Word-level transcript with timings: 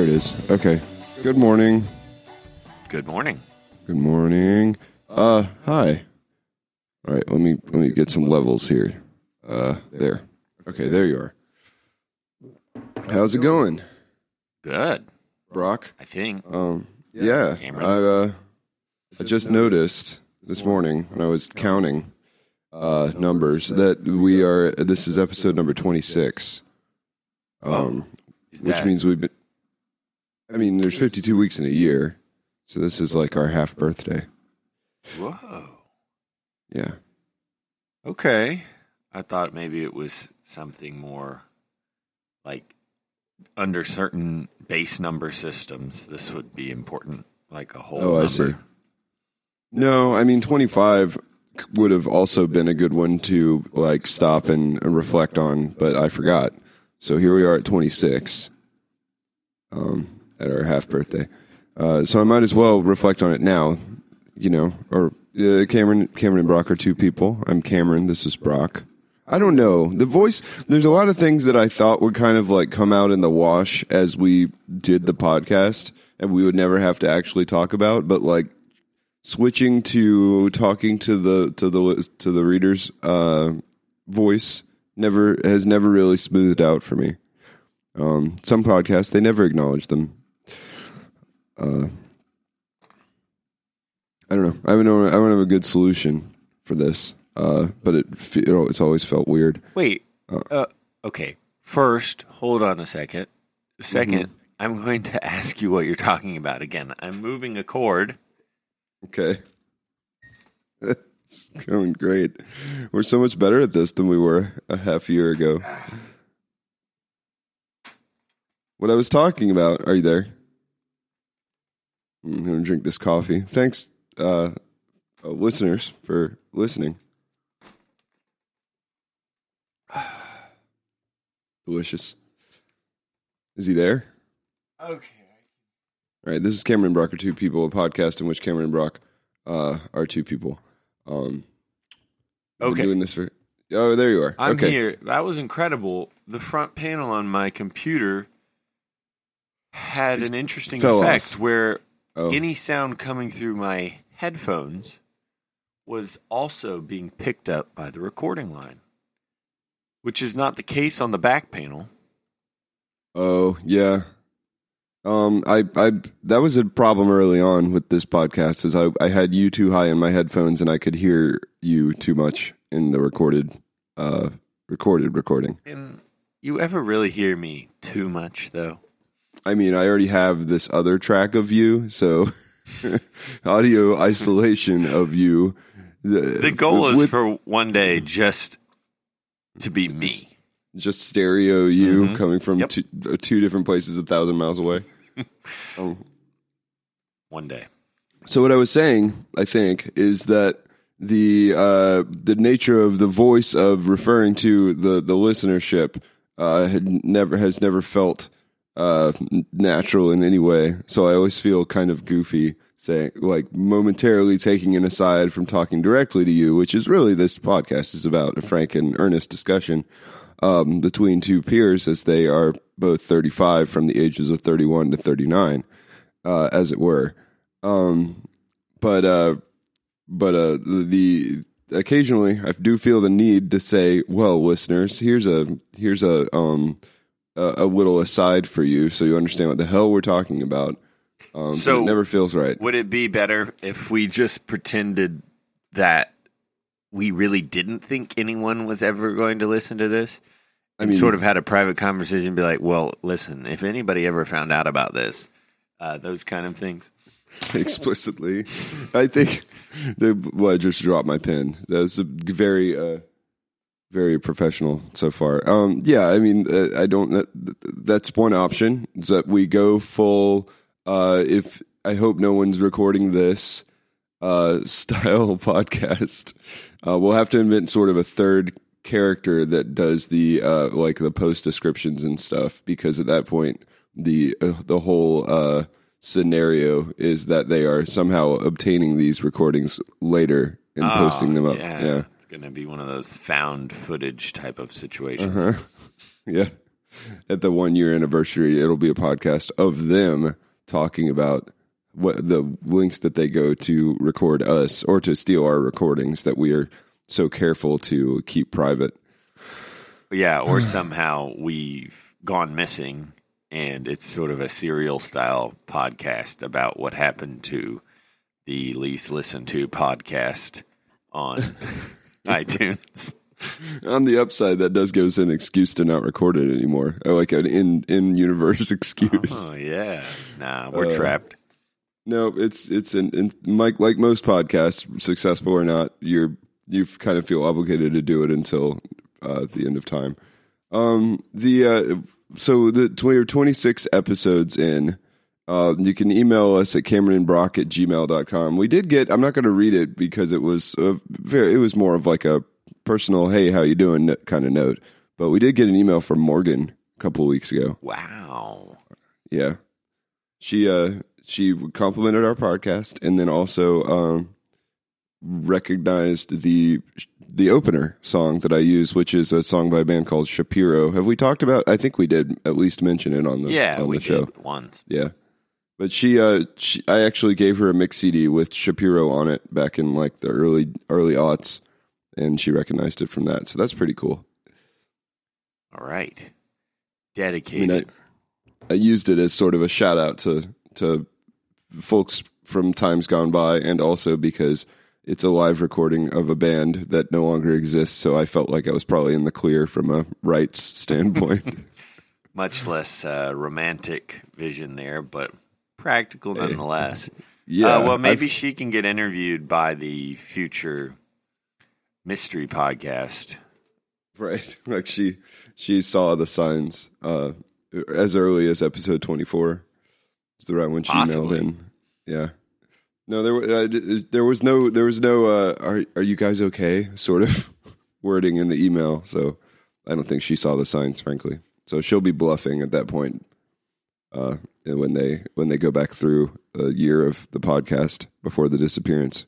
There 0.00 0.08
it 0.08 0.14
is. 0.14 0.50
Okay. 0.50 0.80
Good 1.22 1.36
morning. 1.36 1.86
Good 2.88 3.06
morning. 3.06 3.38
Good 3.86 3.98
morning. 3.98 4.78
Uh, 5.10 5.42
hi. 5.66 6.04
All 7.06 7.12
right, 7.12 7.30
let 7.30 7.38
me 7.38 7.58
let 7.64 7.74
me 7.74 7.90
get 7.90 8.08
some 8.08 8.24
levels 8.24 8.66
here. 8.66 9.02
Uh, 9.46 9.76
there. 9.92 10.22
Okay, 10.66 10.88
there 10.88 11.04
you 11.04 11.16
are. 11.18 11.34
How's 13.10 13.34
it 13.34 13.42
going, 13.42 13.82
Good. 14.62 15.06
Brock? 15.52 15.92
I 16.00 16.06
think. 16.06 16.46
Um, 16.50 16.86
yeah. 17.12 17.56
I 17.60 17.82
uh, 17.84 18.32
I 19.20 19.24
just 19.24 19.50
noticed 19.50 20.18
this 20.42 20.64
morning 20.64 21.08
when 21.10 21.20
I 21.20 21.28
was 21.28 21.46
counting 21.46 22.10
uh 22.72 23.12
numbers 23.18 23.68
that 23.68 24.02
we 24.04 24.42
are. 24.42 24.72
This 24.72 25.06
is 25.06 25.18
episode 25.18 25.56
number 25.56 25.74
twenty 25.74 26.00
six. 26.00 26.62
Um, 27.62 28.06
Is 28.50 28.62
which 28.62 28.82
means 28.82 29.04
we've 29.04 29.20
been. 29.20 29.28
I 30.52 30.56
mean, 30.56 30.78
there's 30.78 30.98
52 30.98 31.36
weeks 31.36 31.58
in 31.58 31.66
a 31.66 31.70
year, 31.70 32.18
so 32.66 32.80
this 32.80 33.00
is 33.00 33.14
like 33.14 33.36
our 33.36 33.48
half 33.48 33.76
birthday. 33.76 34.26
Whoa. 35.18 35.78
Yeah. 36.72 36.92
Okay. 38.04 38.64
I 39.12 39.22
thought 39.22 39.54
maybe 39.54 39.82
it 39.82 39.94
was 39.94 40.28
something 40.44 40.98
more 40.98 41.42
like 42.44 42.74
under 43.56 43.84
certain 43.84 44.48
base 44.68 45.00
number 45.00 45.30
systems, 45.30 46.06
this 46.06 46.32
would 46.32 46.54
be 46.54 46.70
important, 46.70 47.26
like 47.50 47.74
a 47.74 47.80
whole 47.80 48.02
Oh, 48.02 48.22
I 48.22 48.26
see. 48.26 48.54
No, 49.72 50.14
I 50.14 50.24
mean 50.24 50.40
25 50.40 51.18
would 51.74 51.90
have 51.90 52.06
also 52.06 52.46
been 52.46 52.68
a 52.68 52.74
good 52.74 52.92
one 52.92 53.18
to 53.20 53.64
like 53.72 54.06
stop 54.06 54.48
and, 54.48 54.82
and 54.82 54.96
reflect 54.96 55.38
on, 55.38 55.68
but 55.68 55.96
I 55.96 56.08
forgot. 56.08 56.52
So 56.98 57.16
here 57.16 57.34
we 57.34 57.42
are 57.44 57.54
at 57.54 57.64
26, 57.64 58.50
um, 59.72 60.19
at 60.40 60.50
our 60.50 60.64
half 60.64 60.88
birthday. 60.88 61.28
Uh, 61.76 62.04
so 62.04 62.20
I 62.20 62.24
might 62.24 62.42
as 62.42 62.54
well 62.54 62.82
reflect 62.82 63.22
on 63.22 63.32
it 63.32 63.40
now, 63.40 63.78
you 64.36 64.50
know. 64.50 64.72
Or 64.90 65.12
uh, 65.38 65.64
Cameron, 65.68 66.08
Cameron 66.08 66.40
and 66.40 66.48
Brock 66.48 66.70
are 66.70 66.76
two 66.76 66.94
people. 66.94 67.42
I'm 67.46 67.62
Cameron. 67.62 68.06
This 68.06 68.26
is 68.26 68.36
Brock. 68.36 68.84
I 69.28 69.38
don't 69.38 69.54
know 69.54 69.86
the 69.86 70.06
voice. 70.06 70.42
There's 70.66 70.84
a 70.84 70.90
lot 70.90 71.08
of 71.08 71.16
things 71.16 71.44
that 71.44 71.56
I 71.56 71.68
thought 71.68 72.02
would 72.02 72.14
kind 72.14 72.36
of 72.36 72.50
like 72.50 72.70
come 72.72 72.92
out 72.92 73.12
in 73.12 73.20
the 73.20 73.30
wash 73.30 73.84
as 73.88 74.16
we 74.16 74.50
did 74.76 75.06
the 75.06 75.14
podcast, 75.14 75.92
and 76.18 76.32
we 76.32 76.44
would 76.44 76.56
never 76.56 76.80
have 76.80 76.98
to 77.00 77.08
actually 77.08 77.46
talk 77.46 77.72
about. 77.72 78.08
But 78.08 78.22
like 78.22 78.46
switching 79.22 79.82
to 79.82 80.50
talking 80.50 80.98
to 81.00 81.16
the 81.16 81.52
to 81.52 81.70
the 81.70 82.08
to 82.18 82.32
the 82.32 82.44
reader's 82.44 82.90
uh, 83.02 83.52
voice 84.08 84.64
never 84.96 85.38
has 85.44 85.64
never 85.64 85.88
really 85.88 86.16
smoothed 86.16 86.60
out 86.60 86.82
for 86.82 86.96
me. 86.96 87.16
Um, 87.94 88.36
some 88.42 88.64
podcasts 88.64 89.10
they 89.10 89.20
never 89.20 89.44
acknowledge 89.44 89.86
them. 89.86 90.19
Uh, 91.60 91.88
I 94.30 94.34
don't 94.34 94.44
know. 94.44 94.56
I 94.64 94.70
don't 94.72 94.84
know. 94.84 95.06
I 95.06 95.10
don't 95.10 95.30
have 95.30 95.40
a 95.40 95.46
good 95.46 95.64
solution 95.64 96.34
for 96.64 96.74
this, 96.74 97.14
uh, 97.36 97.68
but 97.82 97.94
it 97.94 98.18
fe- 98.18 98.44
you 98.46 98.52
know, 98.52 98.66
it's 98.66 98.80
always 98.80 99.04
felt 99.04 99.28
weird. 99.28 99.60
Wait. 99.74 100.06
Uh, 100.28 100.66
okay. 101.04 101.36
First, 101.60 102.22
hold 102.28 102.62
on 102.62 102.80
a 102.80 102.86
second. 102.86 103.26
2nd 103.82 104.26
i 104.58 104.64
I'm 104.64 104.84
going 104.84 105.02
to 105.04 105.24
ask 105.24 105.62
you 105.62 105.70
what 105.70 105.86
you're 105.86 105.96
talking 105.96 106.36
about 106.36 106.62
again. 106.62 106.92
I'm 107.00 107.20
moving 107.20 107.56
a 107.56 107.64
cord. 107.64 108.18
Okay. 109.04 109.40
It's 110.82 111.48
going 111.64 111.92
great. 111.92 112.32
We're 112.90 113.04
so 113.04 113.20
much 113.20 113.38
better 113.38 113.60
at 113.60 113.72
this 113.72 113.92
than 113.92 114.08
we 114.08 114.18
were 114.18 114.52
a 114.68 114.76
half 114.76 115.08
year 115.08 115.30
ago. 115.30 115.60
What 118.78 118.90
I 118.90 118.96
was 118.96 119.08
talking 119.08 119.48
about, 119.50 119.86
are 119.86 119.94
you 119.94 120.02
there? 120.02 120.26
I'm 122.24 122.44
going 122.44 122.58
to 122.58 122.62
drink 122.64 122.82
this 122.84 122.98
coffee. 122.98 123.40
Thanks, 123.40 123.88
uh, 124.18 124.50
uh, 125.24 125.28
listeners, 125.28 125.92
for 126.04 126.38
listening. 126.52 126.96
Delicious. 131.66 132.14
Is 133.56 133.66
he 133.66 133.72
there? 133.74 134.06
Okay. 134.82 135.06
All 136.26 136.32
right, 136.34 136.42
this 136.42 136.54
is 136.54 136.62
Cameron 136.64 136.92
Brock 136.92 137.12
are 137.14 137.16
two 137.16 137.34
people, 137.34 137.64
a 137.64 137.70
podcast 137.70 138.20
in 138.20 138.26
which 138.26 138.42
Cameron 138.42 138.64
and 138.64 138.72
Brock 138.72 139.00
uh, 139.46 139.78
are 139.94 140.06
two 140.06 140.24
people. 140.24 140.58
Um, 141.06 141.44
Okay. 142.62 142.82
doing 142.82 142.98
this 142.98 143.14
for. 143.14 143.30
Oh, 143.72 143.94
there 143.96 144.10
you 144.10 144.22
are. 144.22 144.34
I'm 144.38 144.56
okay. 144.56 144.70
here. 144.70 144.96
That 145.02 145.20
was 145.20 145.38
incredible. 145.38 146.10
The 146.28 146.40
front 146.40 146.74
panel 146.74 147.10
on 147.10 147.26
my 147.26 147.48
computer 147.48 148.26
had 149.72 150.20
an 150.20 150.34
interesting 150.34 150.80
fell 150.80 151.00
effect 151.02 151.34
off. 151.34 151.38
where 151.38 151.78
Oh, 152.20 152.30
any 152.30 152.52
sound 152.52 152.98
coming 152.98 153.30
through 153.30 153.56
my 153.56 154.00
headphones 154.16 154.98
was 155.86 156.18
also 156.28 156.82
being 156.82 157.08
picked 157.08 157.48
up 157.48 157.74
by 157.74 157.88
the 157.88 157.98
recording 157.98 158.52
line, 158.52 158.80
which 160.02 160.20
is 160.20 160.36
not 160.36 160.56
the 160.56 160.62
case 160.62 161.00
on 161.00 161.12
the 161.12 161.18
back 161.18 161.50
panel. 161.50 161.88
oh, 163.14 163.56
yeah. 163.64 164.02
Um, 165.02 165.42
I, 165.46 165.64
I, 165.76 165.92
that 166.24 166.42
was 166.42 166.58
a 166.58 166.66
problem 166.66 167.10
early 167.10 167.40
on 167.40 167.72
with 167.72 167.88
this 167.88 168.04
podcast. 168.04 168.66
Is 168.66 168.76
I, 168.76 168.90
I 169.00 169.08
had 169.08 169.32
you 169.32 169.48
too 169.48 169.72
high 169.72 169.86
in 169.86 169.96
my 169.96 170.10
headphones, 170.10 170.60
and 170.60 170.68
I 170.68 170.76
could 170.76 170.96
hear 170.96 171.40
you 171.62 171.94
too 171.94 172.14
much 172.14 172.52
in 172.70 172.90
the 172.90 173.00
recorded, 173.00 173.50
uh, 173.96 174.28
recorded 174.68 175.16
recording. 175.16 175.58
And 175.64 176.02
you 176.42 176.60
ever 176.60 176.82
really 176.82 177.10
hear 177.10 177.34
me 177.34 177.70
too 177.80 178.10
much, 178.10 178.50
though? 178.50 178.80
I 179.44 179.54
mean, 179.54 179.74
I 179.74 179.86
already 179.86 180.08
have 180.08 180.48
this 180.48 180.68
other 180.72 180.98
track 180.98 181.34
of 181.34 181.50
you, 181.50 181.88
so 181.88 182.30
audio 183.44 183.96
isolation 183.98 184.84
of 184.86 185.14
you. 185.14 185.54
The 186.02 186.52
goal 186.54 186.88
is 186.88 186.98
with 186.98 187.10
for 187.10 187.34
one 187.44 187.72
day 187.72 188.00
just 188.00 188.58
to 189.60 189.70
be 189.70 189.88
me. 189.88 190.28
just 190.76 191.02
stereo 191.02 191.66
you 191.66 192.02
Mhm. 192.04 192.16
coming 192.16 192.38
from 192.40 192.60
Yep. 192.60 192.68
two, 192.68 192.84
uh, 193.06 193.16
two 193.20 193.40
different 193.40 193.66
places 193.66 193.98
a 193.98 194.02
thousand 194.02 194.36
miles 194.36 194.58
away. 194.58 194.84
um, 195.78 195.98
One 197.28 197.48
day. 197.48 197.66
so 198.26 198.40
what 198.42 198.52
I 198.52 198.56
was 198.56 198.70
saying, 198.70 199.26
I 199.36 199.44
think, 199.44 199.90
is 199.96 200.24
that 200.26 200.60
the 200.98 201.54
uh, 201.56 202.04
the 202.08 202.34
nature 202.36 202.80
of 202.82 202.98
the 202.98 203.06
voice 203.06 203.54
of 203.54 203.88
referring 203.88 204.34
to 204.36 204.74
the 204.74 205.00
the 205.00 205.14
listenership 205.16 206.00
uh, 206.38 206.66
had 206.68 207.04
never 207.04 207.36
has 207.36 207.60
never 207.60 207.82
felt 207.82 208.28
uh, 208.80 209.12
natural 209.52 210.10
in 210.10 210.22
any 210.22 210.38
way. 210.38 210.74
So 210.86 211.06
I 211.06 211.14
always 211.14 211.38
feel 211.38 211.66
kind 211.66 211.90
of 211.90 212.06
goofy 212.06 212.54
saying 212.78 213.10
like 213.16 213.52
momentarily 213.54 214.38
taking 214.38 214.74
an 214.74 214.86
aside 214.86 215.34
from 215.34 215.44
talking 215.44 215.82
directly 215.82 216.24
to 216.24 216.30
you, 216.30 216.56
which 216.56 216.74
is 216.74 216.88
really 216.88 217.14
this 217.14 217.36
podcast 217.36 217.94
is 217.94 218.06
about 218.06 218.38
a 218.38 218.42
frank 218.42 218.74
and 218.74 218.98
earnest 218.98 219.28
discussion 219.28 219.84
um, 220.42 220.80
between 220.80 221.20
two 221.20 221.42
peers 221.42 221.86
as 221.86 222.04
they 222.04 222.26
are 222.26 222.54
both 222.78 223.02
35 223.02 223.68
from 223.68 223.86
the 223.86 224.00
ages 224.00 224.30
of 224.30 224.40
31 224.40 224.92
to 224.92 224.96
39, 224.96 225.62
uh, 226.24 226.48
as 226.50 226.72
it 226.72 226.78
were. 226.78 227.14
Um, 227.62 228.26
but 228.80 229.04
uh, 229.04 229.36
but 230.08 230.34
uh, 230.34 230.52
the, 230.52 231.44
the 231.68 231.78
occasionally 231.78 232.40
I 232.42 232.52
do 232.52 232.78
feel 232.78 233.02
the 233.02 233.10
need 233.10 233.50
to 233.50 233.60
say, 233.60 234.02
well, 234.08 234.42
listeners, 234.42 234.98
here's 234.98 235.26
a 235.26 235.58
here's 235.76 236.02
a 236.02 236.34
um 236.34 236.80
a, 237.36 237.54
a 237.58 237.66
little 237.66 238.00
aside 238.00 238.48
for 238.48 238.62
you, 238.62 238.88
so 238.88 239.04
you 239.04 239.16
understand 239.16 239.48
what 239.48 239.58
the 239.58 239.66
hell 239.66 239.90
we're 239.90 240.00
talking 240.00 240.42
about. 240.42 240.76
Um, 241.34 241.54
So- 241.54 241.82
it 241.82 241.86
never 241.86 242.04
feels 242.04 242.34
right. 242.34 242.60
Would 242.60 242.74
it 242.74 242.90
be 242.90 243.06
better 243.06 243.54
if 243.62 243.90
we 243.90 244.06
just 244.06 244.46
pretended 244.46 245.22
that 245.72 246.12
we 246.90 247.10
really 247.12 247.40
didn't 247.40 247.80
think 247.80 248.14
anyone 248.16 248.66
was 248.66 248.82
ever 248.82 249.12
going 249.14 249.38
to 249.38 249.46
listen 249.46 249.78
to 249.78 249.88
this? 249.88 250.20
I 250.78 250.84
And 250.84 250.90
mean, 250.90 250.98
sort 250.98 251.14
of 251.14 251.20
had 251.22 251.36
a 251.36 251.42
private 251.42 251.76
conversation 251.76 252.28
and 252.28 252.36
be 252.36 252.42
like, 252.42 252.60
well, 252.60 252.94
listen, 253.02 253.46
if 253.46 253.62
anybody 253.62 254.06
ever 254.06 254.24
found 254.24 254.50
out 254.50 254.66
about 254.66 254.92
this, 254.94 255.28
uh, 255.78 255.98
those 255.98 256.24
kind 256.24 256.46
of 256.46 256.56
things. 256.56 256.90
explicitly. 257.54 258.40
I 258.92 259.06
think. 259.06 259.44
The, 259.98 260.14
well, 260.32 260.54
I 260.54 260.56
just 260.56 260.82
dropped 260.82 261.06
my 261.06 261.18
pen. 261.18 261.56
That's 261.68 261.98
a 261.98 262.02
very, 262.04 262.76
uh, 262.76 263.00
very 263.90 264.18
professional 264.18 264.82
so 264.94 265.10
far. 265.10 265.48
Um, 265.48 265.82
yeah, 265.84 266.08
I 266.08 266.18
mean, 266.18 266.46
uh, 266.52 266.68
I 266.80 266.86
don't. 266.86 267.10
That, 267.10 267.28
that's 267.84 268.14
one 268.16 268.32
option. 268.32 268.86
Is 268.94 269.08
that 269.08 269.26
we 269.26 269.46
go 269.46 269.78
full. 269.78 270.48
Uh, 270.86 271.24
if 271.26 271.62
I 271.84 271.94
hope 271.94 272.18
no 272.18 272.32
one's 272.32 272.60
recording 272.60 273.12
this 273.12 273.64
uh, 274.22 274.60
style 274.64 275.36
podcast, 275.36 276.34
uh, 276.86 276.98
we'll 276.98 277.12
have 277.12 277.28
to 277.30 277.38
invent 277.38 277.70
sort 277.70 277.88
of 277.88 277.96
a 277.96 278.04
third 278.04 278.52
character 278.82 279.44
that 279.44 279.74
does 279.74 280.06
the 280.06 280.40
uh, 280.42 280.68
like 280.68 280.98
the 280.98 281.10
post 281.10 281.44
descriptions 281.44 282.04
and 282.04 282.18
stuff. 282.20 282.62
Because 282.64 282.98
at 283.00 283.06
that 283.06 283.26
point, 283.26 283.64
the 283.94 284.36
uh, 284.40 284.54
the 284.64 284.80
whole 284.80 285.28
uh, 285.30 285.64
scenario 286.00 286.90
is 286.96 287.26
that 287.26 287.48
they 287.48 287.64
are 287.66 287.84
somehow 287.84 288.32
obtaining 288.34 288.96
these 288.96 289.22
recordings 289.22 289.80
later 290.00 290.58
and 290.76 290.84
Oh, 290.84 290.94
posting 290.94 291.34
them 291.34 291.46
up. 291.46 291.58
Yeah, 291.58 291.84
Yeah, 291.84 292.02
going 292.30 292.42
to 292.42 292.50
be 292.50 292.64
one 292.64 292.80
of 292.80 292.86
those 292.86 293.12
found 293.12 293.72
footage 293.72 294.32
type 294.32 294.58
of 294.58 294.72
situations. 294.72 295.36
Uh-huh. 295.36 295.62
yeah. 296.26 296.48
at 297.28 297.40
the 297.40 297.50
one 297.50 297.76
year 297.76 297.94
anniversary, 297.94 298.60
it'll 298.60 298.76
be 298.76 298.90
a 298.90 298.94
podcast 298.94 299.50
of 299.58 299.88
them 299.88 300.36
talking 300.66 301.08
about 301.08 301.50
what 301.92 302.28
the 302.28 302.56
links 302.64 303.00
that 303.00 303.16
they 303.16 303.28
go 303.28 303.52
to 303.52 303.96
record 303.98 304.42
us 304.42 304.84
or 304.84 305.00
to 305.00 305.16
steal 305.16 305.44
our 305.44 305.58
recordings 305.58 306.22
that 306.22 306.38
we 306.38 306.52
are 306.52 306.70
so 307.08 307.28
careful 307.28 307.78
to 307.78 308.22
keep 308.26 308.52
private. 308.52 308.96
Yeah, 310.12 310.40
or 310.40 310.60
somehow 310.60 311.32
we've 311.36 312.14
gone 312.24 312.54
missing 312.54 313.12
and 313.50 313.88
it's 313.88 314.06
sort 314.06 314.30
of 314.30 314.40
a 314.40 314.48
serial 314.48 315.00
style 315.00 315.54
podcast 315.66 316.42
about 316.42 316.78
what 316.78 316.94
happened 316.94 317.42
to 317.42 317.82
the 318.46 318.74
least 318.74 319.10
listened 319.10 319.48
to 319.48 319.66
podcast 319.66 320.62
on 321.12 321.56
iTunes. 322.26 323.14
On 323.86 324.04
the 324.04 324.18
upside, 324.18 324.58
that 324.58 324.74
does 324.74 324.92
give 324.92 325.06
us 325.06 325.16
an 325.16 325.30
excuse 325.30 325.72
to 325.74 325.84
not 325.84 326.02
record 326.02 326.36
it 326.36 326.54
anymore, 326.54 326.98
or 327.06 327.14
like 327.14 327.32
an 327.32 327.46
in 327.46 327.84
in 327.88 328.14
universe 328.14 328.70
excuse. 328.76 329.42
Oh 329.44 329.54
yeah, 329.54 330.04
nah, 330.38 330.70
we're 330.70 330.92
Uh, 330.92 330.96
trapped. 330.96 331.36
No, 332.04 332.26
it's 332.36 332.68
it's 332.68 332.92
an, 332.94 333.10
in 333.14 333.32
Mike. 333.46 333.80
Like 333.80 333.96
most 333.96 334.24
podcasts, 334.24 335.00
successful 335.00 335.52
or 335.54 335.64
not, 335.64 335.92
you're 336.00 336.36
you 336.66 336.84
kind 336.84 337.16
of 337.16 337.26
feel 337.26 337.42
obligated 337.42 337.94
to 337.94 338.02
do 338.02 338.22
it 338.24 338.30
until 338.30 338.78
uh, 339.22 339.46
the 339.52 339.66
end 339.66 339.76
of 339.78 339.84
time. 339.86 340.16
Um, 340.70 341.22
the 341.32 341.66
uh, 341.66 341.94
so 342.36 342.70
the 342.70 342.90
we're 343.02 343.24
26 343.24 343.88
episodes 343.92 344.56
in. 344.58 344.98
Uh, 345.50 345.74
you 345.78 345.94
can 345.94 346.12
email 346.12 346.54
us 346.54 346.76
at 346.76 346.84
cameronbrock 346.84 347.58
at 347.58 347.68
gmail.com. 347.68 348.56
We 348.56 348.68
did 348.68 348.88
get, 348.88 349.10
I'm 349.10 349.20
not 349.20 349.34
going 349.34 349.42
to 349.44 349.50
read 349.50 349.74
it 349.74 349.96
because 349.96 350.30
it 350.30 350.42
was 350.42 350.74
a 350.78 351.00
very, 351.08 351.52
it 351.54 351.58
was 351.58 351.74
more 351.74 351.96
of 351.96 352.06
like 352.06 352.24
a 352.24 352.44
personal, 352.84 353.28
hey, 353.30 353.50
how 353.50 353.62
you 353.62 353.74
doing 353.74 354.14
kind 354.26 354.44
of 354.44 354.52
note. 354.52 354.78
But 355.18 355.30
we 355.30 355.40
did 355.40 355.56
get 355.56 355.68
an 355.68 355.74
email 355.74 356.00
from 356.00 356.20
Morgan 356.20 356.72
a 356.96 357.00
couple 357.00 357.24
of 357.24 357.28
weeks 357.28 357.50
ago. 357.50 357.76
Wow. 357.82 358.78
Yeah. 359.30 359.54
She 360.38 360.68
uh 360.68 361.00
she 361.26 361.54
complimented 361.74 362.24
our 362.24 362.34
podcast 362.36 363.04
and 363.06 363.18
then 363.18 363.28
also 363.28 363.82
um 363.84 364.34
recognized 365.22 366.42
the 366.42 366.80
the 367.32 367.50
opener 367.50 367.96
song 368.02 368.40
that 368.40 368.52
I 368.52 368.58
use, 368.58 368.94
which 368.94 369.14
is 369.14 369.32
a 369.32 369.42
song 369.44 369.70
by 369.70 369.80
a 369.80 369.84
band 369.84 370.06
called 370.06 370.26
Shapiro. 370.28 370.90
Have 370.92 371.06
we 371.06 371.16
talked 371.16 371.42
about 371.42 371.64
I 371.68 371.76
think 371.76 371.98
we 371.98 372.06
did 372.06 372.38
at 372.44 372.56
least 372.56 372.82
mention 372.82 373.12
it 373.12 373.26
on 373.26 373.42
the 373.42 373.50
Yeah, 373.52 373.80
on 373.82 373.88
we 373.88 373.98
the 373.98 374.02
show. 374.02 374.24
did 374.26 374.38
once. 374.38 374.82
Yeah. 374.88 375.08
But 375.80 375.92
she 375.92 376.20
uh 376.20 376.44
she, 376.58 376.82
I 376.86 377.00
actually 377.00 377.34
gave 377.34 377.56
her 377.56 377.70
a 377.70 377.74
mix 377.74 377.96
CD 377.96 378.28
with 378.28 378.52
Shapiro 378.52 379.08
on 379.08 379.28
it 379.28 379.42
back 379.52 379.78
in 379.78 379.94
like 379.94 380.18
the 380.18 380.28
early 380.28 380.68
early 380.90 381.14
aughts 381.14 381.62
and 382.18 382.38
she 382.38 382.50
recognized 382.50 383.00
it 383.00 383.08
from 383.08 383.24
that. 383.24 383.48
So 383.48 383.56
that's 383.56 383.72
pretty 383.72 383.94
cool. 383.94 384.26
All 385.74 385.86
right. 385.86 386.20
I 386.22 386.32
Dedicated. 387.14 387.68
mean, 387.70 387.86
I, 388.68 388.74
I 388.74 388.76
used 388.76 389.08
it 389.08 389.18
as 389.18 389.32
sort 389.32 389.54
of 389.54 389.62
a 389.62 389.68
shout 389.68 389.96
out 389.96 390.18
to 390.18 390.54
to 390.74 391.06
folks 391.80 392.22
from 392.44 392.74
times 392.74 393.06
gone 393.06 393.30
by, 393.30 393.56
and 393.56 393.80
also 393.80 394.18
because 394.18 394.66
it's 395.04 395.24
a 395.24 395.30
live 395.30 395.62
recording 395.62 396.12
of 396.12 396.28
a 396.28 396.36
band 396.36 396.88
that 396.90 397.10
no 397.10 397.24
longer 397.24 397.54
exists. 397.54 397.96
So 397.96 398.18
I 398.18 398.26
felt 398.26 398.50
like 398.50 398.68
I 398.68 398.72
was 398.72 398.84
probably 398.84 399.14
in 399.14 399.24
the 399.24 399.32
clear 399.32 399.66
from 399.66 399.90
a 399.90 400.04
rights 400.22 400.62
standpoint. 400.62 401.64
Much 402.34 402.66
less 402.66 403.02
uh, 403.02 403.32
romantic 403.34 404.20
vision 404.36 404.76
there, 404.76 405.00
but 405.00 405.32
practical 405.80 406.34
nonetheless. 406.34 407.10
yeah, 407.46 407.76
Uh, 407.78 407.82
well, 407.82 407.98
maybe 407.98 408.26
I've- 408.26 408.28
she 408.28 408.52
can 408.52 408.70
get 408.70 408.84
interviewed 408.84 409.48
by 409.48 409.74
the 409.74 410.14
future 410.16 410.96
mystery 412.04 412.46
podcast. 412.46 413.36
right. 414.18 414.56
Like 414.66 414.86
she 414.86 415.18
she 415.54 415.82
saw 415.82 416.14
the 416.14 416.26
signs 416.26 416.88
uh, 417.02 417.32
as 417.94 418.14
early 418.16 418.48
as 418.48 418.62
episode 418.62 419.02
twenty 419.02 419.24
four. 419.24 419.64
It's 420.38 420.46
the 420.46 420.54
right 420.54 420.70
when 420.70 420.82
she 420.82 420.92
Possibly. 420.92 421.20
mailed 421.20 421.32
in. 421.34 421.70
Yeah. 422.06 422.28
No, 423.06 423.22
there 423.22 423.34
wa- 423.34 423.40
uh, 423.40 423.68
there 424.10 424.24
was 424.24 424.42
no 424.42 424.70
there 424.70 424.84
was 424.84 425.00
no 425.00 425.26
uh, 425.26 425.54
are 425.60 425.84
are 425.96 426.02
you 426.02 426.16
guys 426.16 426.40
okay 426.40 426.88
sort 426.94 427.22
of 427.22 427.50
wording 428.02 428.36
in 428.36 428.48
the 428.48 428.62
email. 428.64 429.02
So 429.04 429.36
I 429.86 429.94
don't 429.94 430.06
think 430.06 430.22
she 430.22 430.36
saw 430.36 430.56
the 430.56 430.64
signs, 430.66 431.00
frankly. 431.00 431.40
So 431.66 431.80
she'll 431.80 432.00
be 432.00 432.12
bluffing 432.12 432.62
at 432.62 432.70
that 432.72 432.86
point. 432.86 433.24
Uh, 434.12 434.36
and 434.70 434.80
when 434.80 434.94
they 434.94 435.24
when 435.34 435.48
they 435.48 435.58
go 435.58 435.70
back 435.70 435.92
through 435.92 436.38
a 436.54 436.70
year 436.70 437.06
of 437.06 437.26
the 437.32 437.40
podcast 437.40 438.06
before 438.22 438.48
the 438.48 438.58
disappearance. 438.58 439.26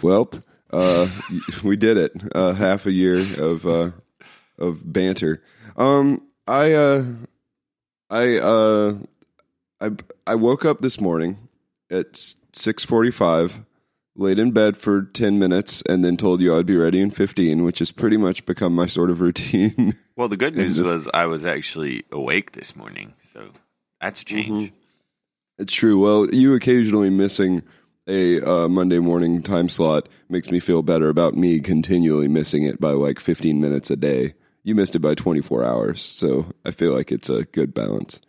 Welp, 0.00 0.42
uh, 0.72 1.08
we 1.62 1.76
did 1.76 1.96
it. 1.96 2.12
Uh, 2.34 2.52
half 2.52 2.86
a 2.86 2.92
year 2.92 3.18
of 3.42 3.66
uh, 3.66 3.90
of 4.58 4.92
banter. 4.92 5.42
Um, 5.76 6.22
I 6.46 6.72
uh, 6.72 7.04
I 8.08 8.38
uh, 8.38 8.94
I 9.80 9.90
I 10.26 10.34
woke 10.36 10.64
up 10.64 10.80
this 10.80 11.00
morning 11.00 11.48
at 11.90 12.16
six 12.52 12.84
forty 12.84 13.10
five, 13.10 13.60
laid 14.20 14.38
in 14.38 14.52
bed 14.52 14.76
for 14.76 15.02
ten 15.02 15.38
minutes, 15.38 15.82
and 15.88 16.04
then 16.04 16.16
told 16.16 16.40
you 16.40 16.54
I'd 16.56 16.66
be 16.66 16.76
ready 16.76 17.00
in 17.00 17.10
fifteen, 17.10 17.64
which 17.64 17.78
has 17.80 17.90
pretty 17.90 18.16
much 18.16 18.44
become 18.46 18.74
my 18.74 18.86
sort 18.86 19.10
of 19.10 19.20
routine. 19.20 19.96
Well, 20.16 20.28
the 20.28 20.36
good 20.36 20.54
news 20.56 20.76
just- 20.76 20.86
was 20.90 21.08
I 21.14 21.24
was 21.24 21.46
actually 21.46 22.04
awake 22.12 22.52
this 22.52 22.76
morning, 22.76 23.14
so 23.32 23.52
that's 24.02 24.20
a 24.20 24.24
change. 24.26 24.70
It's 25.58 25.72
true. 25.72 25.98
Well, 25.98 26.26
you 26.30 26.54
occasionally 26.54 27.08
missing 27.08 27.62
a 28.06 28.42
uh, 28.42 28.68
Monday 28.68 28.98
morning 28.98 29.42
time 29.42 29.70
slot 29.70 30.10
makes 30.28 30.50
me 30.50 30.60
feel 30.60 30.82
better 30.82 31.08
about 31.08 31.34
me 31.36 31.60
continually 31.60 32.28
missing 32.28 32.64
it 32.64 32.78
by 32.80 32.90
like 32.90 33.18
15 33.18 33.60
minutes 33.62 33.90
a 33.90 33.96
day. 33.96 34.34
You 34.62 34.74
missed 34.74 34.94
it 34.94 34.98
by 34.98 35.14
24 35.14 35.64
hours, 35.64 36.02
so 36.02 36.44
I 36.66 36.70
feel 36.70 36.92
like 36.94 37.10
it's 37.10 37.30
a 37.30 37.44
good 37.44 37.72
balance. 37.72 38.20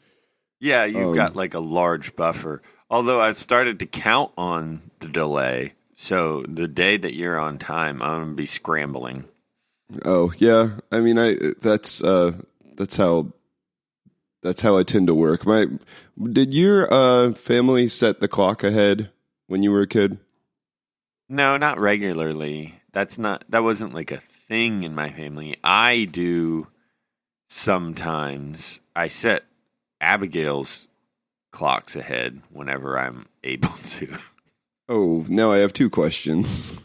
Yeah, 0.62 0.86
you've 0.86 1.10
Um, 1.10 1.16
got 1.16 1.36
like 1.36 1.54
a 1.56 1.60
large 1.60 2.16
buffer. 2.16 2.62
Although 2.90 3.20
I've 3.20 3.36
started 3.38 3.80
to 3.80 3.86
count 3.86 4.32
on 4.38 4.80
the 5.00 5.08
delay, 5.10 5.74
so 6.01 6.44
the 6.48 6.68
day 6.68 6.98
that 6.98 7.13
you're 7.13 7.39
on 7.39 7.59
time, 7.59 8.01
I'm 8.01 8.21
gonna 8.21 8.33
be 8.33 8.48
scrambling. 8.48 9.25
Oh 10.03 10.33
yeah, 10.36 10.80
I 10.92 11.00
mean, 11.00 11.19
I 11.19 11.38
that's 11.62 12.03
uh, 12.03 12.31
that's 12.75 12.98
how 12.98 13.27
that's 14.42 14.62
how 14.62 14.77
I 14.77 14.81
tend 14.81 15.06
to 15.07 15.13
work. 15.13 15.45
My 15.45 15.68
did 16.19 16.54
your 16.54 16.92
uh, 16.92 17.33
family 17.33 17.87
set 17.87 18.19
the 18.19 18.28
clock 18.28 18.64
ahead 18.64 19.11
when 19.45 19.61
you 19.61 19.71
were 19.71 19.81
a 19.81 19.87
kid? 19.87 20.18
No, 21.30 21.56
not 21.57 21.80
regularly. 21.80 22.81
That's 22.94 23.19
not 23.19 23.45
that 23.49 23.61
wasn't 23.61 23.94
like 23.94 24.09
a 24.09 24.19
thing 24.19 24.81
in 24.81 24.95
my 24.95 25.11
family. 25.11 25.57
I 25.64 26.06
do 26.06 26.68
sometimes. 27.47 28.80
I 28.95 29.07
set 29.07 29.44
Abigail's 30.02 30.87
clocks 31.52 31.95
ahead 31.95 32.42
whenever 32.49 32.97
I'm 32.97 33.28
able 33.44 33.69
to. 33.69 34.18
Oh, 34.94 35.26
now 35.30 35.54
I 35.54 35.60
have 35.60 35.71
two 35.71 35.90
questions. 35.90 36.78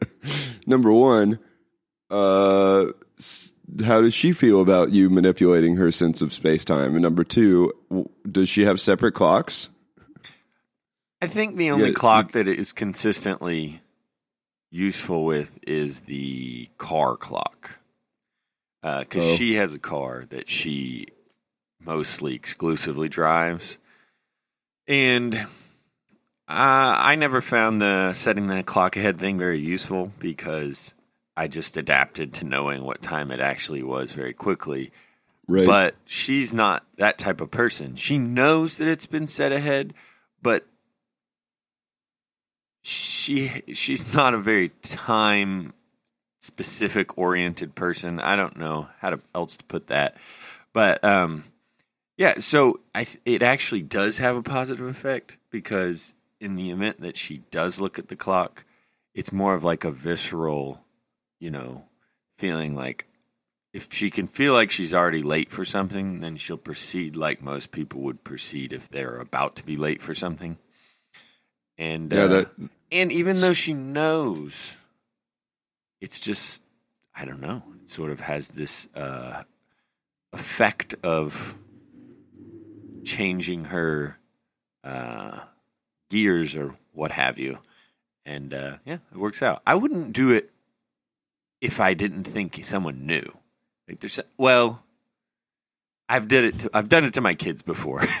Number 0.66 0.90
one, 0.90 1.38
uh, 2.10 2.86
how 3.84 4.00
does 4.00 4.14
she 4.14 4.32
feel 4.32 4.62
about 4.62 4.92
you 4.92 5.10
manipulating 5.10 5.76
her 5.76 5.90
sense 5.90 6.22
of 6.22 6.32
space 6.32 6.64
time? 6.64 6.94
And 6.94 7.02
number 7.02 7.24
two, 7.24 7.74
does 8.30 8.48
she 8.48 8.64
have 8.64 8.80
separate 8.80 9.12
clocks? 9.12 9.68
I 11.20 11.26
think 11.26 11.56
the 11.56 11.70
only 11.72 11.88
Yeah, 11.88 11.92
clock 11.94 12.32
that 12.32 12.48
is 12.48 12.72
consistently 12.72 13.82
useful 14.70 15.26
with 15.26 15.58
is 15.66 16.02
the 16.02 16.70
car 16.78 17.18
clock. 17.18 17.80
Because 18.82 19.24
Oh. 19.24 19.36
she 19.36 19.56
has 19.56 19.74
a 19.74 19.78
car 19.78 20.24
that 20.30 20.48
she 20.48 21.08
mostly 21.80 22.34
exclusively 22.34 23.10
drives. 23.10 23.76
And 24.88 25.46
uh, 26.48 26.52
I 26.98 27.16
never 27.16 27.40
found 27.40 27.80
the 27.80 28.12
setting 28.14 28.46
the 28.46 28.62
clock 28.62 28.96
ahead 28.96 29.18
thing 29.18 29.38
very 29.38 29.58
useful 29.58 30.12
because 30.18 30.94
I 31.36 31.48
just 31.48 31.76
adapted 31.76 32.34
to 32.34 32.44
knowing 32.44 32.84
what 32.84 33.02
time 33.02 33.30
it 33.30 33.40
actually 33.40 33.82
was 33.82 34.12
very 34.12 34.32
quickly. 34.32 34.92
Right. 35.48 35.66
But 35.66 35.94
she's 36.04 36.54
not 36.54 36.84
that 36.98 37.18
type 37.18 37.40
of 37.40 37.50
person. 37.50 37.96
She 37.96 38.18
knows 38.18 38.78
that 38.78 38.88
it's 38.88 39.06
been 39.06 39.26
set 39.26 39.52
ahead, 39.52 39.94
but 40.42 40.66
she 42.82 43.62
she's 43.74 44.14
not 44.14 44.34
a 44.34 44.38
very 44.38 44.70
time 44.82 45.72
specific 46.40 47.18
oriented 47.18 47.74
person. 47.74 48.20
I 48.20 48.36
don't 48.36 48.56
know 48.56 48.88
how 49.00 49.10
to, 49.10 49.20
else 49.34 49.56
to 49.56 49.64
put 49.64 49.88
that. 49.88 50.16
But 50.72 51.02
um 51.04 51.44
yeah, 52.16 52.38
so 52.38 52.80
I 52.94 53.06
it 53.24 53.42
actually 53.42 53.82
does 53.82 54.18
have 54.18 54.36
a 54.36 54.42
positive 54.42 54.86
effect 54.86 55.36
because 55.50 56.14
in 56.40 56.56
the 56.56 56.70
event 56.70 57.00
that 57.00 57.16
she 57.16 57.38
does 57.50 57.80
look 57.80 57.98
at 57.98 58.08
the 58.08 58.16
clock, 58.16 58.64
it's 59.14 59.32
more 59.32 59.54
of 59.54 59.64
like 59.64 59.84
a 59.84 59.90
visceral, 59.90 60.84
you 61.38 61.50
know, 61.50 61.86
feeling 62.38 62.74
like 62.74 63.06
if 63.72 63.92
she 63.92 64.10
can 64.10 64.26
feel 64.26 64.52
like 64.52 64.70
she's 64.70 64.94
already 64.94 65.22
late 65.22 65.50
for 65.50 65.64
something, 65.64 66.20
then 66.20 66.36
she'll 66.36 66.56
proceed 66.56 67.16
like 67.16 67.42
most 67.42 67.72
people 67.72 68.00
would 68.02 68.24
proceed 68.24 68.72
if 68.72 68.88
they're 68.88 69.18
about 69.18 69.56
to 69.56 69.64
be 69.64 69.76
late 69.76 70.02
for 70.02 70.14
something. 70.14 70.58
And 71.78 72.12
yeah, 72.12 72.24
uh, 72.24 72.28
that 72.28 72.50
and 72.90 73.12
even 73.12 73.40
though 73.40 73.52
she 73.52 73.74
knows 73.74 74.76
it's 76.00 76.20
just 76.20 76.62
I 77.14 77.24
don't 77.24 77.40
know. 77.40 77.62
It 77.82 77.90
sort 77.90 78.10
of 78.10 78.20
has 78.20 78.48
this 78.48 78.88
uh, 78.94 79.42
effect 80.32 80.94
of 81.02 81.56
changing 83.04 83.64
her 83.64 84.18
uh, 84.84 85.40
gears 86.10 86.56
or 86.56 86.74
what 86.92 87.12
have 87.12 87.38
you, 87.38 87.58
and 88.24 88.52
uh, 88.54 88.76
yeah, 88.84 88.98
it 89.12 89.18
works 89.18 89.42
out. 89.42 89.62
I 89.66 89.74
wouldn't 89.74 90.12
do 90.12 90.30
it 90.30 90.50
if 91.60 91.80
I 91.80 91.94
didn't 91.94 92.24
think 92.24 92.62
someone 92.64 93.06
knew. 93.06 93.36
Like 93.88 94.00
there's 94.00 94.20
well, 94.36 94.82
I've 96.08 96.28
did 96.28 96.44
it. 96.44 96.58
To, 96.60 96.70
I've 96.74 96.88
done 96.88 97.04
it 97.04 97.14
to 97.14 97.20
my 97.20 97.34
kids 97.34 97.62
before. 97.62 98.06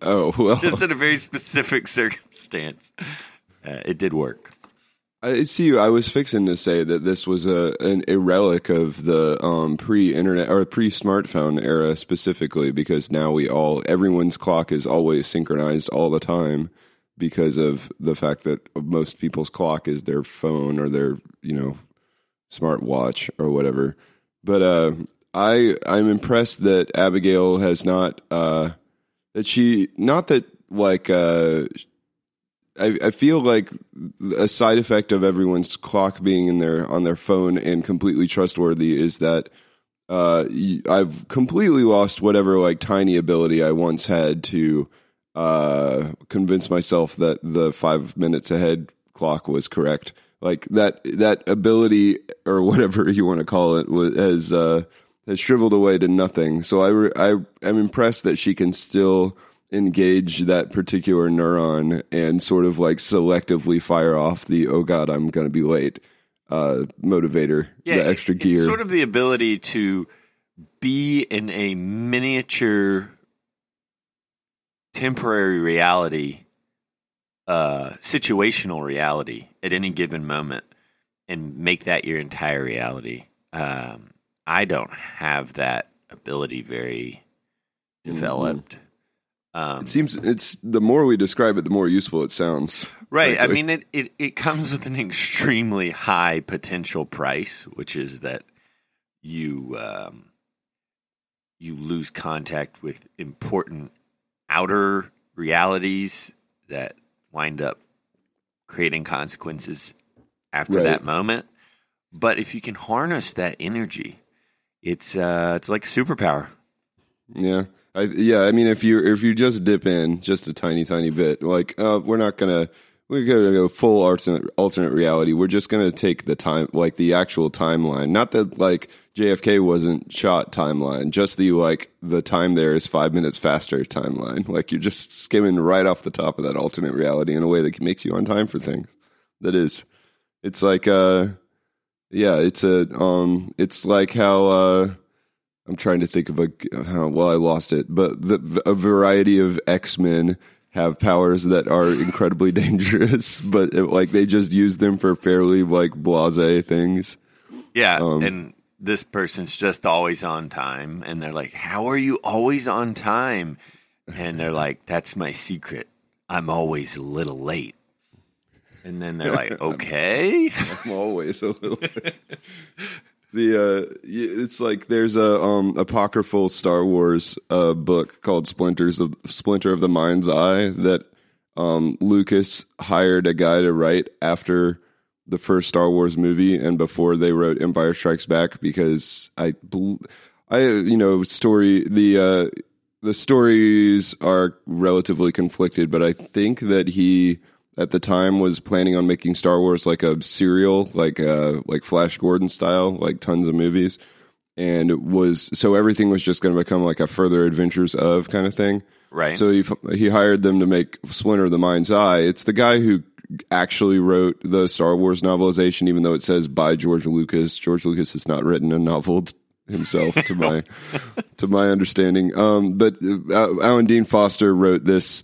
Oh 0.00 0.32
well, 0.38 0.56
just 0.56 0.80
in 0.80 0.92
a 0.92 0.94
very 0.94 1.18
specific 1.18 1.88
circumstance. 1.98 2.92
Uh, 3.66 3.82
it 3.84 3.98
did 3.98 4.12
work. 4.12 4.52
I 5.20 5.44
see. 5.44 5.76
I 5.76 5.88
was 5.88 6.08
fixing 6.08 6.46
to 6.46 6.56
say 6.56 6.84
that 6.84 7.04
this 7.04 7.26
was 7.26 7.44
a 7.44 7.74
an, 7.80 8.04
a 8.06 8.16
relic 8.18 8.68
of 8.68 9.04
the 9.04 9.42
um, 9.44 9.76
pre-internet 9.76 10.48
or 10.48 10.64
pre-smartphone 10.64 11.62
era 11.62 11.96
specifically, 11.96 12.70
because 12.70 13.10
now 13.10 13.32
we 13.32 13.48
all 13.48 13.82
everyone's 13.86 14.36
clock 14.36 14.70
is 14.70 14.86
always 14.86 15.26
synchronized 15.26 15.88
all 15.88 16.08
the 16.08 16.20
time 16.20 16.70
because 17.16 17.56
of 17.56 17.90
the 17.98 18.14
fact 18.14 18.44
that 18.44 18.60
most 18.76 19.18
people's 19.18 19.50
clock 19.50 19.88
is 19.88 20.04
their 20.04 20.22
phone 20.22 20.78
or 20.78 20.88
their 20.88 21.18
you 21.42 21.52
know 21.52 21.76
smartwatch 22.52 23.28
or 23.40 23.50
whatever. 23.50 23.96
But 24.44 24.62
uh, 24.62 24.92
I 25.34 25.76
I'm 25.84 26.08
impressed 26.08 26.62
that 26.62 26.96
Abigail 26.96 27.58
has 27.58 27.84
not 27.84 28.20
uh, 28.30 28.70
that 29.34 29.48
she 29.48 29.88
not 29.96 30.28
that 30.28 30.44
like 30.70 31.10
uh, 31.10 31.64
I, 32.78 32.98
I 33.02 33.10
feel 33.10 33.40
like 33.40 33.70
a 34.36 34.48
side 34.48 34.78
effect 34.78 35.12
of 35.12 35.24
everyone's 35.24 35.76
clock 35.76 36.22
being 36.22 36.48
in 36.48 36.58
their 36.58 36.86
on 36.86 37.04
their 37.04 37.16
phone 37.16 37.58
and 37.58 37.84
completely 37.84 38.26
trustworthy 38.26 39.00
is 39.00 39.18
that 39.18 39.48
uh, 40.08 40.46
I've 40.88 41.28
completely 41.28 41.82
lost 41.82 42.22
whatever 42.22 42.58
like 42.58 42.80
tiny 42.80 43.16
ability 43.16 43.62
I 43.62 43.72
once 43.72 44.06
had 44.06 44.42
to 44.44 44.88
uh, 45.34 46.12
convince 46.28 46.70
myself 46.70 47.16
that 47.16 47.40
the 47.42 47.72
five 47.72 48.16
minutes 48.16 48.50
ahead 48.50 48.90
clock 49.12 49.48
was 49.48 49.68
correct. 49.68 50.12
Like 50.40 50.64
that 50.70 51.00
that 51.04 51.46
ability 51.48 52.18
or 52.46 52.62
whatever 52.62 53.10
you 53.10 53.26
want 53.26 53.40
to 53.40 53.44
call 53.44 53.76
it 53.76 53.88
was, 53.88 54.16
has 54.16 54.52
uh, 54.52 54.84
has 55.26 55.38
shriveled 55.38 55.72
away 55.72 55.98
to 55.98 56.08
nothing. 56.08 56.62
So 56.62 56.80
I 56.80 57.30
I 57.30 57.36
am 57.62 57.78
impressed 57.78 58.22
that 58.24 58.38
she 58.38 58.54
can 58.54 58.72
still 58.72 59.36
engage 59.70 60.40
that 60.40 60.72
particular 60.72 61.28
neuron 61.28 62.02
and 62.10 62.42
sort 62.42 62.64
of 62.64 62.78
like 62.78 62.98
selectively 62.98 63.80
fire 63.82 64.16
off 64.16 64.44
the 64.46 64.66
oh 64.66 64.82
god 64.82 65.10
I'm 65.10 65.28
going 65.28 65.46
to 65.46 65.50
be 65.50 65.62
late 65.62 66.00
uh, 66.50 66.84
motivator, 67.02 67.68
Yeah, 67.84 67.96
the 67.96 68.06
extra 68.06 68.34
it's 68.34 68.44
gear. 68.44 68.64
sort 68.64 68.80
of 68.80 68.88
the 68.88 69.02
ability 69.02 69.58
to 69.58 70.06
be 70.80 71.20
in 71.20 71.50
a 71.50 71.74
miniature 71.74 73.10
temporary 74.94 75.58
reality, 75.58 76.40
uh, 77.46 77.90
situational 78.00 78.82
reality 78.82 79.48
at 79.62 79.72
any 79.72 79.90
given 79.90 80.26
moment, 80.26 80.64
and 81.28 81.58
make 81.58 81.84
that 81.84 82.04
your 82.04 82.18
entire 82.18 82.62
reality. 82.64 83.26
Um, 83.52 84.10
I 84.46 84.64
don't 84.64 84.92
have 84.92 85.54
that 85.54 85.90
ability 86.10 86.62
very 86.62 87.22
developed. 88.04 88.78
Um, 89.54 89.82
it 89.82 89.88
seems 89.88 90.14
it's 90.16 90.56
the 90.56 90.80
more 90.80 91.04
we 91.04 91.16
describe 91.16 91.56
it, 91.56 91.64
the 91.64 91.70
more 91.70 91.88
useful 91.88 92.22
it 92.22 92.32
sounds. 92.32 92.88
Right. 93.10 93.40
I 93.40 93.46
mean, 93.46 93.70
it, 93.70 93.84
it, 93.90 94.12
it 94.18 94.36
comes 94.36 94.70
with 94.70 94.84
an 94.84 94.94
extremely 94.94 95.88
high 95.92 96.40
potential 96.40 97.06
price, 97.06 97.62
which 97.62 97.96
is 97.96 98.20
that 98.20 98.42
you 99.22 99.78
um, 99.80 100.26
you 101.58 101.74
lose 101.74 102.10
contact 102.10 102.82
with 102.82 103.08
important 103.16 103.92
outer 104.50 105.10
realities 105.34 106.32
that 106.68 106.96
wind 107.32 107.62
up 107.62 107.80
creating 108.66 109.04
consequences 109.04 109.94
after 110.52 110.74
Right. 110.76 110.84
that 110.84 111.02
moment. 111.02 111.46
But 112.12 112.38
if 112.38 112.54
you 112.54 112.60
can 112.60 112.74
harness 112.74 113.32
that 113.32 113.56
energy, 113.58 114.18
it's 114.82 115.16
uh, 115.16 115.54
it's 115.56 115.70
like 115.70 115.84
a 115.84 115.88
superpower. 115.88 116.48
Yeah. 117.34 117.64
I, 117.98 118.02
yeah, 118.02 118.42
I 118.42 118.52
mean, 118.52 118.68
if 118.68 118.84
you 118.84 119.04
if 119.04 119.24
you 119.24 119.34
just 119.34 119.64
dip 119.64 119.84
in 119.84 120.20
just 120.20 120.46
a 120.46 120.52
tiny, 120.52 120.84
tiny 120.84 121.10
bit, 121.10 121.42
like 121.42 121.74
uh, 121.80 122.00
we're 122.04 122.16
not 122.16 122.36
gonna 122.36 122.68
we're 123.08 123.24
gonna 123.24 123.50
go 123.50 123.68
full 123.68 124.02
alternate 124.02 124.48
alternate 124.56 124.92
reality. 124.92 125.32
We're 125.32 125.48
just 125.48 125.68
gonna 125.68 125.90
take 125.90 126.24
the 126.24 126.36
time, 126.36 126.68
like 126.72 126.94
the 126.94 127.14
actual 127.14 127.50
timeline. 127.50 128.10
Not 128.10 128.30
that 128.32 128.56
like 128.56 128.88
JFK 129.16 129.64
wasn't 129.64 130.12
shot 130.12 130.52
timeline, 130.52 131.10
just 131.10 131.38
the 131.38 131.50
like 131.50 131.90
the 132.00 132.22
time 132.22 132.54
there 132.54 132.76
is 132.76 132.86
five 132.86 133.12
minutes 133.12 133.36
faster 133.36 133.78
timeline. 133.84 134.48
Like 134.58 134.70
you're 134.70 134.80
just 134.80 135.10
skimming 135.10 135.58
right 135.58 135.84
off 135.84 136.02
the 136.02 136.12
top 136.12 136.38
of 136.38 136.44
that 136.44 136.56
alternate 136.56 136.94
reality 136.94 137.34
in 137.34 137.42
a 137.42 137.48
way 137.48 137.62
that 137.62 137.80
makes 137.80 138.04
you 138.04 138.12
on 138.12 138.24
time 138.24 138.46
for 138.46 138.60
things. 138.60 138.86
That 139.40 139.56
is, 139.56 139.84
it's 140.44 140.62
like 140.62 140.86
uh, 140.86 141.28
yeah, 142.10 142.36
it's 142.36 142.62
a 142.62 142.88
um, 142.96 143.54
it's 143.58 143.84
like 143.84 144.12
how 144.14 144.46
uh. 144.46 144.94
I'm 145.68 145.76
trying 145.76 146.00
to 146.00 146.06
think 146.06 146.28
of 146.30 146.38
a 146.40 146.50
how 146.86 147.08
well 147.08 147.28
I 147.30 147.34
lost 147.34 147.72
it, 147.72 147.86
but 147.88 148.20
the, 148.22 148.62
a 148.64 148.74
variety 148.74 149.38
of 149.38 149.60
X 149.66 149.98
Men 149.98 150.38
have 150.70 150.98
powers 150.98 151.44
that 151.44 151.68
are 151.68 151.88
incredibly 151.92 152.52
dangerous, 152.52 153.40
but 153.40 153.74
it, 153.74 153.84
like 153.84 154.10
they 154.12 154.26
just 154.26 154.52
use 154.52 154.78
them 154.78 154.96
for 154.96 155.14
fairly 155.14 155.62
like 155.62 155.92
blase 155.94 156.64
things. 156.66 157.16
Yeah, 157.74 157.98
Um, 157.98 158.22
and 158.22 158.54
this 158.80 159.04
person's 159.04 159.56
just 159.56 159.84
always 159.84 160.24
on 160.24 160.48
time, 160.48 161.02
and 161.06 161.22
they're 161.22 161.32
like, 161.32 161.52
"How 161.52 161.86
are 161.90 161.96
you 161.96 162.16
always 162.24 162.66
on 162.66 162.94
time?" 162.94 163.58
And 164.06 164.38
they're 164.40 164.52
like, 164.64 164.86
"That's 164.86 165.16
my 165.16 165.32
secret. 165.32 165.88
I'm 166.28 166.48
always 166.48 166.96
a 166.96 167.02
little 167.02 167.38
late." 167.40 167.74
And 168.84 169.02
then 169.02 169.18
they're 169.18 169.32
like, 169.32 169.60
"Okay." 169.60 170.50
I'm 170.84 170.92
always 170.92 171.42
a 171.42 171.48
little. 171.48 171.78
The 173.32 173.56
uh, 173.56 173.94
it's 174.02 174.60
like 174.60 174.86
there's 174.86 175.16
a 175.16 175.40
um 175.40 175.76
apocryphal 175.76 176.48
Star 176.48 176.84
Wars 176.84 177.38
uh 177.50 177.74
book 177.74 178.22
called 178.22 178.48
Splinters 178.48 179.00
of 179.00 179.14
Splinter 179.26 179.72
of 179.72 179.80
the 179.80 179.88
Mind's 179.88 180.28
Eye 180.28 180.70
that 180.70 181.04
um 181.56 181.96
Lucas 182.00 182.64
hired 182.80 183.26
a 183.26 183.34
guy 183.34 183.60
to 183.60 183.72
write 183.72 184.08
after 184.22 184.80
the 185.26 185.38
first 185.38 185.68
Star 185.68 185.90
Wars 185.90 186.16
movie 186.16 186.56
and 186.56 186.78
before 186.78 187.16
they 187.16 187.32
wrote 187.32 187.60
Empire 187.60 187.92
Strikes 187.92 188.26
Back 188.26 188.60
because 188.60 189.30
I 189.36 189.54
I 190.48 190.60
you 190.60 190.96
know 190.96 191.22
story 191.22 191.86
the 191.88 192.18
uh 192.18 192.60
the 193.02 193.14
stories 193.14 194.14
are 194.22 194.56
relatively 194.66 195.32
conflicted 195.32 195.90
but 195.90 196.02
I 196.02 196.14
think 196.14 196.60
that 196.60 196.88
he 196.88 197.38
at 197.78 197.90
the 197.92 198.00
time 198.00 198.40
was 198.40 198.60
planning 198.60 198.94
on 198.96 199.06
making 199.06 199.34
Star 199.34 199.60
Wars 199.60 199.86
like 199.86 200.02
a 200.02 200.20
serial 200.22 200.90
like 200.92 201.18
uh 201.20 201.60
like 201.66 201.84
Flash 201.84 202.18
Gordon 202.18 202.48
style 202.50 202.94
like 202.96 203.20
tons 203.20 203.46
of 203.48 203.54
movies 203.54 203.98
and 204.56 204.90
it 204.90 205.00
was 205.00 205.48
so 205.58 205.74
everything 205.74 206.10
was 206.10 206.22
just 206.22 206.42
going 206.42 206.54
to 206.54 206.60
become 206.60 206.82
like 206.82 207.00
a 207.00 207.06
further 207.06 207.46
adventures 207.46 207.94
of 207.94 208.28
kind 208.28 208.46
of 208.46 208.54
thing 208.54 208.82
Right. 209.10 209.36
so 209.38 209.50
he 209.50 209.64
he 209.94 210.08
hired 210.10 210.42
them 210.42 210.60
to 210.60 210.66
make 210.66 210.98
Splinter 211.06 211.46
of 211.46 211.50
the 211.50 211.56
Mind's 211.58 211.90
Eye. 211.90 212.18
It's 212.18 212.42
the 212.44 212.52
guy 212.52 212.78
who 212.80 213.02
actually 213.50 213.98
wrote 213.98 214.38
the 214.42 214.68
Star 214.68 214.94
Wars 214.96 215.22
novelization, 215.22 215.88
even 215.88 216.02
though 216.02 216.12
it 216.14 216.22
says 216.22 216.46
by 216.48 216.76
George 216.76 217.06
Lucas. 217.06 217.56
George 217.58 217.86
Lucas 217.86 218.12
has 218.12 218.28
not 218.28 218.44
written 218.44 218.70
a 218.72 218.78
novel 218.78 219.24
himself, 219.66 220.14
to 220.14 220.34
my 220.34 220.62
to 221.38 221.46
my 221.46 221.70
understanding. 221.70 222.36
Um, 222.36 222.74
but 222.76 222.96
uh, 223.02 223.60
Alan 223.62 223.86
Dean 223.86 224.04
Foster 224.04 224.54
wrote 224.54 224.84
this 224.84 225.22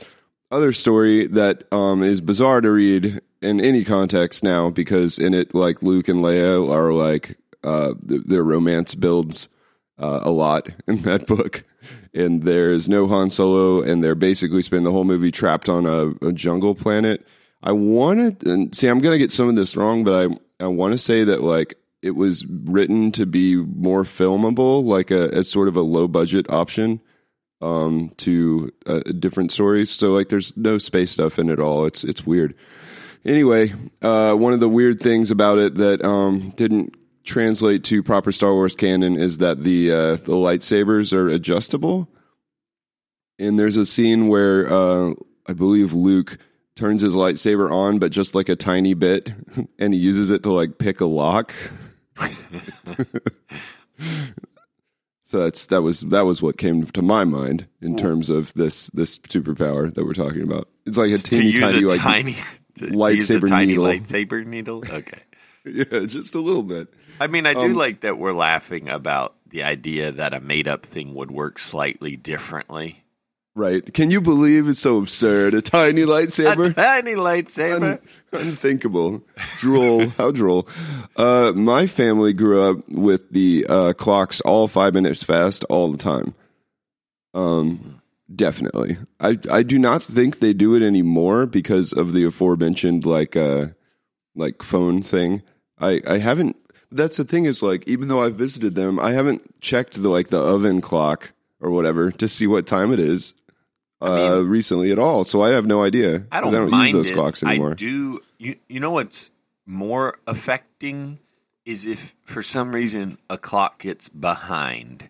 other 0.55 0.73
story 0.73 1.27
that 1.27 1.65
um, 1.73 2.03
is 2.03 2.21
bizarre 2.21 2.61
to 2.61 2.71
read 2.71 3.21
in 3.43 3.61
any 3.61 3.85
context 3.85 4.45
now 4.45 4.71
because 4.71 5.19
in 5.19 5.35
it, 5.35 5.55
like 5.55 5.83
Luke 5.83 6.09
and 6.09 6.19
Leia 6.19 6.71
are 6.71 6.93
like 6.93 7.37
uh, 7.65 7.95
th- 8.09 8.23
their 8.25 8.45
romance 8.45 8.95
builds 8.95 9.49
uh, 9.99 10.21
a 10.23 10.31
lot 10.31 10.69
in 10.87 11.03
that 11.03 11.27
book. 11.27 11.65
And 12.15 12.45
there's 12.45 12.89
no 12.89 13.09
Han 13.09 13.29
Solo, 13.29 13.83
and 13.83 14.03
they're 14.03 14.15
basically 14.15 14.63
spend 14.63 14.87
the 14.87 14.93
whole 14.93 15.05
movie 15.05 15.33
trapped 15.33 15.69
on 15.69 15.85
a, 15.85 16.27
a 16.27 16.33
jungle 16.33 16.75
planet. 16.75 17.27
I 17.63 17.73
want 17.73 18.41
to 18.41 18.69
see. 18.73 18.87
I'm 18.87 19.01
to 19.01 19.19
get 19.19 19.33
some 19.33 19.49
of 19.49 19.57
this 19.57 19.77
wrong, 19.77 20.05
but 20.05 20.15
I 20.15 20.65
I 20.65 20.69
want 20.69 20.93
to 20.93 20.99
say 20.99 21.25
that 21.25 21.43
like 21.43 21.75
it 22.03 22.13
was 22.13 22.47
written 22.47 23.11
to 23.13 23.27
be 23.27 23.57
more 23.57 24.05
filmable, 24.05 24.85
like 24.85 25.11
a 25.11 25.35
as 25.35 25.51
sort 25.51 25.67
of 25.67 25.77
a 25.77 25.83
low 25.83 26.07
budget 26.07 26.49
option 26.49 27.01
um, 27.61 28.11
to 28.19 28.73
uh, 28.87 29.01
different 29.19 29.53
stories. 29.53 29.91
So 29.91 30.13
like, 30.13 30.29
there's 30.29 30.57
no 30.57 30.79
space 30.79 31.11
stuff 31.11 31.39
in 31.39 31.49
it 31.49 31.61
all. 31.61 31.87
It's 31.87 32.05
it's 32.05 32.27
weird. 32.27 32.55
Anyway, 33.25 33.73
uh, 34.03 34.35
one 34.35 34.53
of 34.53 34.61
the 34.61 34.69
weird 34.69 35.01
things 35.01 35.31
about 35.31 35.59
it 35.59 35.77
that 35.77 36.05
um, 36.05 36.51
didn't 36.57 36.95
translate 37.25 37.83
to 37.85 38.03
proper 38.03 38.31
Star 38.33 38.53
Wars 38.53 38.77
canon 38.77 39.17
is 39.17 39.39
that 39.39 39.65
the 39.65 39.91
uh, 39.91 40.17
the 40.17 40.35
lightsabers 40.35 41.13
are 41.13 41.29
adjustable. 41.29 42.09
And 43.39 43.59
there's 43.59 43.77
a 43.77 43.87
scene 43.87 44.29
where 44.29 44.73
uh, 44.73 45.15
I 45.49 45.55
believe 45.55 45.93
Luke 45.93 46.39
turns 46.77 47.03
his 47.03 47.15
lightsaber 47.15 47.71
on, 47.71 47.99
but 47.99 48.13
just 48.13 48.35
like 48.35 48.49
a 48.49 48.57
tiny 48.57 48.95
bit, 48.95 49.33
and 49.79 49.95
he 49.95 50.01
uses 50.01 50.31
it 50.31 50.43
to 50.45 50.53
like 50.53 50.79
pick 50.79 51.01
a 51.01 51.07
lock. 51.07 51.53
so 55.35 55.43
that's 55.43 55.67
that 55.67 55.83
was 55.83 56.03
that 56.03 56.21
was 56.27 56.41
what 56.41 56.59
came 56.59 56.87
to 56.87 57.03
my 57.03 57.25
mind 57.25 57.67
in 57.81 57.97
terms 57.97 58.31
of 58.31 58.55
this 58.55 58.87
this 58.91 59.19
superpower 59.19 59.93
that 59.93 60.05
we're 60.05 60.13
talking 60.13 60.43
about. 60.43 60.69
It's 60.87 60.97
like 60.97 61.11
a 61.11 61.19
to 61.19 61.23
teeny 61.25 61.51
use 61.51 61.59
tiny 61.59 61.83
a 61.83 61.89
like 61.89 62.01
tiny 62.01 62.35
to 62.79 62.87
lightsaber 62.87 63.49
tiny 63.49 63.73
needle. 63.73 63.85
lightsaber 63.85 64.47
needle. 64.47 64.85
Okay. 64.89 65.19
yeah, 65.65 66.07
just 66.07 66.37
a 66.37 66.41
little 66.41 66.63
bit. 66.63 66.87
I 67.21 67.27
mean, 67.27 67.47
I 67.47 67.55
do 67.55 67.63
Um, 67.63 67.75
like 67.75 68.03
that 68.03 68.17
we're 68.17 68.33
laughing 68.33 68.89
about 68.89 69.35
the 69.49 69.65
idea 69.65 70.13
that 70.13 70.35
a 70.35 70.39
made 70.39 70.69
up 70.69 70.87
thing 70.87 71.17
would 71.17 71.33
work 71.33 71.59
slightly 71.59 72.15
differently. 72.15 73.03
Right? 73.57 73.95
Can 73.95 74.11
you 74.11 74.21
believe 74.21 74.69
it's 74.69 74.81
so 74.81 74.99
absurd? 74.99 75.55
A 75.55 75.63
tiny 75.63 76.03
lightsaber? 76.03 76.71
A 76.71 76.75
tiny 76.75 77.15
lightsaber. 77.15 78.01
Un- 78.33 78.41
unthinkable. 78.41 79.23
droll. 79.59 80.09
How 80.09 80.33
droll. 80.33 80.67
Uh, 81.17 81.53
my 81.55 81.87
family 81.87 82.33
grew 82.33 82.63
up 82.63 82.89
with 82.89 83.31
the 83.31 83.65
uh, 83.69 83.93
clocks 83.93 84.41
all 84.41 84.67
five 84.67 84.93
minutes 84.93 85.23
fast 85.23 85.63
all 85.65 85.93
the 85.93 85.99
time. 85.99 86.35
Um, 87.33 88.01
definitely. 88.35 88.99
I 89.21 89.39
I 89.51 89.63
do 89.63 89.79
not 89.79 90.03
think 90.03 90.39
they 90.41 90.53
do 90.53 90.75
it 90.75 90.83
anymore 90.85 91.47
because 91.47 91.93
of 91.93 92.13
the 92.13 92.25
aforementioned 92.25 93.05
like 93.07 93.37
uh 93.37 93.69
like 94.35 94.63
phone 94.63 95.01
thing. 95.03 95.43
I 95.79 96.01
I 96.07 96.19
haven't. 96.19 96.57
That's 96.91 97.17
the 97.17 97.25
thing 97.25 97.45
is 97.45 97.63
like 97.63 97.87
even 97.87 98.09
though 98.09 98.23
I've 98.23 98.37
visited 98.37 98.75
them, 98.75 98.99
I 98.99 99.13
haven't 99.13 99.61
checked 99.61 100.01
the 100.03 100.09
like 100.09 100.31
the 100.31 100.41
oven 100.41 100.81
clock 100.81 101.33
or 101.61 101.71
whatever 101.71 102.11
to 102.13 102.29
see 102.29 102.47
what 102.49 102.67
time 102.67 102.93
it 102.93 102.99
is. 102.99 103.35
Uh, 104.05 104.41
recently 104.41 104.93
at 104.93 104.99
all, 104.99 105.25
so 105.25 105.43
I 105.43 105.51
have 105.51 105.67
no 105.67 105.83
idea. 105.83 106.25
I 106.31 106.41
don't, 106.41 106.55
I 106.55 106.59
don't 106.59 106.73
use 106.83 106.93
those 106.93 107.11
it. 107.11 107.15
clocks 107.15 107.43
anymore. 107.43 107.73
I 107.73 107.75
do. 107.75 108.21
You 108.39 108.57
you 108.69 108.81
know 108.81 108.91
what's 108.93 109.31
more 109.67 110.19
affecting 110.27 111.19
is 111.65 111.87
if 111.87 112.15
for 112.25 112.43
some 112.43 112.75
reason 112.75 113.19
a 113.31 113.39
clock 113.39 113.81
gets 113.81 114.09
behind, 114.11 115.09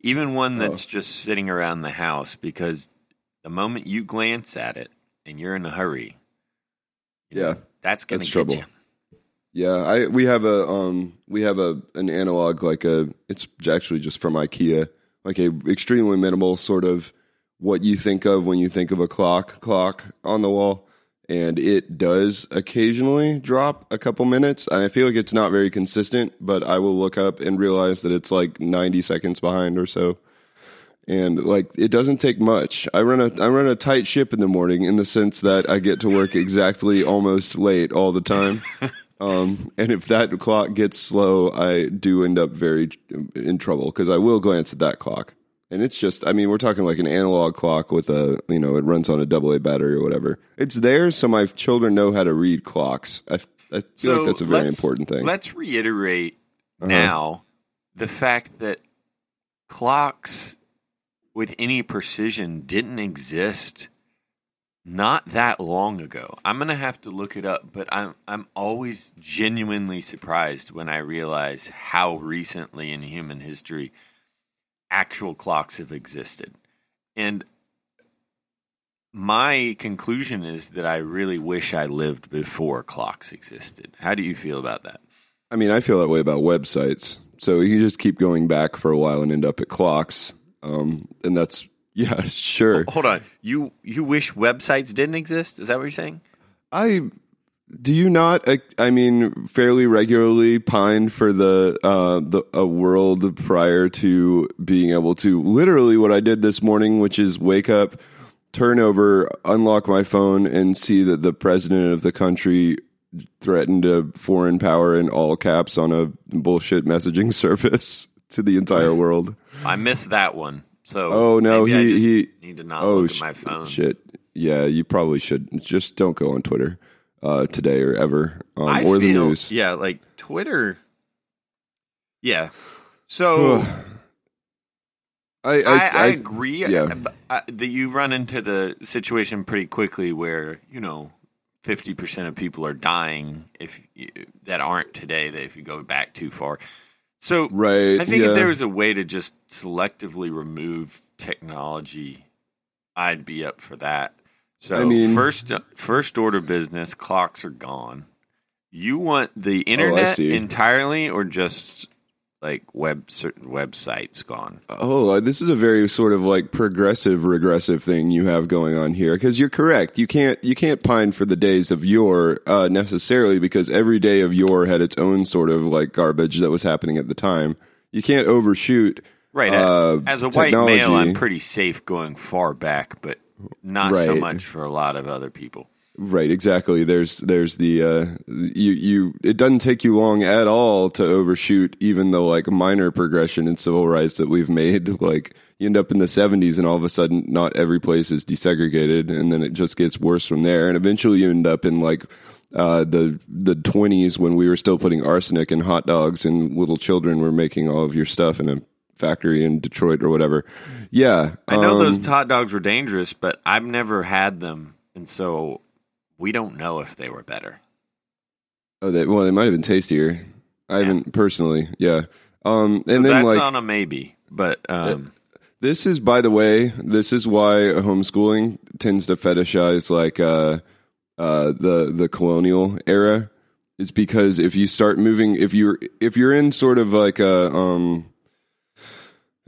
even 0.00 0.34
one 0.34 0.58
that's 0.58 0.84
just 0.84 1.10
sitting 1.16 1.48
around 1.48 1.80
the 1.82 1.90
house, 1.90 2.36
because 2.36 2.90
the 3.42 3.50
moment 3.50 3.86
you 3.86 4.04
glance 4.04 4.56
at 4.56 4.76
it 4.76 4.90
and 5.24 5.40
you're 5.40 5.56
in 5.56 5.64
a 5.64 5.70
hurry, 5.70 6.16
you 7.30 7.40
know, 7.40 7.48
Yeah, 7.48 7.54
that's 7.82 8.04
gonna 8.04 8.18
that's 8.18 8.28
trouble. 8.30 8.56
you. 8.56 8.64
Yeah, 9.54 9.76
I 9.76 10.06
we 10.08 10.26
have 10.26 10.44
a 10.44 10.66
um 10.68 11.14
we 11.26 11.42
have 11.42 11.58
a 11.58 11.80
an 11.94 12.10
analog 12.10 12.62
like 12.62 12.84
a 12.84 13.08
it's 13.28 13.48
actually 13.66 14.00
just 14.00 14.18
from 14.18 14.34
IKEA 14.34 14.88
like 15.24 15.38
a 15.38 15.50
extremely 15.66 16.18
minimal 16.18 16.56
sort 16.58 16.84
of 16.84 17.12
what 17.58 17.82
you 17.82 17.96
think 17.96 18.24
of 18.24 18.46
when 18.46 18.58
you 18.58 18.68
think 18.68 18.90
of 18.90 19.00
a 19.00 19.08
clock 19.08 19.60
clock 19.60 20.04
on 20.24 20.42
the 20.42 20.50
wall 20.50 20.88
and 21.28 21.58
it 21.58 21.98
does 21.98 22.46
occasionally 22.50 23.38
drop 23.38 23.90
a 23.92 23.98
couple 23.98 24.24
minutes 24.24 24.68
I 24.68 24.88
feel 24.88 25.06
like 25.06 25.16
it's 25.16 25.32
not 25.32 25.50
very 25.50 25.70
consistent 25.70 26.34
but 26.40 26.62
I 26.62 26.78
will 26.78 26.96
look 26.96 27.18
up 27.18 27.40
and 27.40 27.58
realize 27.58 28.02
that 28.02 28.12
it's 28.12 28.30
like 28.30 28.60
90 28.60 29.02
seconds 29.02 29.40
behind 29.40 29.78
or 29.78 29.86
so 29.86 30.18
and 31.08 31.44
like 31.44 31.70
it 31.78 31.92
doesn't 31.92 32.16
take 32.16 32.40
much. 32.40 32.88
I 32.92 33.02
run 33.02 33.20
a 33.20 33.30
I 33.40 33.46
run 33.46 33.68
a 33.68 33.76
tight 33.76 34.08
ship 34.08 34.32
in 34.32 34.40
the 34.40 34.48
morning 34.48 34.82
in 34.82 34.96
the 34.96 35.04
sense 35.04 35.40
that 35.40 35.70
I 35.70 35.78
get 35.78 36.00
to 36.00 36.08
work 36.08 36.34
exactly 36.34 37.04
almost 37.04 37.56
late 37.56 37.92
all 37.92 38.10
the 38.10 38.20
time. 38.20 38.60
Um, 39.20 39.72
and 39.78 39.90
if 39.92 40.06
that 40.08 40.38
clock 40.38 40.74
gets 40.74 40.98
slow, 40.98 41.50
I 41.50 41.86
do 41.86 42.24
end 42.24 42.38
up 42.38 42.50
very 42.50 42.90
in 43.34 43.58
trouble 43.58 43.86
because 43.86 44.08
I 44.08 44.18
will 44.18 44.40
glance 44.40 44.72
at 44.72 44.78
that 44.80 44.98
clock. 44.98 45.34
And 45.70 45.82
it's 45.82 45.98
just, 45.98 46.26
I 46.26 46.32
mean, 46.32 46.48
we're 46.48 46.58
talking 46.58 46.84
like 46.84 46.98
an 46.98 47.08
analog 47.08 47.54
clock 47.54 47.90
with 47.90 48.08
a, 48.08 48.38
you 48.48 48.60
know, 48.60 48.76
it 48.76 48.84
runs 48.84 49.08
on 49.08 49.20
a 49.20 49.26
double 49.26 49.52
A 49.52 49.58
battery 49.58 49.94
or 49.94 50.02
whatever. 50.02 50.38
It's 50.56 50.76
there 50.76 51.10
so 51.10 51.26
my 51.26 51.46
children 51.46 51.94
know 51.94 52.12
how 52.12 52.22
to 52.22 52.32
read 52.32 52.64
clocks. 52.64 53.22
I, 53.28 53.40
I 53.72 53.82
feel 53.96 54.18
like 54.18 54.26
that's 54.26 54.40
a 54.40 54.44
very 54.44 54.68
important 54.68 55.08
thing. 55.08 55.18
Uh-huh. 55.18 55.26
Let's 55.26 55.54
reiterate 55.54 56.38
now 56.80 57.44
the 57.96 58.06
fact 58.06 58.60
that 58.60 58.80
clocks 59.68 60.54
with 61.34 61.54
any 61.58 61.82
precision 61.82 62.60
didn't 62.60 62.98
exist 62.98 63.88
not 64.84 65.26
that 65.30 65.58
long 65.58 66.00
ago. 66.00 66.38
I'm 66.44 66.58
gonna 66.58 66.76
have 66.76 67.00
to 67.00 67.10
look 67.10 67.36
it 67.36 67.44
up, 67.44 67.72
but 67.72 67.88
I'm 67.90 68.14
I'm 68.28 68.46
always 68.54 69.12
genuinely 69.18 70.00
surprised 70.00 70.70
when 70.70 70.88
I 70.88 70.98
realize 70.98 71.66
how 71.66 72.16
recently 72.16 72.92
in 72.92 73.02
human 73.02 73.40
history 73.40 73.92
actual 74.96 75.34
clocks 75.34 75.76
have 75.76 75.92
existed. 75.92 76.54
And 77.16 77.44
my 79.12 79.76
conclusion 79.78 80.42
is 80.42 80.68
that 80.68 80.86
I 80.86 80.96
really 80.96 81.38
wish 81.38 81.74
I 81.74 81.84
lived 81.84 82.30
before 82.30 82.82
clocks 82.82 83.30
existed. 83.30 83.94
How 84.00 84.14
do 84.14 84.22
you 84.22 84.34
feel 84.34 84.58
about 84.58 84.84
that? 84.84 85.00
I 85.50 85.56
mean, 85.56 85.70
I 85.70 85.80
feel 85.80 86.00
that 86.00 86.08
way 86.08 86.20
about 86.20 86.40
websites. 86.40 87.18
So 87.36 87.60
you 87.60 87.78
just 87.78 87.98
keep 87.98 88.18
going 88.18 88.48
back 88.48 88.74
for 88.74 88.90
a 88.90 88.96
while 88.96 89.22
and 89.22 89.30
end 89.30 89.44
up 89.44 89.60
at 89.60 89.68
clocks. 89.68 90.32
Um, 90.62 91.08
and 91.22 91.36
that's, 91.36 91.68
yeah, 91.92 92.22
sure. 92.22 92.86
Hold 92.88 93.04
on. 93.04 93.22
You 93.42 93.72
you 93.82 94.02
wish 94.02 94.32
websites 94.32 94.94
didn't 94.94 95.14
exist? 95.14 95.58
Is 95.58 95.68
that 95.68 95.76
what 95.76 95.84
you're 95.84 95.90
saying? 95.90 96.22
I 96.72 97.10
do 97.80 97.92
you 97.92 98.08
not? 98.08 98.48
I, 98.48 98.60
I 98.78 98.90
mean, 98.90 99.46
fairly 99.48 99.86
regularly 99.86 100.58
pine 100.58 101.08
for 101.08 101.32
the 101.32 101.76
uh, 101.82 102.20
the 102.20 102.42
a 102.54 102.64
world 102.64 103.36
prior 103.36 103.88
to 103.88 104.48
being 104.64 104.92
able 104.92 105.14
to 105.16 105.42
literally 105.42 105.96
what 105.96 106.12
I 106.12 106.20
did 106.20 106.42
this 106.42 106.62
morning, 106.62 107.00
which 107.00 107.18
is 107.18 107.38
wake 107.38 107.68
up, 107.68 108.00
turn 108.52 108.78
over, 108.78 109.28
unlock 109.44 109.88
my 109.88 110.04
phone, 110.04 110.46
and 110.46 110.76
see 110.76 111.02
that 111.04 111.22
the 111.22 111.32
president 111.32 111.92
of 111.92 112.02
the 112.02 112.12
country 112.12 112.76
threatened 113.40 113.84
a 113.84 114.04
foreign 114.14 114.58
power 114.58 114.94
in 114.98 115.08
all 115.08 115.36
caps 115.36 115.76
on 115.76 115.90
a 115.90 116.12
bullshit 116.28 116.84
messaging 116.84 117.32
service 117.32 118.06
to 118.28 118.42
the 118.42 118.56
entire 118.56 118.94
world. 118.94 119.34
I 119.64 119.74
missed 119.74 120.10
that 120.10 120.36
one. 120.36 120.62
So 120.84 121.12
Oh 121.12 121.38
no, 121.40 121.64
he 121.64 121.98
he 121.98 122.28
need 122.40 122.58
to 122.58 122.64
not 122.64 122.84
oh 122.84 122.98
look 122.98 123.10
at 123.10 123.20
my 123.20 123.32
phone. 123.32 123.66
shit. 123.66 123.98
Yeah, 124.34 124.66
you 124.66 124.84
probably 124.84 125.18
should 125.18 125.48
just 125.60 125.96
don't 125.96 126.14
go 126.14 126.34
on 126.34 126.42
Twitter 126.42 126.78
uh, 127.22 127.46
today 127.46 127.82
or 127.82 127.94
ever 127.94 128.40
um, 128.56 128.84
or 128.86 128.98
the 128.98 129.12
news. 129.12 129.50
Yeah, 129.50 129.72
like 129.72 130.00
Twitter. 130.16 130.78
Yeah. 132.22 132.50
So 133.06 133.56
I, 135.44 135.62
I, 135.62 135.62
I, 135.62 135.90
I, 135.94 136.06
agree 136.06 136.66
yeah. 136.66 136.94
uh, 137.30 137.40
that 137.46 137.66
you 137.66 137.90
run 137.90 138.12
into 138.12 138.42
the 138.42 138.76
situation 138.82 139.44
pretty 139.44 139.66
quickly 139.66 140.12
where 140.12 140.60
you 140.70 140.80
know 140.80 141.12
fifty 141.62 141.94
percent 141.94 142.28
of 142.28 142.34
people 142.34 142.66
are 142.66 142.74
dying 142.74 143.44
if 143.60 143.78
you, 143.94 144.10
that 144.44 144.60
aren't 144.60 144.92
today. 144.92 145.30
That 145.30 145.42
if 145.42 145.56
you 145.56 145.62
go 145.62 145.82
back 145.82 146.14
too 146.14 146.30
far, 146.30 146.58
so 147.20 147.48
right. 147.50 148.00
I 148.00 148.04
think 148.04 148.22
yeah. 148.22 148.30
if 148.30 148.34
there 148.34 148.48
was 148.48 148.60
a 148.60 148.68
way 148.68 148.92
to 148.92 149.04
just 149.04 149.34
selectively 149.48 150.34
remove 150.34 150.98
technology, 151.18 152.24
I'd 152.94 153.24
be 153.24 153.44
up 153.44 153.60
for 153.60 153.76
that. 153.76 154.15
So 154.60 154.76
I 154.80 154.84
mean- 154.84 155.14
first 155.14 155.52
first 155.74 156.18
order 156.18 156.40
business, 156.40 156.94
clocks 156.94 157.44
are 157.44 157.50
gone. 157.50 158.06
You 158.70 158.98
want 158.98 159.30
the 159.36 159.60
Oh, 159.66 159.70
internet 159.70 160.08
see. 160.16 160.34
entirely, 160.34 161.08
or 161.08 161.24
just 161.24 161.88
like 162.42 162.62
web 162.74 163.10
certain 163.10 163.44
websites 163.46 164.24
gone? 164.26 164.60
Oh, 164.68 165.18
this 165.20 165.40
is 165.40 165.48
a 165.48 165.54
very 165.54 165.88
sort 165.88 166.12
of 166.12 166.20
like 166.22 166.50
progressive 166.52 167.24
regressive 167.24 167.82
thing 167.82 168.10
you 168.10 168.26
have 168.26 168.48
going 168.48 168.76
on 168.76 168.94
here 168.94 169.14
because 169.14 169.38
you're 169.38 169.48
correct. 169.48 169.98
You 169.98 170.06
can't 170.06 170.42
you 170.44 170.54
can't 170.54 170.82
pine 170.82 171.12
for 171.12 171.24
the 171.24 171.36
days 171.36 171.70
of 171.70 171.84
yore 171.84 172.40
uh, 172.46 172.68
necessarily 172.68 173.38
because 173.38 173.70
every 173.70 173.98
day 173.98 174.20
of 174.20 174.34
yore 174.34 174.66
had 174.66 174.80
its 174.80 174.96
own 174.98 175.24
sort 175.24 175.48
of 175.48 175.62
like 175.62 175.92
garbage 175.92 176.40
that 176.40 176.50
was 176.50 176.62
happening 176.62 176.98
at 176.98 177.08
the 177.08 177.14
time. 177.14 177.56
You 177.92 178.02
can't 178.02 178.26
overshoot. 178.28 179.02
Right. 179.32 179.52
Uh, 179.54 180.00
As 180.06 180.22
a 180.22 180.28
white 180.30 180.52
male, 180.52 180.94
I'm 180.94 181.12
pretty 181.14 181.38
safe 181.40 181.84
going 181.84 182.16
far 182.16 182.52
back, 182.54 183.00
but 183.02 183.18
not 183.62 183.94
so 183.94 184.16
much 184.16 184.44
for 184.44 184.64
a 184.64 184.70
lot 184.70 184.96
of 184.96 185.08
other 185.08 185.30
people. 185.30 185.68
Right, 185.98 186.30
exactly. 186.30 186.84
There's 186.84 187.16
there's 187.18 187.56
the 187.56 187.82
uh 187.82 188.06
you 188.26 188.72
you 188.72 189.14
it 189.24 189.38
doesn't 189.38 189.60
take 189.60 189.82
you 189.82 189.98
long 189.98 190.22
at 190.22 190.46
all 190.46 190.90
to 190.90 191.04
overshoot 191.04 191.74
even 191.80 192.10
the 192.10 192.20
like 192.20 192.48
minor 192.48 192.90
progression 192.90 193.48
in 193.48 193.56
civil 193.56 193.88
rights 193.88 194.14
that 194.18 194.28
we've 194.28 194.50
made. 194.50 194.88
Like 195.06 195.34
you 195.58 195.66
end 195.66 195.76
up 195.76 195.90
in 195.90 195.98
the 195.98 196.06
70s 196.06 196.58
and 196.58 196.66
all 196.66 196.76
of 196.76 196.84
a 196.84 196.88
sudden 196.88 197.24
not 197.28 197.56
every 197.56 197.80
place 197.80 198.10
is 198.10 198.24
desegregated 198.24 199.10
and 199.10 199.32
then 199.32 199.42
it 199.42 199.52
just 199.52 199.76
gets 199.76 200.00
worse 200.00 200.26
from 200.26 200.42
there 200.42 200.68
and 200.68 200.76
eventually 200.76 201.20
you 201.20 201.30
end 201.30 201.46
up 201.46 201.64
in 201.64 201.80
like 201.80 202.04
uh, 202.54 202.84
the 202.84 203.18
the 203.28 203.54
20s 203.54 204.18
when 204.18 204.36
we 204.36 204.48
were 204.48 204.56
still 204.56 204.78
putting 204.78 205.06
arsenic 205.06 205.52
in 205.52 205.60
hot 205.60 205.86
dogs 205.86 206.24
and 206.24 206.56
little 206.56 206.76
children 206.76 207.20
were 207.20 207.32
making 207.32 207.68
all 207.68 207.84
of 207.84 207.94
your 207.94 208.06
stuff 208.06 208.40
in 208.40 208.48
a 208.48 208.60
factory 208.96 209.44
in 209.44 209.60
Detroit 209.60 210.02
or 210.02 210.08
whatever. 210.08 210.44
Yeah, 210.90 211.36
I 211.48 211.56
know 211.56 211.72
um, 211.72 211.78
those 211.78 212.04
hot 212.04 212.28
dogs 212.28 212.52
were 212.52 212.60
dangerous, 212.60 213.12
but 213.12 213.40
I've 213.44 213.64
never 213.64 214.02
had 214.02 214.40
them, 214.40 214.76
and 214.94 215.08
so 215.08 215.60
we 216.18 216.32
don't 216.32 216.56
know 216.56 216.80
if 216.80 216.96
they 216.96 217.08
were 217.08 217.22
better. 217.22 217.60
Oh, 218.82 218.90
they, 218.90 219.06
well, 219.06 219.24
they 219.24 219.30
might 219.30 219.44
have 219.44 219.54
been 219.54 219.62
tastier. 219.62 220.26
I 220.68 220.78
haven't 220.78 221.12
personally, 221.12 221.68
yeah. 221.78 222.02
Um, 222.44 222.76
and 222.76 222.84
So 222.86 222.92
then 222.92 223.02
that's 223.02 223.24
like 223.24 223.40
on 223.40 223.56
a 223.56 223.62
maybe, 223.62 224.16
but 224.30 224.60
um, 224.68 225.12
this 225.60 225.86
is, 225.86 225.98
by 226.00 226.20
the 226.20 226.30
way, 226.30 226.68
this 226.78 227.12
is 227.12 227.26
why 227.26 227.54
homeschooling 227.54 228.58
tends 228.78 229.06
to 229.06 229.16
fetishize 229.16 229.90
like 229.90 230.20
uh, 230.20 230.58
uh, 231.18 231.52
the 231.58 231.92
the 231.94 232.08
colonial 232.08 232.78
era 232.86 233.30
is 233.78 233.90
because 233.90 234.38
if 234.38 234.54
you 234.54 234.66
start 234.66 234.98
moving, 234.98 235.34
if 235.36 235.54
you're 235.54 235.78
if 236.00 236.16
you're 236.16 236.32
in 236.32 236.52
sort 236.52 236.78
of 236.78 236.92
like 236.92 237.18
a 237.18 237.50
um, 237.52 238.06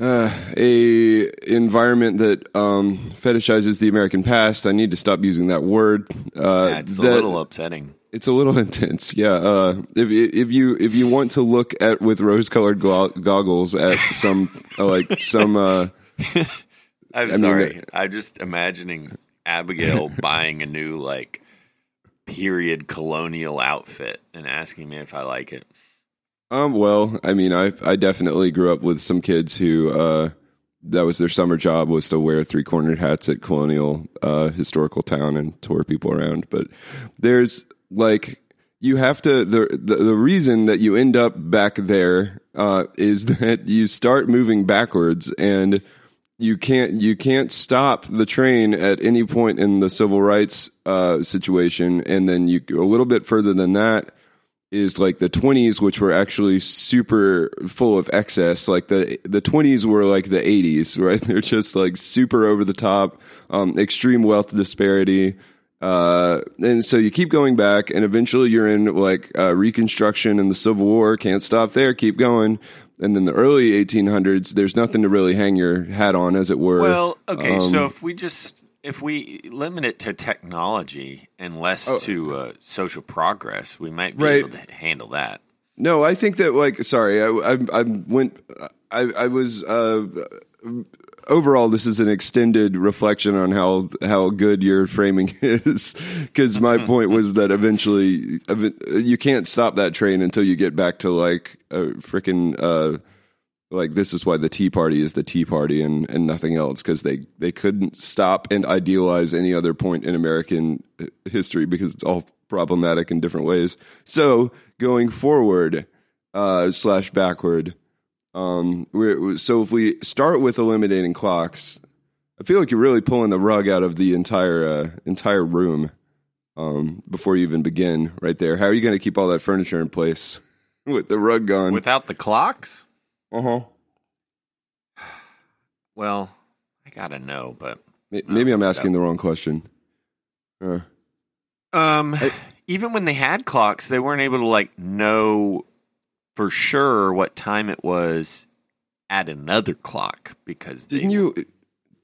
uh, 0.01 0.31
a 0.57 1.31
environment 1.53 2.19
that 2.19 2.55
um, 2.55 2.99
fetishizes 3.15 3.79
the 3.81 3.89
American 3.89 4.23
past, 4.23 4.67
I 4.67 4.73
need 4.73 4.91
to 4.93 4.97
stop 4.97 5.21
using 5.25 5.49
that 5.49 5.63
word. 5.63 6.07
Uh, 6.37 6.69
Yeah, 6.71 6.79
it's 6.79 6.99
a 6.99 7.03
little 7.03 7.39
upsetting. 7.41 7.95
it's 8.13 8.27
a 8.27 8.33
little 8.33 8.57
intense, 8.67 9.15
yeah. 9.15 9.33
Uh, 9.33 9.83
if 9.97 10.09
if 10.11 10.53
you 10.53 10.77
if 10.79 10.95
you 10.95 11.09
want 11.09 11.33
to 11.33 11.43
look 11.43 11.75
at 11.81 12.01
with 12.01 12.21
rose 12.21 12.49
colored 12.49 12.81
goggles 12.81 13.75
at 13.75 13.99
some 14.13 14.49
uh, 14.79 14.87
like 14.87 15.19
some 15.21 15.57
uh, 15.57 15.89
I'm 16.35 16.47
I 17.15 17.25
mean, 17.27 17.41
sorry. 17.41 17.83
I'm 17.93 18.11
just 18.13 18.39
imagining 18.39 19.17
Abigail 19.47 20.09
buying 20.21 20.63
a 20.63 20.67
new 20.67 20.99
like 20.99 21.43
period 22.27 22.87
colonial 22.87 23.59
outfit 23.59 24.21
and 24.35 24.47
asking 24.47 24.89
me 24.89 24.99
if 24.99 25.15
I 25.15 25.23
like 25.23 25.53
it. 25.53 25.67
Um, 26.51 26.73
well, 26.75 27.19
I 27.23 27.35
mean, 27.35 27.53
I 27.53 27.73
I 27.83 27.97
definitely 27.97 28.51
grew 28.51 28.73
up 28.73 28.81
with 28.81 29.01
some 29.01 29.21
kids 29.21 29.57
who 29.57 29.91
uh, 29.91 30.31
that 30.85 31.05
was 31.05 31.19
their 31.19 31.29
summer 31.29 31.57
job 31.57 31.89
was 31.89 32.09
to 32.09 32.19
wear 32.19 32.45
three 32.45 32.65
cornered 32.65 32.99
hats 32.99 33.29
at 33.29 33.43
Colonial 33.43 34.07
uh, 34.23 34.49
Historical 34.51 35.03
Town 35.03 35.37
and 35.37 35.61
tour 35.61 35.85
people 35.85 36.13
around. 36.13 36.49
But 36.51 36.69
there's 37.19 37.65
like 37.91 38.41
you 38.81 38.97
have 38.97 39.21
to 39.23 39.45
the 39.45 39.69
the, 39.71 39.97
the 39.97 40.15
reason 40.15 40.67
that 40.67 40.81
you 40.81 40.97
end 40.97 41.17
up 41.17 41.35
back 41.37 41.75
there 41.77 42.41
uh, 42.55 42.85
is 42.97 43.27
that 43.41 43.69
you 43.69 43.87
start 43.87 44.29
moving 44.29 44.65
backwards 44.65 45.33
and 45.35 45.83
you 46.39 46.57
can't 46.57 46.95
you 46.95 47.17
can't 47.17 47.53
stop 47.53 48.07
the 48.07 48.25
train 48.25 48.73
at 48.73 49.03
any 49.03 49.25
point 49.25 49.59
in 49.59 49.81
the 49.81 49.91
civil 49.91 50.23
rights 50.23 50.71
uh, 50.87 51.23
situation, 51.23 52.03
and 52.03 52.29
then 52.29 52.49
you 52.49 52.63
a 52.71 52.87
little 52.87 53.07
bit 53.07 53.27
further 53.27 53.53
than 53.53 53.75
that 53.75 54.15
is 54.71 54.99
like 54.99 55.19
the 55.19 55.31
20s 55.31 55.81
which 55.81 56.01
were 56.01 56.13
actually 56.13 56.61
super 56.61 57.51
full 57.69 57.99
of 57.99 58.09
excess. 58.13 58.69
Like 58.69 58.89
the 58.89 59.19
the 59.25 59.41
20s 59.41 59.85
were 59.85 60.05
like 60.05 60.29
the 60.29 60.41
80s 60.41 60.99
right? 61.03 61.21
They're 61.21 61.41
just 61.41 61.75
like 61.75 61.97
super 61.97 62.47
over 62.47 62.65
the 62.65 62.75
top 62.75 63.21
um, 63.51 63.79
extreme 63.79 64.23
wealth 64.23 64.55
disparity. 64.55 65.37
Uh, 65.81 66.41
and 66.59 66.85
so 66.85 66.97
you 66.97 67.11
keep 67.11 67.29
going 67.29 67.55
back 67.55 67.89
and 67.91 68.05
eventually 68.05 68.51
you're 68.51 68.67
in 68.67 68.87
like 68.97 69.31
uh, 69.39 69.55
reconstruction 69.55 70.41
and 70.41 70.51
the 70.51 70.55
civil 70.55 70.85
war. 70.87 71.17
Can't 71.17 71.43
stop 71.43 71.73
there. 71.73 71.95
Keep 71.95 72.19
going. 72.19 72.59
And 73.01 73.15
then 73.15 73.27
the 73.27 73.33
early 73.33 73.85
1800s 73.85 74.55
there's 74.55 74.75
nothing 74.75 75.03
to 75.03 75.09
really 75.09 75.35
hang 75.35 75.57
your 75.57 75.85
hat 75.85 76.15
on 76.15 76.35
as 76.37 76.51
it 76.51 76.59
were. 76.59 76.81
Well, 76.81 77.19
okay, 77.29 77.55
Um, 77.55 77.71
so 77.71 77.85
if 77.87 78.03
we 78.03 78.13
just 78.13 78.65
if 78.83 79.03
we 79.03 79.41
limit 79.51 79.85
it 79.85 79.99
to 80.01 80.13
technology 80.13 81.29
and 81.39 81.61
less 81.61 81.91
to 82.03 82.37
uh, 82.37 82.53
social 82.61 83.03
progress, 83.03 83.79
we 83.81 83.91
might 83.91 84.17
be 84.17 84.23
Oh. 84.23 84.27
Right. 84.27 84.37
able 84.39 84.51
to 84.51 84.73
handle 84.73 85.09
that. 85.09 85.41
No, 85.77 86.03
I 86.05 86.15
think 86.15 86.37
that 86.39 86.55
like 86.55 86.83
sorry, 86.85 87.23
I 87.23 87.29
I, 87.29 87.59
I 87.73 87.83
went 87.83 88.39
I 88.91 89.01
I 89.17 89.27
was 89.29 89.63
uh 89.65 90.07
overall 91.29 91.69
this 91.69 91.87
is 91.87 92.01
an 92.01 92.09
extended 92.09 92.77
reflection 92.77 93.35
on 93.35 93.53
how 93.53 93.89
how 94.03 94.31
good 94.31 94.63
your 94.63 94.87
framing 94.87 95.37
is 95.43 95.95
cuz 96.35 96.59
my 96.61 96.79
point 96.79 97.11
was 97.11 97.35
that 97.35 97.51
eventually 97.51 98.41
you 98.89 99.17
can't 99.19 99.47
stop 99.47 99.77
that 99.77 99.95
train 99.95 100.23
until 100.23 100.43
you 100.43 100.57
get 100.57 100.75
back 100.75 100.99
to 101.01 101.11
like 101.11 101.59
a 101.71 101.87
freaking 102.01 102.57
uh 102.59 102.99
like 103.71 103.95
this 103.95 104.15
is 104.15 104.25
why 104.25 104.37
the 104.37 104.49
Tea 104.49 104.71
Party 104.71 105.03
is 105.03 105.13
the 105.13 105.23
Tea 105.23 105.45
Party 105.45 105.83
and 105.83 106.09
and 106.11 106.27
nothing 106.27 106.57
else 106.57 106.83
because 106.83 107.03
they 107.03 107.27
they 107.39 107.53
couldn't 107.53 107.97
stop 107.97 108.51
and 108.51 108.65
idealize 108.65 109.35
any 109.35 109.53
other 109.53 109.75
point 109.75 110.05
in 110.05 110.15
American 110.15 110.83
uh, 111.01 111.07
history 111.27 111.67
because 111.67 111.95
it's 111.95 112.05
all 112.05 112.25
problematic 112.49 113.11
in 113.11 113.21
different 113.21 113.47
ways. 113.47 113.77
So 114.05 114.53
going 114.79 115.11
forward 115.11 115.87
uh, 116.33 116.71
slash 116.71 117.11
backward, 117.11 117.75
um, 118.35 118.87
so 119.37 119.63
if 119.63 119.71
we 119.71 119.99
start 120.03 120.41
with 120.41 120.59
eliminating 120.59 121.13
clocks, 121.13 121.79
I 122.41 122.45
feel 122.45 122.59
like 122.61 122.71
you're 122.71 122.81
really 122.81 123.01
pulling 123.01 123.31
the 123.31 123.41
rug 123.41 123.69
out 123.69 123.83
of 123.83 123.97
the 123.97 124.15
entire 124.15 124.67
uh, 124.67 124.91
entire 125.05 125.45
room 125.45 125.91
um, 126.57 127.03
before 127.11 127.37
you 127.37 127.43
even 127.43 127.63
begin. 127.63 128.13
Right 128.23 128.39
there, 128.39 128.57
how 128.57 128.67
are 128.67 128.73
you 128.73 128.81
going 128.81 128.95
to 128.95 128.99
keep 128.99 129.19
all 129.19 129.29
that 129.29 129.41
furniture 129.41 129.81
in 129.81 129.91
place 129.91 130.41
with 130.87 131.09
the 131.09 131.19
rug 131.19 131.47
gone? 131.47 131.75
Without 131.75 132.07
the 132.07 132.15
clocks? 132.15 132.87
Uh 133.33 133.43
huh. 133.43 133.61
Well, 135.95 136.31
I 136.87 136.91
gotta 136.91 137.19
know, 137.19 137.57
but 137.59 137.81
Maybe 138.11 138.53
I'm 138.53 138.63
asking 138.63 138.93
the 138.93 139.01
wrong 139.01 139.19
question. 139.19 139.63
Uh, 140.61 140.81
um, 141.73 142.17
even 142.67 142.93
when 142.93 143.05
they 143.05 143.15
had 143.15 143.45
clocks, 143.45 143.89
they 143.89 143.99
weren't 143.99 144.23
able 144.23 144.39
to 144.39 144.47
like 144.47 144.77
know 144.79 145.67
for 146.35 146.51
sure 146.51 147.13
what 147.13 147.37
time 147.37 147.69
it 147.69 147.85
was 147.85 148.47
at 149.11 149.29
another 149.29 149.75
clock 149.75 150.37
because 150.45 150.87
didn't 150.87 151.11
you? 151.11 151.35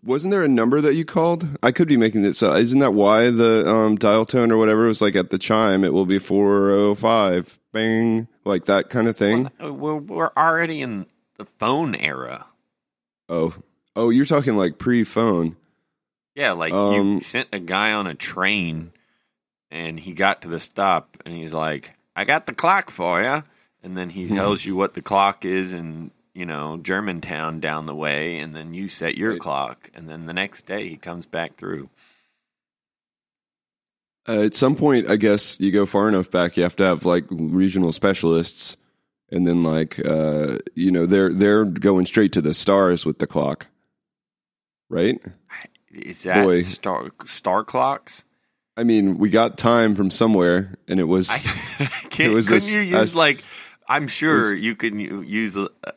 Wasn't 0.03 0.31
there 0.31 0.45
a 0.45 0.49
number 0.49 0.83
that 0.83 0.95
you 0.95 1.07
called? 1.07 1.49
I 1.63 1.73
could 1.73 1.89
be 1.89 1.97
making 1.97 2.21
this. 2.21 2.43
Uh, 2.43 2.53
isn't 2.53 2.81
that 2.81 2.93
why 2.93 3.31
the 3.31 3.67
um, 3.67 3.97
dial 3.97 4.27
tone 4.27 4.53
or 4.53 4.59
whatever 4.59 4.87
was 4.87 5.01
like 5.01 5.17
at 5.17 5.31
the 5.31 5.39
chime? 5.39 5.83
It 5.83 5.95
will 5.95 6.05
be 6.05 6.19
four 6.19 6.71
oh 6.71 6.95
five, 6.95 7.59
bang, 7.73 8.29
like 8.45 8.67
that 8.67 8.91
kind 8.91 9.09
of 9.09 9.17
thing. 9.17 9.51
We're, 9.59 9.97
we're 9.97 10.31
already 10.37 10.83
in 10.83 11.07
the 11.37 11.45
phone 11.45 11.95
era. 11.95 12.47
Oh, 13.29 13.55
oh, 13.97 14.11
you're 14.11 14.27
talking 14.27 14.57
like 14.57 14.79
pre-phone. 14.79 15.57
Yeah, 16.35 16.53
like 16.53 16.73
Um, 16.73 17.17
you 17.17 17.21
sent 17.23 17.49
a 17.53 17.59
guy 17.61 17.93
on 17.93 18.07
a 18.07 18.15
train, 18.15 18.93
and 19.71 20.01
he 20.01 20.13
got 20.13 20.43
to 20.43 20.49
the 20.49 20.61
stop, 20.61 21.17
and 21.25 21.35
he's 21.35 21.55
like, 21.55 21.93
"I 22.17 22.25
got 22.25 22.47
the 22.47 22.55
clock 22.55 22.91
for 22.91 23.23
you," 23.23 23.43
and 23.83 23.97
then 23.97 24.11
he 24.11 24.29
tells 24.35 24.65
you 24.65 24.75
what 24.77 24.95
the 24.95 25.03
clock 25.03 25.45
is 25.45 25.73
in 25.73 26.11
you 26.35 26.45
know 26.47 26.77
Germantown 26.79 27.61
down 27.61 27.87
the 27.87 27.95
way, 27.95 28.39
and 28.39 28.55
then 28.55 28.75
you 28.75 28.89
set 28.89 29.17
your 29.17 29.33
Right. 29.33 29.41
clock, 29.41 29.91
and 29.95 30.09
then 30.09 30.27
the 30.27 30.33
next 30.33 30.67
day 30.67 30.89
he 30.89 30.97
comes 30.97 31.27
back 31.27 31.57
through. 31.57 31.89
Uh, 34.27 34.41
at 34.41 34.55
some 34.55 34.75
point, 34.75 35.09
I 35.11 35.17
guess 35.17 35.61
you 35.61 35.71
go 35.71 35.85
far 35.85 36.09
enough 36.09 36.31
back, 36.31 36.57
you 36.57 36.63
have 36.63 36.77
to 36.77 36.85
have 36.85 37.05
like 37.05 37.27
regional 37.31 37.93
specialists, 37.93 38.77
and 39.35 39.47
then 39.47 39.65
like 39.65 40.01
uh, 40.07 40.59
you 40.75 40.91
know 40.93 41.07
they're 41.07 41.33
they're 41.33 41.65
going 41.65 42.07
straight 42.07 42.33
to 42.33 42.41
the 42.41 42.55
stars 42.55 43.05
with 43.05 43.19
the 43.19 43.27
clock, 43.27 43.67
right? 44.89 45.21
Is 45.93 46.23
that 46.23 46.45
Boy. 46.45 46.63
star 46.63 47.11
star 47.27 47.65
clocks? 47.65 48.23
I 48.77 48.85
mean, 48.85 49.19
we 49.19 49.31
got 49.31 49.59
time 49.59 49.95
from 49.95 50.11
somewhere, 50.11 50.75
and 50.89 50.99
it 51.01 51.05
was 51.05 51.31
I, 51.31 51.39
can't, 52.11 52.31
It 52.31 52.35
was 52.35 52.49
couldn't 52.49 52.69
a- 52.69 52.73
you 52.85 52.97
a- 52.97 53.01
use 53.01 53.15
like? 53.17 53.43
I'm 53.89 54.07
sure 54.09 54.53
was- 54.55 54.63
you 54.63 54.77
can 54.77 54.99
use. 54.99 55.57
a- 55.57 55.69
Uh, 55.85 55.91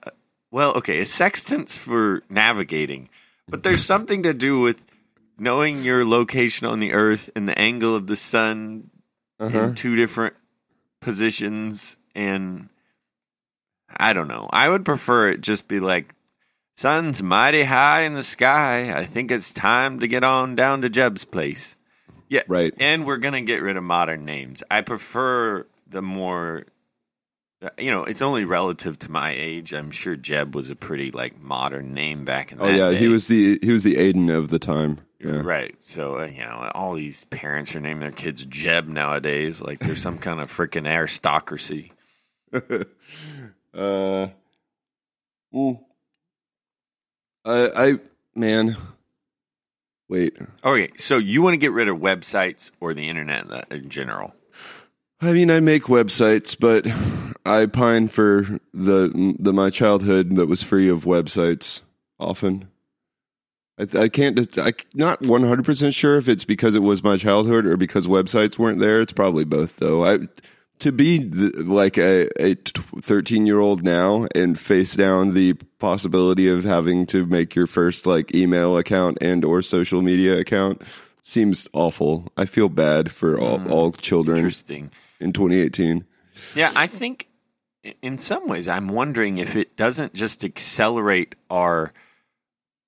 well, 0.51 0.71
okay, 0.77 0.99
a 1.01 1.05
sextant's 1.05 1.77
for 1.77 2.23
navigating, 2.29 3.09
but 3.47 3.63
there's 3.63 3.83
something 3.93 4.23
to 4.23 4.33
do 4.33 4.59
with 4.61 4.83
knowing 5.37 5.83
your 5.83 6.05
location 6.05 6.65
on 6.67 6.79
the 6.79 6.93
Earth 6.93 7.29
and 7.35 7.47
the 7.47 7.57
angle 7.59 7.95
of 7.95 8.07
the 8.07 8.15
sun 8.15 8.89
uh-huh. 9.39 9.59
in 9.59 9.75
two 9.75 9.95
different 9.95 10.35
positions, 11.01 11.97
and 12.15 12.69
I 13.95 14.13
don't 14.13 14.27
know. 14.27 14.49
I 14.51 14.69
would 14.69 14.85
prefer 14.85 15.29
it 15.29 15.41
just 15.41 15.67
be 15.67 15.79
like. 15.79 16.13
Sun's 16.75 17.23
mighty 17.23 17.63
high 17.63 18.01
in 18.01 18.13
the 18.13 18.23
sky. 18.23 18.95
I 18.95 19.05
think 19.05 19.31
it's 19.31 19.51
time 19.51 19.99
to 20.01 20.07
get 20.07 20.23
on 20.23 20.55
down 20.55 20.83
to 20.83 20.89
Jeb's 20.91 21.25
place. 21.25 21.75
Yeah, 22.29 22.43
right. 22.47 22.73
and 22.79 23.05
we're 23.05 23.17
gonna 23.17 23.41
get 23.41 23.61
rid 23.61 23.77
of 23.77 23.83
modern 23.83 24.25
names. 24.25 24.61
I 24.69 24.81
prefer 24.81 25.65
the 25.89 26.01
more, 26.01 26.65
you 27.77 27.91
know, 27.91 28.03
it's 28.03 28.21
only 28.21 28.45
relative 28.45 28.99
to 28.99 29.11
my 29.11 29.31
age. 29.31 29.73
I'm 29.73 29.91
sure 29.91 30.15
Jeb 30.15 30.55
was 30.55 30.69
a 30.69 30.75
pretty 30.75 31.11
like 31.11 31.39
modern 31.39 31.93
name 31.93 32.25
back 32.25 32.51
in 32.51 32.57
the. 32.57 32.65
Oh 32.65 32.69
yeah, 32.69 32.91
day. 32.91 32.97
he 32.97 33.07
was 33.07 33.27
the 33.27 33.59
he 33.61 33.71
was 33.71 33.83
the 33.83 33.95
Aiden 33.95 34.35
of 34.35 34.49
the 34.49 34.59
time. 34.59 34.99
Yeah. 35.19 35.41
right. 35.41 35.75
So 35.79 36.19
uh, 36.19 36.25
you 36.25 36.41
know, 36.41 36.69
all 36.75 36.93
these 36.93 37.25
parents 37.25 37.75
are 37.75 37.79
naming 37.79 38.01
their 38.01 38.11
kids 38.11 38.45
Jeb 38.45 38.87
nowadays, 38.87 39.61
like 39.61 39.79
there's 39.79 40.01
some 40.01 40.19
kind 40.19 40.39
of 40.39 40.51
freaking 40.51 40.87
aristocracy. 40.87 41.93
uh, 43.77 44.27
mm. 45.53 45.79
I, 47.45 47.87
I 47.89 47.93
man, 48.35 48.75
wait. 50.09 50.37
Okay, 50.63 50.91
so 50.97 51.17
you 51.17 51.41
want 51.41 51.53
to 51.53 51.57
get 51.57 51.71
rid 51.71 51.87
of 51.87 51.97
websites 51.97 52.71
or 52.79 52.93
the 52.93 53.07
internet 53.09 53.71
in 53.71 53.89
general? 53.89 54.33
I 55.21 55.31
mean, 55.33 55.49
I 55.49 55.59
make 55.61 55.83
websites, 55.83 56.55
but 56.59 56.85
I 57.45 57.65
pine 57.65 58.07
for 58.07 58.59
the 58.73 59.35
the 59.39 59.53
my 59.53 59.69
childhood 59.69 60.35
that 60.35 60.47
was 60.47 60.61
free 60.61 60.89
of 60.89 61.05
websites. 61.05 61.81
Often, 62.19 62.67
I, 63.79 63.87
I 63.97 64.09
can't. 64.09 64.35
just- 64.37 64.59
I 64.59 64.73
not 64.93 65.21
one 65.21 65.43
hundred 65.43 65.65
percent 65.65 65.95
sure 65.95 66.17
if 66.17 66.27
it's 66.27 66.43
because 66.43 66.75
it 66.75 66.83
was 66.83 67.03
my 67.03 67.17
childhood 67.17 67.65
or 67.65 67.77
because 67.77 68.05
websites 68.07 68.57
weren't 68.59 68.79
there. 68.79 69.01
It's 69.01 69.13
probably 69.13 69.45
both, 69.45 69.77
though. 69.77 70.05
I 70.05 70.19
to 70.79 70.91
be 70.91 71.19
the, 71.19 71.63
like 71.63 71.97
a 71.97 72.29
a 72.41 72.55
thirteen 73.01 73.45
year 73.45 73.59
old 73.59 73.83
now 73.83 74.27
and 74.35 74.59
face 74.59 74.95
down 74.95 75.33
the 75.33 75.53
possibility 75.79 76.47
of 76.49 76.63
having 76.63 77.05
to 77.07 77.25
make 77.25 77.55
your 77.55 77.67
first 77.67 78.05
like 78.05 78.33
email 78.33 78.77
account 78.77 79.17
and 79.21 79.43
or 79.43 79.61
social 79.61 80.01
media 80.01 80.37
account 80.37 80.81
seems 81.23 81.67
awful. 81.73 82.31
I 82.37 82.45
feel 82.45 82.69
bad 82.69 83.11
for 83.11 83.39
all, 83.39 83.69
all 83.69 83.91
children 83.91 84.37
Interesting. 84.37 84.91
in 85.19 85.33
2018. 85.33 86.05
Yeah, 86.55 86.71
I 86.75 86.87
think 86.87 87.27
in 88.01 88.17
some 88.17 88.47
ways 88.47 88.67
I'm 88.67 88.87
wondering 88.87 89.37
if 89.37 89.55
it 89.55 89.75
doesn't 89.75 90.13
just 90.13 90.43
accelerate 90.43 91.35
our 91.49 91.93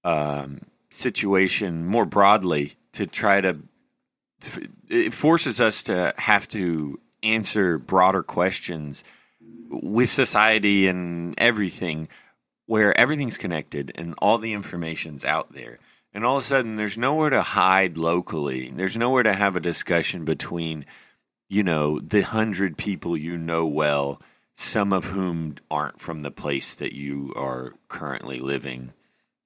um, 0.04 0.62
situation 0.90 1.86
more 1.86 2.06
broadly 2.06 2.76
to 2.94 3.06
try 3.06 3.42
to. 3.42 3.60
It 4.88 5.14
forces 5.14 5.60
us 5.60 5.84
to 5.84 6.14
have 6.18 6.48
to 6.50 7.00
answer 7.24 7.78
broader 7.78 8.24
questions 8.24 9.04
with 9.70 10.10
society 10.10 10.88
and 10.88 11.36
everything, 11.38 12.08
where 12.66 12.98
everything's 12.98 13.38
connected 13.38 13.92
and 13.96 14.16
all 14.20 14.38
the 14.38 14.54
information's 14.54 15.26
out 15.26 15.54
there. 15.54 15.80
And 16.14 16.26
all 16.26 16.38
of 16.38 16.44
a 16.44 16.46
sudden, 16.46 16.76
there's 16.76 16.98
nowhere 16.98 17.30
to 17.30 17.42
hide 17.42 17.98
locally. 17.98 18.72
There's 18.76 18.98
nowhere 18.98 19.24
to 19.24 19.34
have 19.34 19.56
a 19.56 19.60
discussion 19.60 20.26
between 20.26 20.86
you 21.50 21.64
know, 21.64 22.00
the 22.00 22.22
hundred 22.22 22.78
people 22.78 23.18
you 23.18 23.36
know 23.38 23.66
well, 23.66 24.22
some 24.56 24.94
of 24.94 25.06
whom 25.06 25.56
aren't 25.70 26.00
from 26.00 26.20
the 26.20 26.32
place 26.32 26.76
that 26.76 26.94
you 26.94 27.34
are 27.36 27.74
currently 27.88 28.40
living 28.40 28.94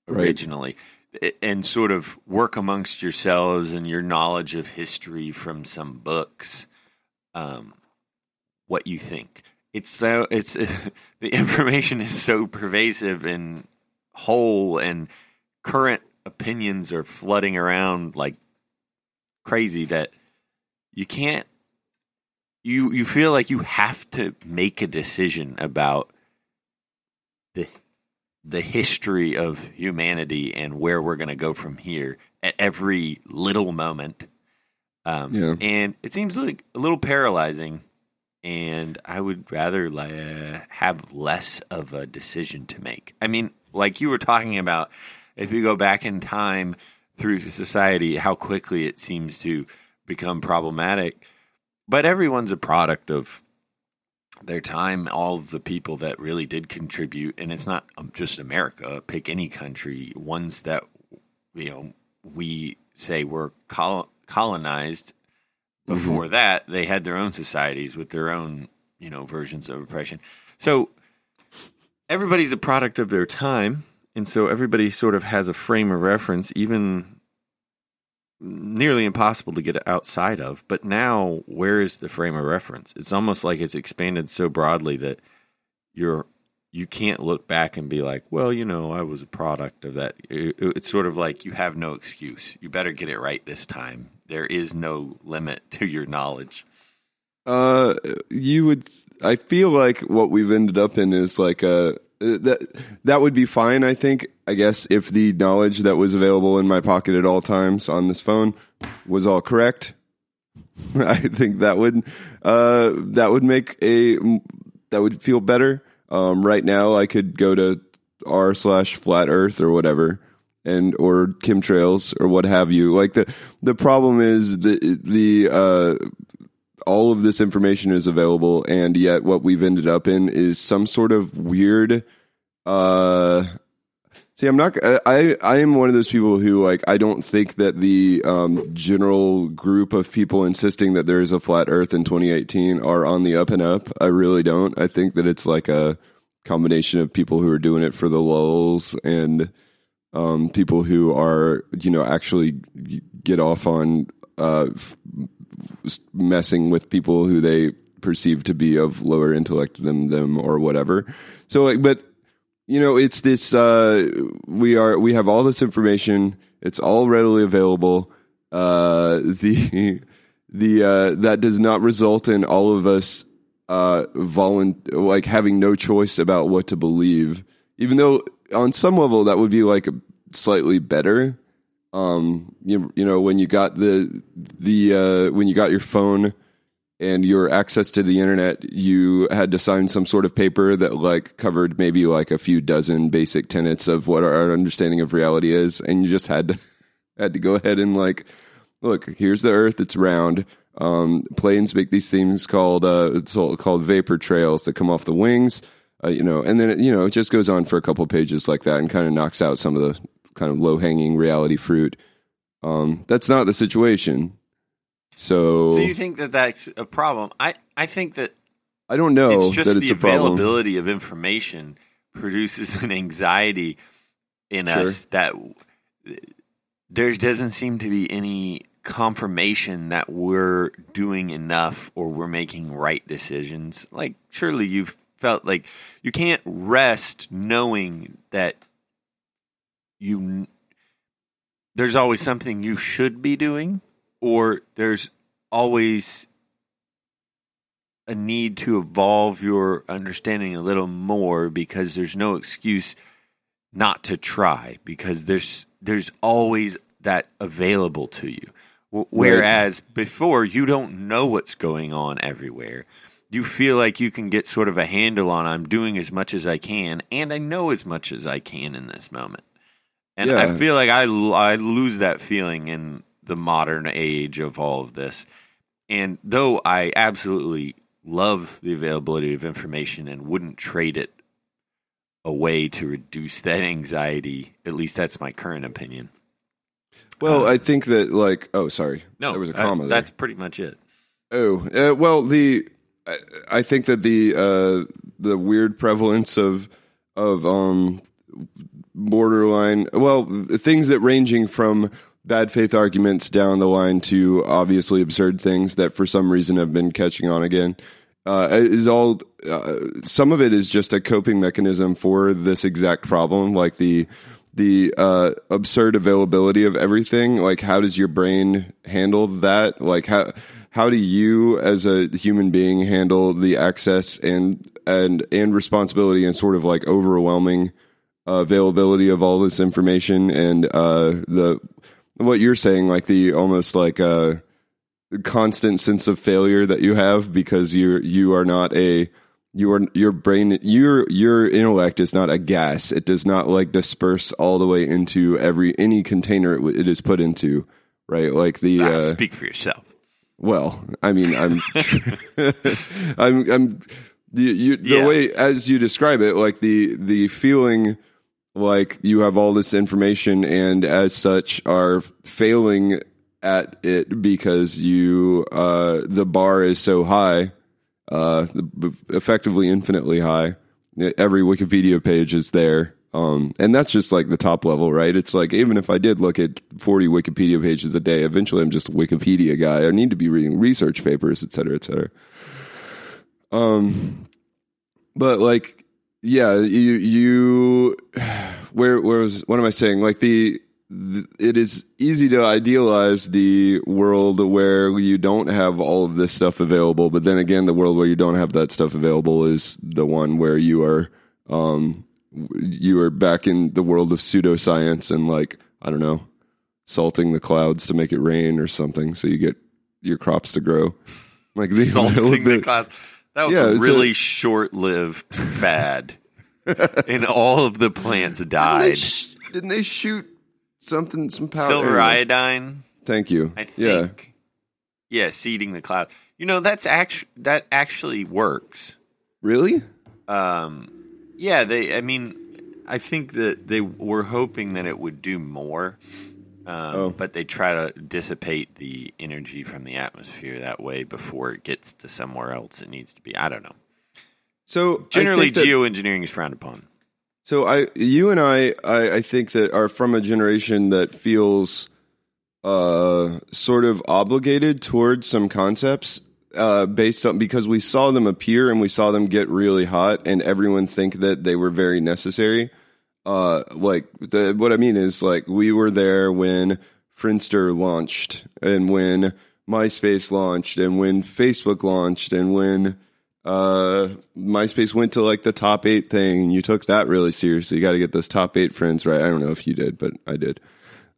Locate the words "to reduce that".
282.69-283.62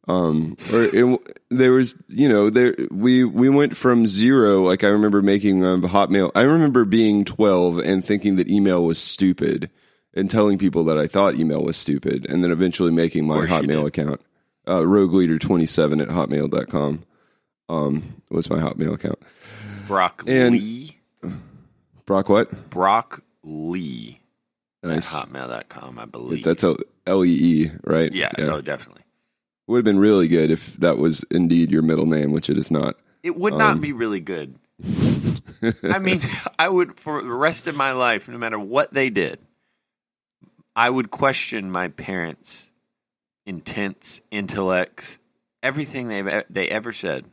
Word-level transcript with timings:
Um, 0.07 0.55
or 0.71 0.83
it, 0.83 1.39
there 1.49 1.71
was, 1.71 2.01
you 2.07 2.29
know, 2.29 2.49
there 2.49 2.75
we 2.91 3.23
we 3.23 3.49
went 3.49 3.75
from 3.75 4.07
zero. 4.07 4.61
Like 4.61 4.83
I 4.83 4.89
remember 4.89 5.21
making 5.21 5.65
um, 5.65 5.81
Hotmail. 5.81 6.31
I 6.35 6.41
remember 6.41 6.85
being 6.85 7.25
twelve 7.25 7.79
and 7.79 8.05
thinking 8.05 8.35
that 8.35 8.47
email 8.47 8.83
was 8.83 8.99
stupid 8.99 9.71
and 10.15 10.29
telling 10.29 10.57
people 10.57 10.83
that 10.85 10.97
I 10.97 11.07
thought 11.07 11.35
email 11.35 11.61
was 11.63 11.77
stupid, 11.77 12.25
and 12.29 12.43
then 12.43 12.51
eventually 12.51 12.91
making 12.91 13.25
my 13.27 13.45
Hotmail 13.45 13.85
account, 13.85 14.21
uh, 14.67 14.85
Rogue 14.85 15.13
Leader 15.13 15.37
twenty 15.39 15.65
seven 15.65 15.99
at 16.01 16.07
hotmail.com. 16.09 17.03
Um, 17.67 18.21
was 18.29 18.49
my 18.49 18.57
Hotmail 18.57 18.93
account. 18.93 19.19
Brock 19.87 20.23
And- 20.27 20.55
Lee. 20.55 20.97
Brock, 22.05 22.29
what? 22.29 22.69
Brock 22.69 23.23
Lee 23.43 24.19
Nice. 24.83 25.15
at 25.15 25.27
hotmail.com, 25.27 25.97
I 25.97 26.05
believe. 26.05 26.43
That's 26.43 26.63
L 26.63 27.25
E 27.25 27.29
E, 27.29 27.71
right? 27.83 28.11
yeah, 28.13 28.31
oh, 28.37 28.61
definitely. 28.61 29.01
Would 29.67 29.77
have 29.79 29.85
been 29.85 29.97
really 29.99 30.27
good 30.27 30.51
if 30.51 30.75
that 30.77 30.99
was 30.99 31.23
indeed 31.31 31.71
your 31.71 31.81
middle 31.81 32.05
name, 32.05 32.31
which 32.31 32.51
it 32.51 32.57
is 32.59 32.69
not. 32.69 32.97
It 33.23 33.35
would 33.35 33.53
Um, 33.53 33.57
not 33.59 33.81
be 33.81 33.91
really 33.93 34.19
good. 34.19 34.53
I 35.83 35.97
mean, 35.97 36.21
I 36.59 36.69
would, 36.69 36.95
for 36.99 37.21
the 37.23 37.31
rest 37.31 37.65
of 37.65 37.75
my 37.75 37.91
life, 37.93 38.27
no 38.29 38.37
matter 38.37 38.59
what 38.59 38.93
they 38.93 39.09
did, 39.09 39.39
I 40.75 40.89
would 40.89 41.11
question 41.11 41.71
my 41.71 41.87
parents' 41.87 42.69
intents, 43.45 44.21
intellects, 44.31 45.17
everything 45.63 46.07
they've 46.07 46.43
they 46.49 46.67
ever 46.67 46.91
said. 46.91 47.25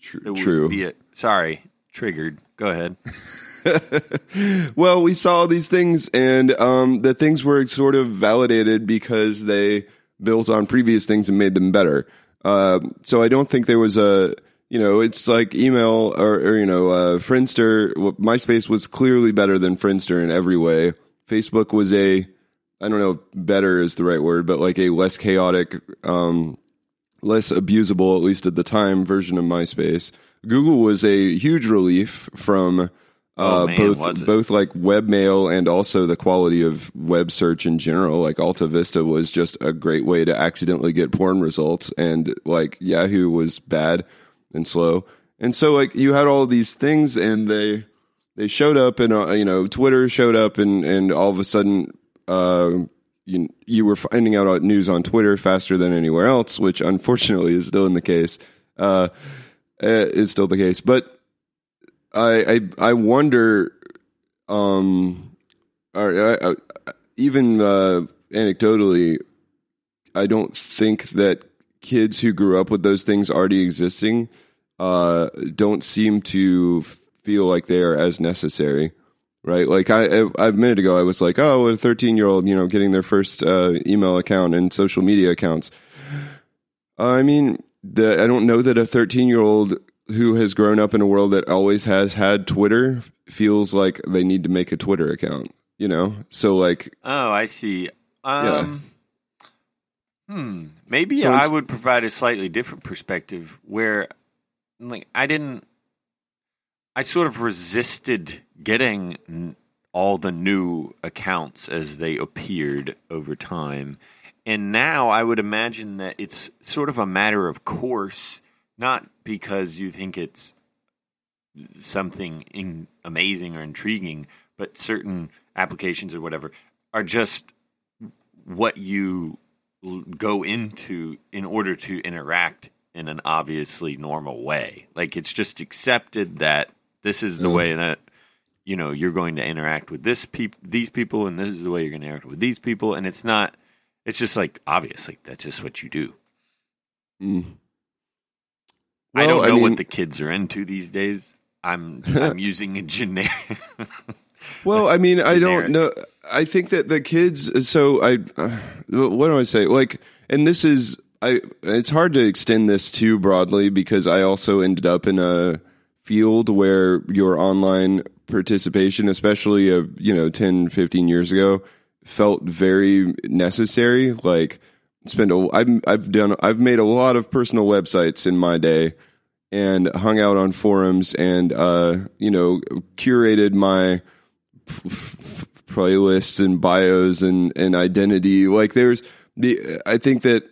True. 0.00 0.34
True. 0.34 0.92
Sorry, 1.14 1.62
triggered. 1.92 2.38
Go 2.56 2.68
ahead. 2.68 2.96
well, 4.76 5.02
we 5.02 5.14
saw 5.14 5.46
these 5.46 5.68
things, 5.68 6.08
and 6.08 6.52
um, 6.60 7.02
the 7.02 7.14
things 7.14 7.44
were 7.44 7.66
sort 7.66 7.94
of 7.94 8.08
validated 8.10 8.86
because 8.86 9.44
they 9.44 9.86
built 10.22 10.48
on 10.48 10.66
previous 10.66 11.06
things 11.06 11.28
and 11.28 11.38
made 11.38 11.54
them 11.54 11.72
better. 11.72 12.06
Uh, 12.44 12.80
so 13.02 13.22
I 13.22 13.28
don't 13.28 13.48
think 13.48 13.66
there 13.66 13.78
was 13.78 13.96
a, 13.96 14.34
you 14.68 14.78
know, 14.78 15.00
it's 15.00 15.28
like 15.28 15.54
email 15.54 16.14
or, 16.16 16.34
or 16.34 16.58
you 16.58 16.66
know, 16.66 16.90
uh, 16.90 17.18
Friendster. 17.18 17.92
MySpace 17.94 18.68
was 18.68 18.86
clearly 18.86 19.32
better 19.32 19.58
than 19.58 19.76
Friendster 19.76 20.22
in 20.22 20.30
every 20.30 20.56
way. 20.56 20.92
Facebook 21.28 21.72
was 21.72 21.92
a, 21.92 22.26
I 22.80 22.88
don't 22.88 23.00
know, 23.00 23.10
if 23.10 23.18
better 23.34 23.80
is 23.80 23.96
the 23.96 24.04
right 24.04 24.22
word, 24.22 24.46
but 24.46 24.60
like 24.60 24.78
a 24.78 24.90
less 24.90 25.16
chaotic 25.16 25.80
um, 26.04 26.58
less 27.22 27.50
abusable, 27.50 28.16
at 28.16 28.22
least 28.22 28.46
at 28.46 28.54
the 28.54 28.62
time, 28.62 29.04
version 29.04 29.38
of 29.38 29.44
MySpace. 29.44 30.12
Google 30.46 30.78
was 30.78 31.04
a 31.04 31.36
huge 31.36 31.66
relief 31.66 32.30
from 32.36 32.90
Oh, 33.40 33.62
uh, 33.62 33.66
man, 33.66 33.92
both 33.92 34.26
both 34.26 34.50
like 34.50 34.70
webmail 34.70 35.56
and 35.56 35.68
also 35.68 36.06
the 36.06 36.16
quality 36.16 36.62
of 36.62 36.92
web 36.96 37.30
search 37.30 37.66
in 37.66 37.78
general. 37.78 38.20
Like 38.20 38.40
Alta 38.40 38.66
Vista 38.66 39.04
was 39.04 39.30
just 39.30 39.56
a 39.60 39.72
great 39.72 40.04
way 40.04 40.24
to 40.24 40.36
accidentally 40.36 40.92
get 40.92 41.12
porn 41.12 41.40
results, 41.40 41.92
and 41.96 42.34
like 42.44 42.76
Yahoo 42.80 43.30
was 43.30 43.60
bad 43.60 44.04
and 44.52 44.66
slow. 44.66 45.04
And 45.38 45.54
so 45.54 45.72
like 45.72 45.94
you 45.94 46.14
had 46.14 46.26
all 46.26 46.46
these 46.46 46.74
things, 46.74 47.16
and 47.16 47.48
they 47.48 47.86
they 48.34 48.48
showed 48.48 48.76
up, 48.76 48.98
and 48.98 49.12
uh, 49.12 49.30
you 49.30 49.44
know 49.44 49.68
Twitter 49.68 50.08
showed 50.08 50.34
up, 50.34 50.58
and 50.58 50.84
and 50.84 51.12
all 51.12 51.30
of 51.30 51.38
a 51.38 51.44
sudden. 51.44 51.96
Uh, 52.28 52.84
you, 53.24 53.48
you 53.66 53.84
were 53.84 53.96
finding 53.96 54.36
out 54.36 54.62
news 54.62 54.88
on 54.88 55.02
Twitter 55.02 55.36
faster 55.36 55.76
than 55.76 55.92
anywhere 55.92 56.26
else, 56.26 56.58
which 56.58 56.80
unfortunately 56.80 57.54
is 57.54 57.66
still 57.66 57.86
in 57.86 57.94
the 57.94 58.00
case. 58.00 58.38
Uh, 58.76 59.08
uh, 59.82 60.06
is 60.10 60.30
still 60.30 60.46
the 60.46 60.56
case, 60.56 60.80
but 60.80 61.20
I 62.12 62.60
I, 62.78 62.88
I 62.90 62.92
wonder, 62.94 63.72
um, 64.48 65.36
or 65.94 66.20
I, 66.20 66.50
I, 66.50 66.92
even 67.16 67.60
uh, 67.60 68.06
anecdotally, 68.32 69.18
I 70.14 70.26
don't 70.26 70.56
think 70.56 71.10
that 71.10 71.44
kids 71.80 72.18
who 72.20 72.32
grew 72.32 72.60
up 72.60 72.70
with 72.70 72.82
those 72.82 73.04
things 73.04 73.30
already 73.30 73.62
existing 73.62 74.28
uh, 74.78 75.28
don't 75.54 75.84
seem 75.84 76.22
to 76.22 76.82
feel 77.22 77.46
like 77.46 77.66
they 77.66 77.80
are 77.80 77.96
as 77.96 78.20
necessary. 78.20 78.92
Right, 79.44 79.68
like 79.68 79.88
I, 79.88 80.22
I 80.38 80.48
a 80.48 80.52
minute 80.52 80.78
ago, 80.78 80.98
I 80.98 81.02
was 81.02 81.20
like, 81.20 81.38
"Oh, 81.38 81.68
a 81.68 81.76
thirteen-year-old, 81.76 82.48
you 82.48 82.56
know, 82.56 82.66
getting 82.66 82.90
their 82.90 83.02
first 83.04 83.42
uh, 83.42 83.74
email 83.86 84.18
account 84.18 84.54
and 84.54 84.72
social 84.72 85.02
media 85.02 85.30
accounts." 85.30 85.70
I 86.98 87.22
mean, 87.22 87.62
the, 87.84 88.22
I 88.22 88.26
don't 88.26 88.46
know 88.46 88.60
that 88.62 88.76
a 88.76 88.84
thirteen-year-old 88.84 89.78
who 90.08 90.34
has 90.34 90.54
grown 90.54 90.78
up 90.78 90.92
in 90.92 91.00
a 91.00 91.06
world 91.06 91.30
that 91.32 91.48
always 91.48 91.84
has 91.84 92.14
had 92.14 92.46
Twitter 92.46 93.02
feels 93.28 93.72
like 93.72 94.00
they 94.08 94.24
need 94.24 94.42
to 94.42 94.48
make 94.48 94.72
a 94.72 94.76
Twitter 94.76 95.10
account. 95.10 95.54
You 95.78 95.86
know, 95.86 96.16
so 96.28 96.56
like, 96.56 96.92
Oh, 97.04 97.30
I 97.30 97.46
see. 97.46 97.90
Um, 98.24 98.82
Hmm. 100.28 100.66
Maybe 100.86 101.20
So 101.20 101.32
I 101.32 101.46
would 101.46 101.68
provide 101.68 102.04
a 102.04 102.10
slightly 102.10 102.48
different 102.48 102.84
perspective 102.84 103.58
where, 103.64 104.08
like, 104.80 105.06
I 105.14 105.26
didn't. 105.26 105.66
I 106.98 107.02
sort 107.02 107.28
of 107.28 107.40
resisted 107.40 108.42
getting 108.60 109.54
all 109.92 110.18
the 110.18 110.32
new 110.32 110.94
accounts 111.00 111.68
as 111.68 111.98
they 111.98 112.16
appeared 112.16 112.96
over 113.08 113.36
time. 113.36 113.98
And 114.44 114.72
now 114.72 115.08
I 115.08 115.22
would 115.22 115.38
imagine 115.38 115.98
that 115.98 116.16
it's 116.18 116.50
sort 116.60 116.88
of 116.88 116.98
a 116.98 117.06
matter 117.06 117.46
of 117.46 117.64
course, 117.64 118.40
not 118.76 119.06
because 119.22 119.78
you 119.78 119.92
think 119.92 120.18
it's 120.18 120.54
something 121.72 122.42
in, 122.52 122.88
amazing 123.04 123.56
or 123.56 123.62
intriguing, 123.62 124.26
but 124.56 124.76
certain 124.76 125.30
applications 125.54 126.16
or 126.16 126.20
whatever 126.20 126.50
are 126.92 127.04
just 127.04 127.44
what 128.44 128.76
you 128.76 129.38
go 130.16 130.42
into 130.42 131.16
in 131.30 131.44
order 131.44 131.76
to 131.76 132.00
interact 132.00 132.70
in 132.92 133.06
an 133.06 133.20
obviously 133.24 133.96
normal 133.96 134.42
way. 134.42 134.88
Like 134.96 135.16
it's 135.16 135.32
just 135.32 135.60
accepted 135.60 136.40
that 136.40 136.70
this 137.02 137.22
is 137.22 137.38
the 137.38 137.48
Mm. 137.48 137.54
way 137.54 137.74
that 137.74 137.98
you 138.64 138.76
know 138.76 138.90
you're 138.92 139.12
going 139.12 139.36
to 139.36 139.44
interact 139.46 139.90
with 139.90 140.02
this 140.02 140.24
peop- 140.26 140.56
these 140.62 140.90
people, 140.90 141.26
and 141.26 141.38
this 141.38 141.48
is 141.48 141.62
the 141.64 141.70
way 141.70 141.82
you're 141.82 141.90
going 141.90 142.02
to 142.02 142.06
interact 142.06 142.26
with 142.26 142.40
these 142.40 142.58
people, 142.58 142.94
and 142.94 143.06
it's 143.06 143.24
not. 143.24 143.54
It's 144.06 144.18
just 144.18 144.36
like 144.36 144.60
obvious, 144.66 145.06
like 145.08 145.22
that's 145.24 145.44
just 145.44 145.62
what 145.62 145.82
you 145.82 145.90
do. 145.90 146.14
mm. 147.22 147.44
I 149.14 149.26
don't 149.26 149.38
Well, 149.38 149.48
know 149.48 149.54
mean, 149.54 149.62
what 149.62 149.76
the 149.76 149.84
kids 149.84 150.20
are 150.20 150.30
into 150.30 150.64
these 150.64 150.88
days. 150.88 151.34
I'm 151.64 152.02
I'm 152.06 152.38
using 152.38 152.76
a 152.78 152.82
generic. 152.82 153.32
Well, 154.64 154.88
I 154.88 154.96
mean, 154.98 155.20
I 155.20 155.38
don't 155.38 155.70
know. 155.70 155.92
I 156.30 156.44
think 156.44 156.70
that 156.70 156.88
the 156.88 157.00
kids. 157.00 157.68
So 157.68 158.02
I, 158.02 158.18
uh, 158.36 158.56
what 158.88 159.28
do 159.28 159.38
I 159.38 159.42
say? 159.42 159.66
Like, 159.66 160.00
and 160.30 160.46
this 160.46 160.64
is 160.64 160.96
I. 161.20 161.40
It's 161.62 161.90
hard 161.90 162.14
to 162.14 162.20
extend 162.24 162.68
this 162.70 162.90
too 162.90 163.18
broadly 163.18 163.68
because 163.68 164.06
I 164.06 164.22
also 164.22 164.60
ended 164.60 164.86
up 164.86 165.06
in 165.06 165.18
a 165.18 165.60
field 166.08 166.48
where 166.48 167.02
your 167.08 167.38
online 167.38 168.02
participation, 168.26 169.10
especially 169.10 169.68
of 169.68 170.00
you 170.00 170.14
know 170.14 170.30
10, 170.30 170.70
15 170.70 171.06
years 171.06 171.30
ago, 171.30 171.62
felt 172.02 172.42
very 172.44 173.14
necessary. 173.24 174.14
Like, 174.14 174.58
spend 175.04 175.30
a. 175.30 175.48
I've 175.52 175.68
I've 175.86 176.10
done. 176.10 176.34
I've 176.40 176.58
made 176.58 176.78
a 176.78 176.84
lot 176.84 177.16
of 177.16 177.30
personal 177.30 177.66
websites 177.66 178.26
in 178.26 178.38
my 178.38 178.56
day. 178.58 178.94
And 179.50 179.88
hung 179.94 180.20
out 180.20 180.36
on 180.36 180.52
forums 180.52 181.14
and 181.14 181.54
uh, 181.54 181.96
you 182.18 182.30
know 182.30 182.60
curated 182.96 183.54
my 183.54 184.02
playlists 185.66 186.44
and 186.44 186.60
bios 186.60 187.22
and, 187.22 187.54
and 187.56 187.74
identity. 187.74 188.46
Like 188.46 188.74
there's 188.74 189.02
the 189.38 189.80
I 189.86 189.96
think 189.96 190.20
that 190.22 190.44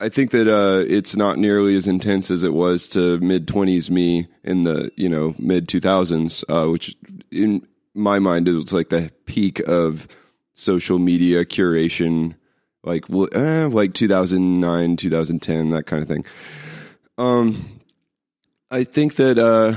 I 0.00 0.08
think 0.08 0.30
that 0.30 0.46
uh, 0.46 0.84
it's 0.86 1.16
not 1.16 1.38
nearly 1.38 1.74
as 1.76 1.88
intense 1.88 2.30
as 2.30 2.44
it 2.44 2.54
was 2.54 2.86
to 2.88 3.18
mid 3.18 3.48
twenties 3.48 3.90
me 3.90 4.28
in 4.44 4.64
the 4.64 4.92
you 4.96 5.08
know 5.08 5.34
mid 5.38 5.68
two 5.68 5.80
thousands, 5.80 6.44
uh, 6.48 6.66
which 6.66 6.96
in 7.32 7.66
my 7.94 8.20
mind 8.20 8.46
is 8.46 8.72
like 8.72 8.90
the 8.90 9.10
peak 9.26 9.60
of 9.66 10.06
social 10.54 10.98
media 11.00 11.44
curation, 11.44 12.36
like 12.84 13.04
eh, 13.32 13.64
like 13.66 13.94
two 13.94 14.06
thousand 14.06 14.60
nine, 14.60 14.96
two 14.96 15.10
thousand 15.10 15.40
ten, 15.40 15.70
that 15.70 15.86
kind 15.86 16.02
of 16.02 16.08
thing. 16.08 16.24
Um, 17.16 17.80
I 18.70 18.84
think 18.84 19.16
that 19.16 19.36
uh, 19.36 19.74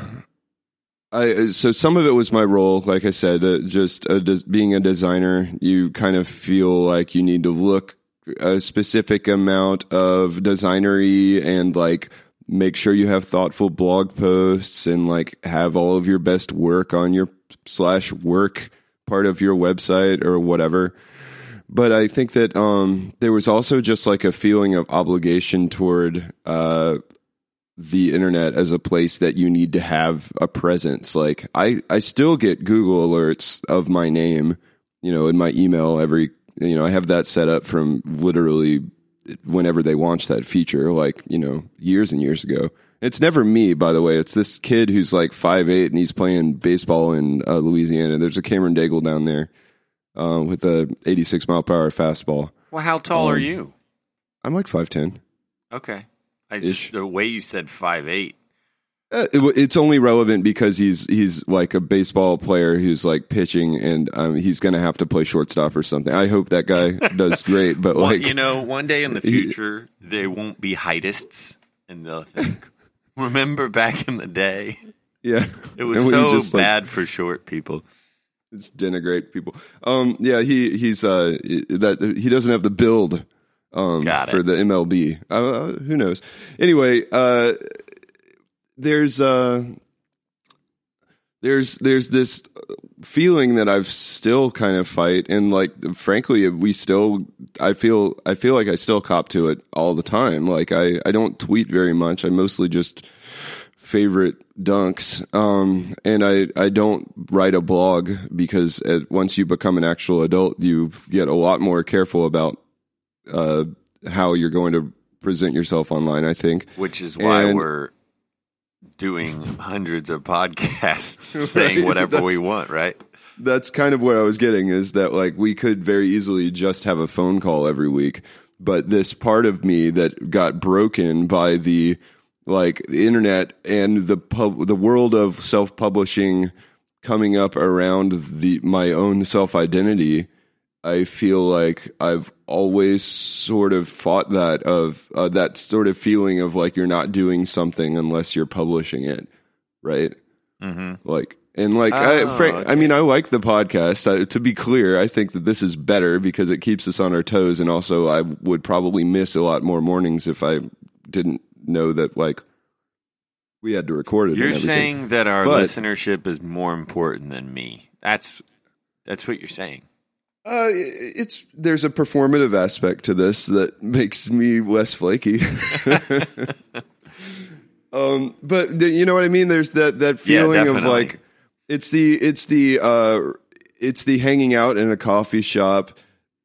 I 1.11 1.47
so 1.47 1.71
some 1.71 1.97
of 1.97 2.05
it 2.05 2.11
was 2.11 2.31
my 2.31 2.43
role, 2.43 2.81
like 2.81 3.05
I 3.05 3.09
said, 3.09 3.43
uh, 3.43 3.59
just 3.65 4.03
des- 4.03 4.45
being 4.47 4.75
a 4.75 4.79
designer. 4.79 5.49
You 5.59 5.89
kind 5.89 6.15
of 6.15 6.27
feel 6.27 6.83
like 6.83 7.15
you 7.15 7.23
need 7.23 7.41
to 7.43 7.51
look 7.51 7.97
a 8.39 8.61
specific 8.61 9.27
amount 9.27 9.91
of 9.91 10.35
designery 10.35 11.43
and 11.43 11.75
like 11.75 12.09
make 12.47 12.75
sure 12.75 12.93
you 12.93 13.07
have 13.07 13.23
thoughtful 13.23 13.69
blog 13.69 14.15
posts 14.15 14.85
and 14.85 15.07
like 15.07 15.37
have 15.43 15.75
all 15.75 15.95
of 15.95 16.07
your 16.07 16.19
best 16.19 16.51
work 16.51 16.93
on 16.93 17.13
your 17.13 17.29
slash 17.65 18.11
work 18.11 18.69
part 19.07 19.25
of 19.25 19.41
your 19.41 19.55
website 19.55 20.23
or 20.23 20.39
whatever. 20.39 20.95
But 21.69 21.93
I 21.93 22.07
think 22.07 22.33
that 22.33 22.55
um, 22.55 23.13
there 23.21 23.31
was 23.31 23.47
also 23.47 23.79
just 23.79 24.05
like 24.05 24.25
a 24.25 24.33
feeling 24.33 24.75
of 24.75 24.89
obligation 24.89 25.69
toward 25.69 26.33
uh, 26.45 26.97
the 27.77 28.13
internet 28.13 28.53
as 28.55 28.71
a 28.71 28.79
place 28.79 29.19
that 29.19 29.37
you 29.37 29.49
need 29.49 29.73
to 29.73 29.79
have 29.79 30.31
a 30.41 30.47
presence. 30.47 31.15
Like 31.15 31.47
I, 31.55 31.81
I 31.89 31.99
still 31.99 32.35
get 32.35 32.65
Google 32.65 33.07
alerts 33.07 33.63
of 33.69 33.87
my 33.87 34.09
name, 34.09 34.57
you 35.01 35.13
know, 35.13 35.27
in 35.27 35.37
my 35.37 35.51
email 35.51 35.99
every, 35.99 36.31
you 36.59 36.75
know, 36.75 36.85
I 36.85 36.89
have 36.91 37.07
that 37.07 37.25
set 37.27 37.47
up 37.49 37.65
from 37.65 38.01
literally 38.05 38.81
whenever 39.45 39.81
they 39.83 39.95
launched 39.95 40.27
that 40.29 40.45
feature, 40.45 40.91
like, 40.91 41.21
you 41.27 41.37
know, 41.37 41.63
years 41.79 42.11
and 42.11 42.21
years 42.21 42.43
ago. 42.43 42.69
It's 43.01 43.19
never 43.21 43.43
me, 43.43 43.73
by 43.73 43.93
the 43.93 44.01
way. 44.01 44.17
It's 44.17 44.33
this 44.35 44.59
kid 44.59 44.89
who's 44.89 45.11
like 45.13 45.33
five 45.33 45.69
eight 45.69 45.91
and 45.91 45.97
he's 45.97 46.11
playing 46.11 46.53
baseball 46.55 47.13
in 47.13 47.41
uh, 47.47 47.57
Louisiana. 47.57 48.17
There's 48.19 48.37
a 48.37 48.41
Cameron 48.43 48.75
Daigle 48.75 49.03
down 49.03 49.25
there 49.25 49.49
uh, 50.15 50.41
with 50.45 50.63
a 50.65 50.87
86 51.05 51.47
mile 51.47 51.63
per 51.63 51.73
hour 51.75 51.89
fastball. 51.89 52.51
well, 52.69 52.83
how 52.83 52.99
tall 52.99 53.27
are 53.29 53.35
Um, 53.37 53.41
you? 53.41 53.73
I'm 54.43 54.53
like 54.53 54.67
5'10. 54.67 55.17
Okay, 55.71 56.05
I 56.51 56.57
ish. 56.57 56.81
just 56.81 56.91
the 56.93 57.05
way 57.05 57.25
you 57.25 57.41
said 57.41 57.69
five 57.69 58.07
eight. 58.07 58.35
Uh, 59.11 59.25
it's 59.33 59.75
only 59.75 59.99
relevant 59.99 60.41
because 60.43 60.77
he's 60.77 61.05
he's 61.07 61.45
like 61.47 61.73
a 61.73 61.81
baseball 61.81 62.37
player 62.37 62.77
who's 62.77 63.03
like 63.03 63.27
pitching, 63.27 63.75
and 63.81 64.09
um, 64.13 64.35
he's 64.35 64.59
going 64.61 64.73
to 64.73 64.79
have 64.79 64.97
to 64.97 65.05
play 65.05 65.25
shortstop 65.25 65.75
or 65.75 65.83
something. 65.83 66.13
I 66.13 66.27
hope 66.27 66.49
that 66.49 66.65
guy 66.65 66.91
does 67.15 67.43
great, 67.43 67.81
but 67.81 67.95
Well, 67.97 68.05
like 68.05 68.25
you 68.25 68.33
know, 68.33 68.61
one 68.61 68.87
day 68.87 69.03
in 69.03 69.13
the 69.13 69.19
He- 69.19 69.31
future, 69.31 69.89
they 69.99 70.27
won't 70.27 70.61
be 70.61 70.75
heightists, 70.77 71.57
and 71.89 72.05
they'll 72.05 72.23
think, 72.23 72.69
"Remember 73.17 73.67
back 73.67 74.07
in 74.07 74.15
the 74.15 74.27
day, 74.27 74.79
yeah, 75.21 75.45
it 75.77 75.83
was 75.83 76.09
so 76.09 76.29
just, 76.31 76.53
like, 76.53 76.61
bad 76.63 76.89
for 76.89 77.05
short 77.05 77.45
people." 77.45 77.83
it's 78.53 78.69
denigrate 78.69 79.31
people. 79.31 79.55
Um, 79.83 80.17
yeah, 80.19 80.41
he 80.41 80.77
he's 80.77 81.03
uh 81.03 81.37
that 81.69 82.15
he 82.17 82.29
doesn't 82.29 82.51
have 82.51 82.63
the 82.63 82.69
build 82.69 83.25
um 83.73 84.03
for 84.29 84.41
the 84.43 84.53
MLB. 84.53 85.19
Uh, 85.29 85.73
who 85.83 85.95
knows? 85.97 86.21
Anyway, 86.59 87.03
uh, 87.11 87.53
there's 88.81 89.21
uh 89.21 89.63
there's 91.41 91.75
there's 91.79 92.09
this 92.09 92.43
feeling 93.03 93.55
that 93.55 93.67
I've 93.67 93.91
still 93.91 94.51
kind 94.51 94.77
of 94.77 94.87
fight 94.87 95.25
and 95.29 95.51
like 95.51 95.71
frankly 95.95 96.47
we 96.49 96.71
still 96.73 97.25
I 97.59 97.73
feel 97.73 98.15
I 98.25 98.35
feel 98.35 98.53
like 98.53 98.67
I 98.67 98.75
still 98.75 99.01
cop 99.01 99.29
to 99.29 99.47
it 99.47 99.59
all 99.73 99.95
the 99.95 100.03
time 100.03 100.47
like 100.47 100.71
I 100.71 100.99
I 101.05 101.11
don't 101.11 101.39
tweet 101.39 101.69
very 101.69 101.93
much 101.93 102.23
I 102.25 102.29
mostly 102.29 102.69
just 102.69 103.05
favorite 103.77 104.35
dunks 104.63 105.21
um 105.33 105.95
and 106.05 106.23
I 106.23 106.47
I 106.55 106.69
don't 106.69 107.11
write 107.31 107.55
a 107.55 107.61
blog 107.61 108.11
because 108.35 108.81
uh 108.83 108.99
once 109.09 109.37
you 109.37 109.45
become 109.45 109.77
an 109.77 109.83
actual 109.83 110.21
adult 110.21 110.59
you 110.59 110.91
get 111.09 111.27
a 111.27 111.33
lot 111.33 111.59
more 111.59 111.83
careful 111.83 112.25
about 112.25 112.57
uh 113.33 113.63
how 114.07 114.33
you're 114.33 114.49
going 114.51 114.73
to 114.73 114.93
present 115.21 115.53
yourself 115.53 115.91
online. 115.91 116.25
I 116.25 116.33
think. 116.33 116.65
Which 116.75 117.01
is 117.01 117.15
why 117.17 117.43
And- 117.43 117.55
we're 117.55 117.89
doing 118.97 119.41
hundreds 119.59 120.09
of 120.09 120.23
podcasts 120.23 121.23
saying 121.23 121.77
Right, 121.77 121.85
whatever 121.85 122.21
we 122.21 122.37
want, 122.37 122.69
right? 122.69 122.99
That's 123.37 123.69
kind 123.69 123.93
of 123.93 124.01
what 124.01 124.17
I 124.17 124.21
was 124.21 124.37
getting 124.37 124.69
is 124.69 124.91
that 124.91 125.13
like 125.13 125.33
we 125.37 125.55
could 125.55 125.83
very 125.83 126.07
easily 126.07 126.51
just 126.51 126.83
have 126.83 126.99
a 126.99 127.07
phone 127.07 127.39
call 127.39 127.67
every 127.67 127.89
week, 127.89 128.21
but 128.59 128.89
this 128.89 129.13
part 129.13 129.45
of 129.45 129.65
me 129.65 129.89
that 129.89 130.29
got 130.29 130.59
broken 130.59 131.27
by 131.27 131.57
the 131.57 131.97
like 132.45 132.81
the 132.89 133.07
internet 133.07 133.53
and 133.65 134.07
the 134.07 134.17
pub 134.17 134.67
the 134.67 134.75
world 134.75 135.15
of 135.15 135.39
self-publishing 135.39 136.51
coming 137.01 137.35
up 137.35 137.55
around 137.55 138.11
the 138.39 138.59
my 138.61 138.91
own 138.91 139.25
self-identity, 139.25 140.27
I 140.83 141.03
feel 141.05 141.41
like 141.47 141.91
I've 141.99 142.31
always 142.47 143.03
sort 143.03 143.71
of 143.73 143.87
fought 143.87 144.31
that 144.31 144.63
of 144.63 145.07
uh, 145.13 145.29
that 145.29 145.57
sort 145.57 145.87
of 145.87 145.97
feeling 145.97 146.41
of 146.41 146.55
like 146.55 146.75
you're 146.75 146.87
not 146.87 147.11
doing 147.11 147.45
something 147.45 147.97
unless 147.97 148.35
you're 148.35 148.45
publishing 148.47 149.03
it, 149.03 149.27
right? 149.83 150.13
Mm-hmm. 150.61 151.07
like 151.09 151.37
and 151.55 151.73
like 151.73 151.91
I, 151.93 152.21
Oh, 152.21 152.37
Frank, 152.37 152.69
I 152.69 152.75
mean 152.75 152.91
i 152.91 152.99
like 152.99 153.29
the 153.29 153.39
podcast 153.39 154.05
I, 154.21 154.25
to 154.25 154.39
be 154.39 154.53
clear 154.53 155.01
i 155.01 155.07
think 155.07 155.31
that 155.31 155.43
this 155.43 155.63
is 155.63 155.75
better 155.75 156.19
because 156.19 156.51
it 156.51 156.59
keeps 156.59 156.87
us 156.87 156.99
on 156.99 157.15
our 157.15 157.23
toes 157.23 157.59
and 157.59 157.67
also 157.67 158.07
i 158.07 158.21
would 158.21 158.63
probably 158.63 159.03
miss 159.03 159.33
a 159.35 159.41
lot 159.41 159.63
more 159.63 159.81
mornings 159.81 160.27
if 160.27 160.43
i 160.43 160.59
didn't 161.09 161.41
know 161.65 161.93
that 161.93 162.15
like 162.15 162.43
we 163.63 163.73
had 163.73 163.87
to 163.87 163.95
record 163.95 164.29
it 164.29 164.37
You're 164.37 164.53
saying 164.53 165.07
that 165.07 165.25
our 165.25 165.45
But- 165.45 165.63
listenership 165.63 166.27
is 166.27 166.43
more 166.43 166.73
important 166.75 167.31
than 167.31 167.51
me. 167.51 167.89
That's 168.03 168.43
that's 169.07 169.27
what 169.27 169.39
you're 169.39 169.49
saying. 169.49 169.81
Uh, 170.45 170.69
it's 170.73 171.45
there's 171.53 171.83
a 171.83 171.89
performative 171.89 172.57
aspect 172.57 173.05
to 173.05 173.13
this 173.13 173.45
that 173.45 173.81
makes 173.83 174.29
me 174.29 174.59
less 174.61 174.93
flaky 174.93 175.39
um 177.93 178.35
but 178.41 178.79
the, 178.79 178.89
you 178.89 179.05
know 179.05 179.13
what 179.13 179.23
i 179.23 179.27
mean 179.27 179.47
there's 179.47 179.71
that 179.71 179.99
that 179.99 180.19
feeling 180.19 180.67
of 180.67 180.83
like 180.83 181.19
it's 181.67 181.89
the 181.89 182.13
it's 182.15 182.45
the 182.45 182.79
uh 182.81 183.19
it's 183.79 184.03
the 184.05 184.17
hanging 184.19 184.53
out 184.53 184.77
in 184.77 184.91
a 184.91 184.97
coffee 184.97 185.41
shop 185.41 185.91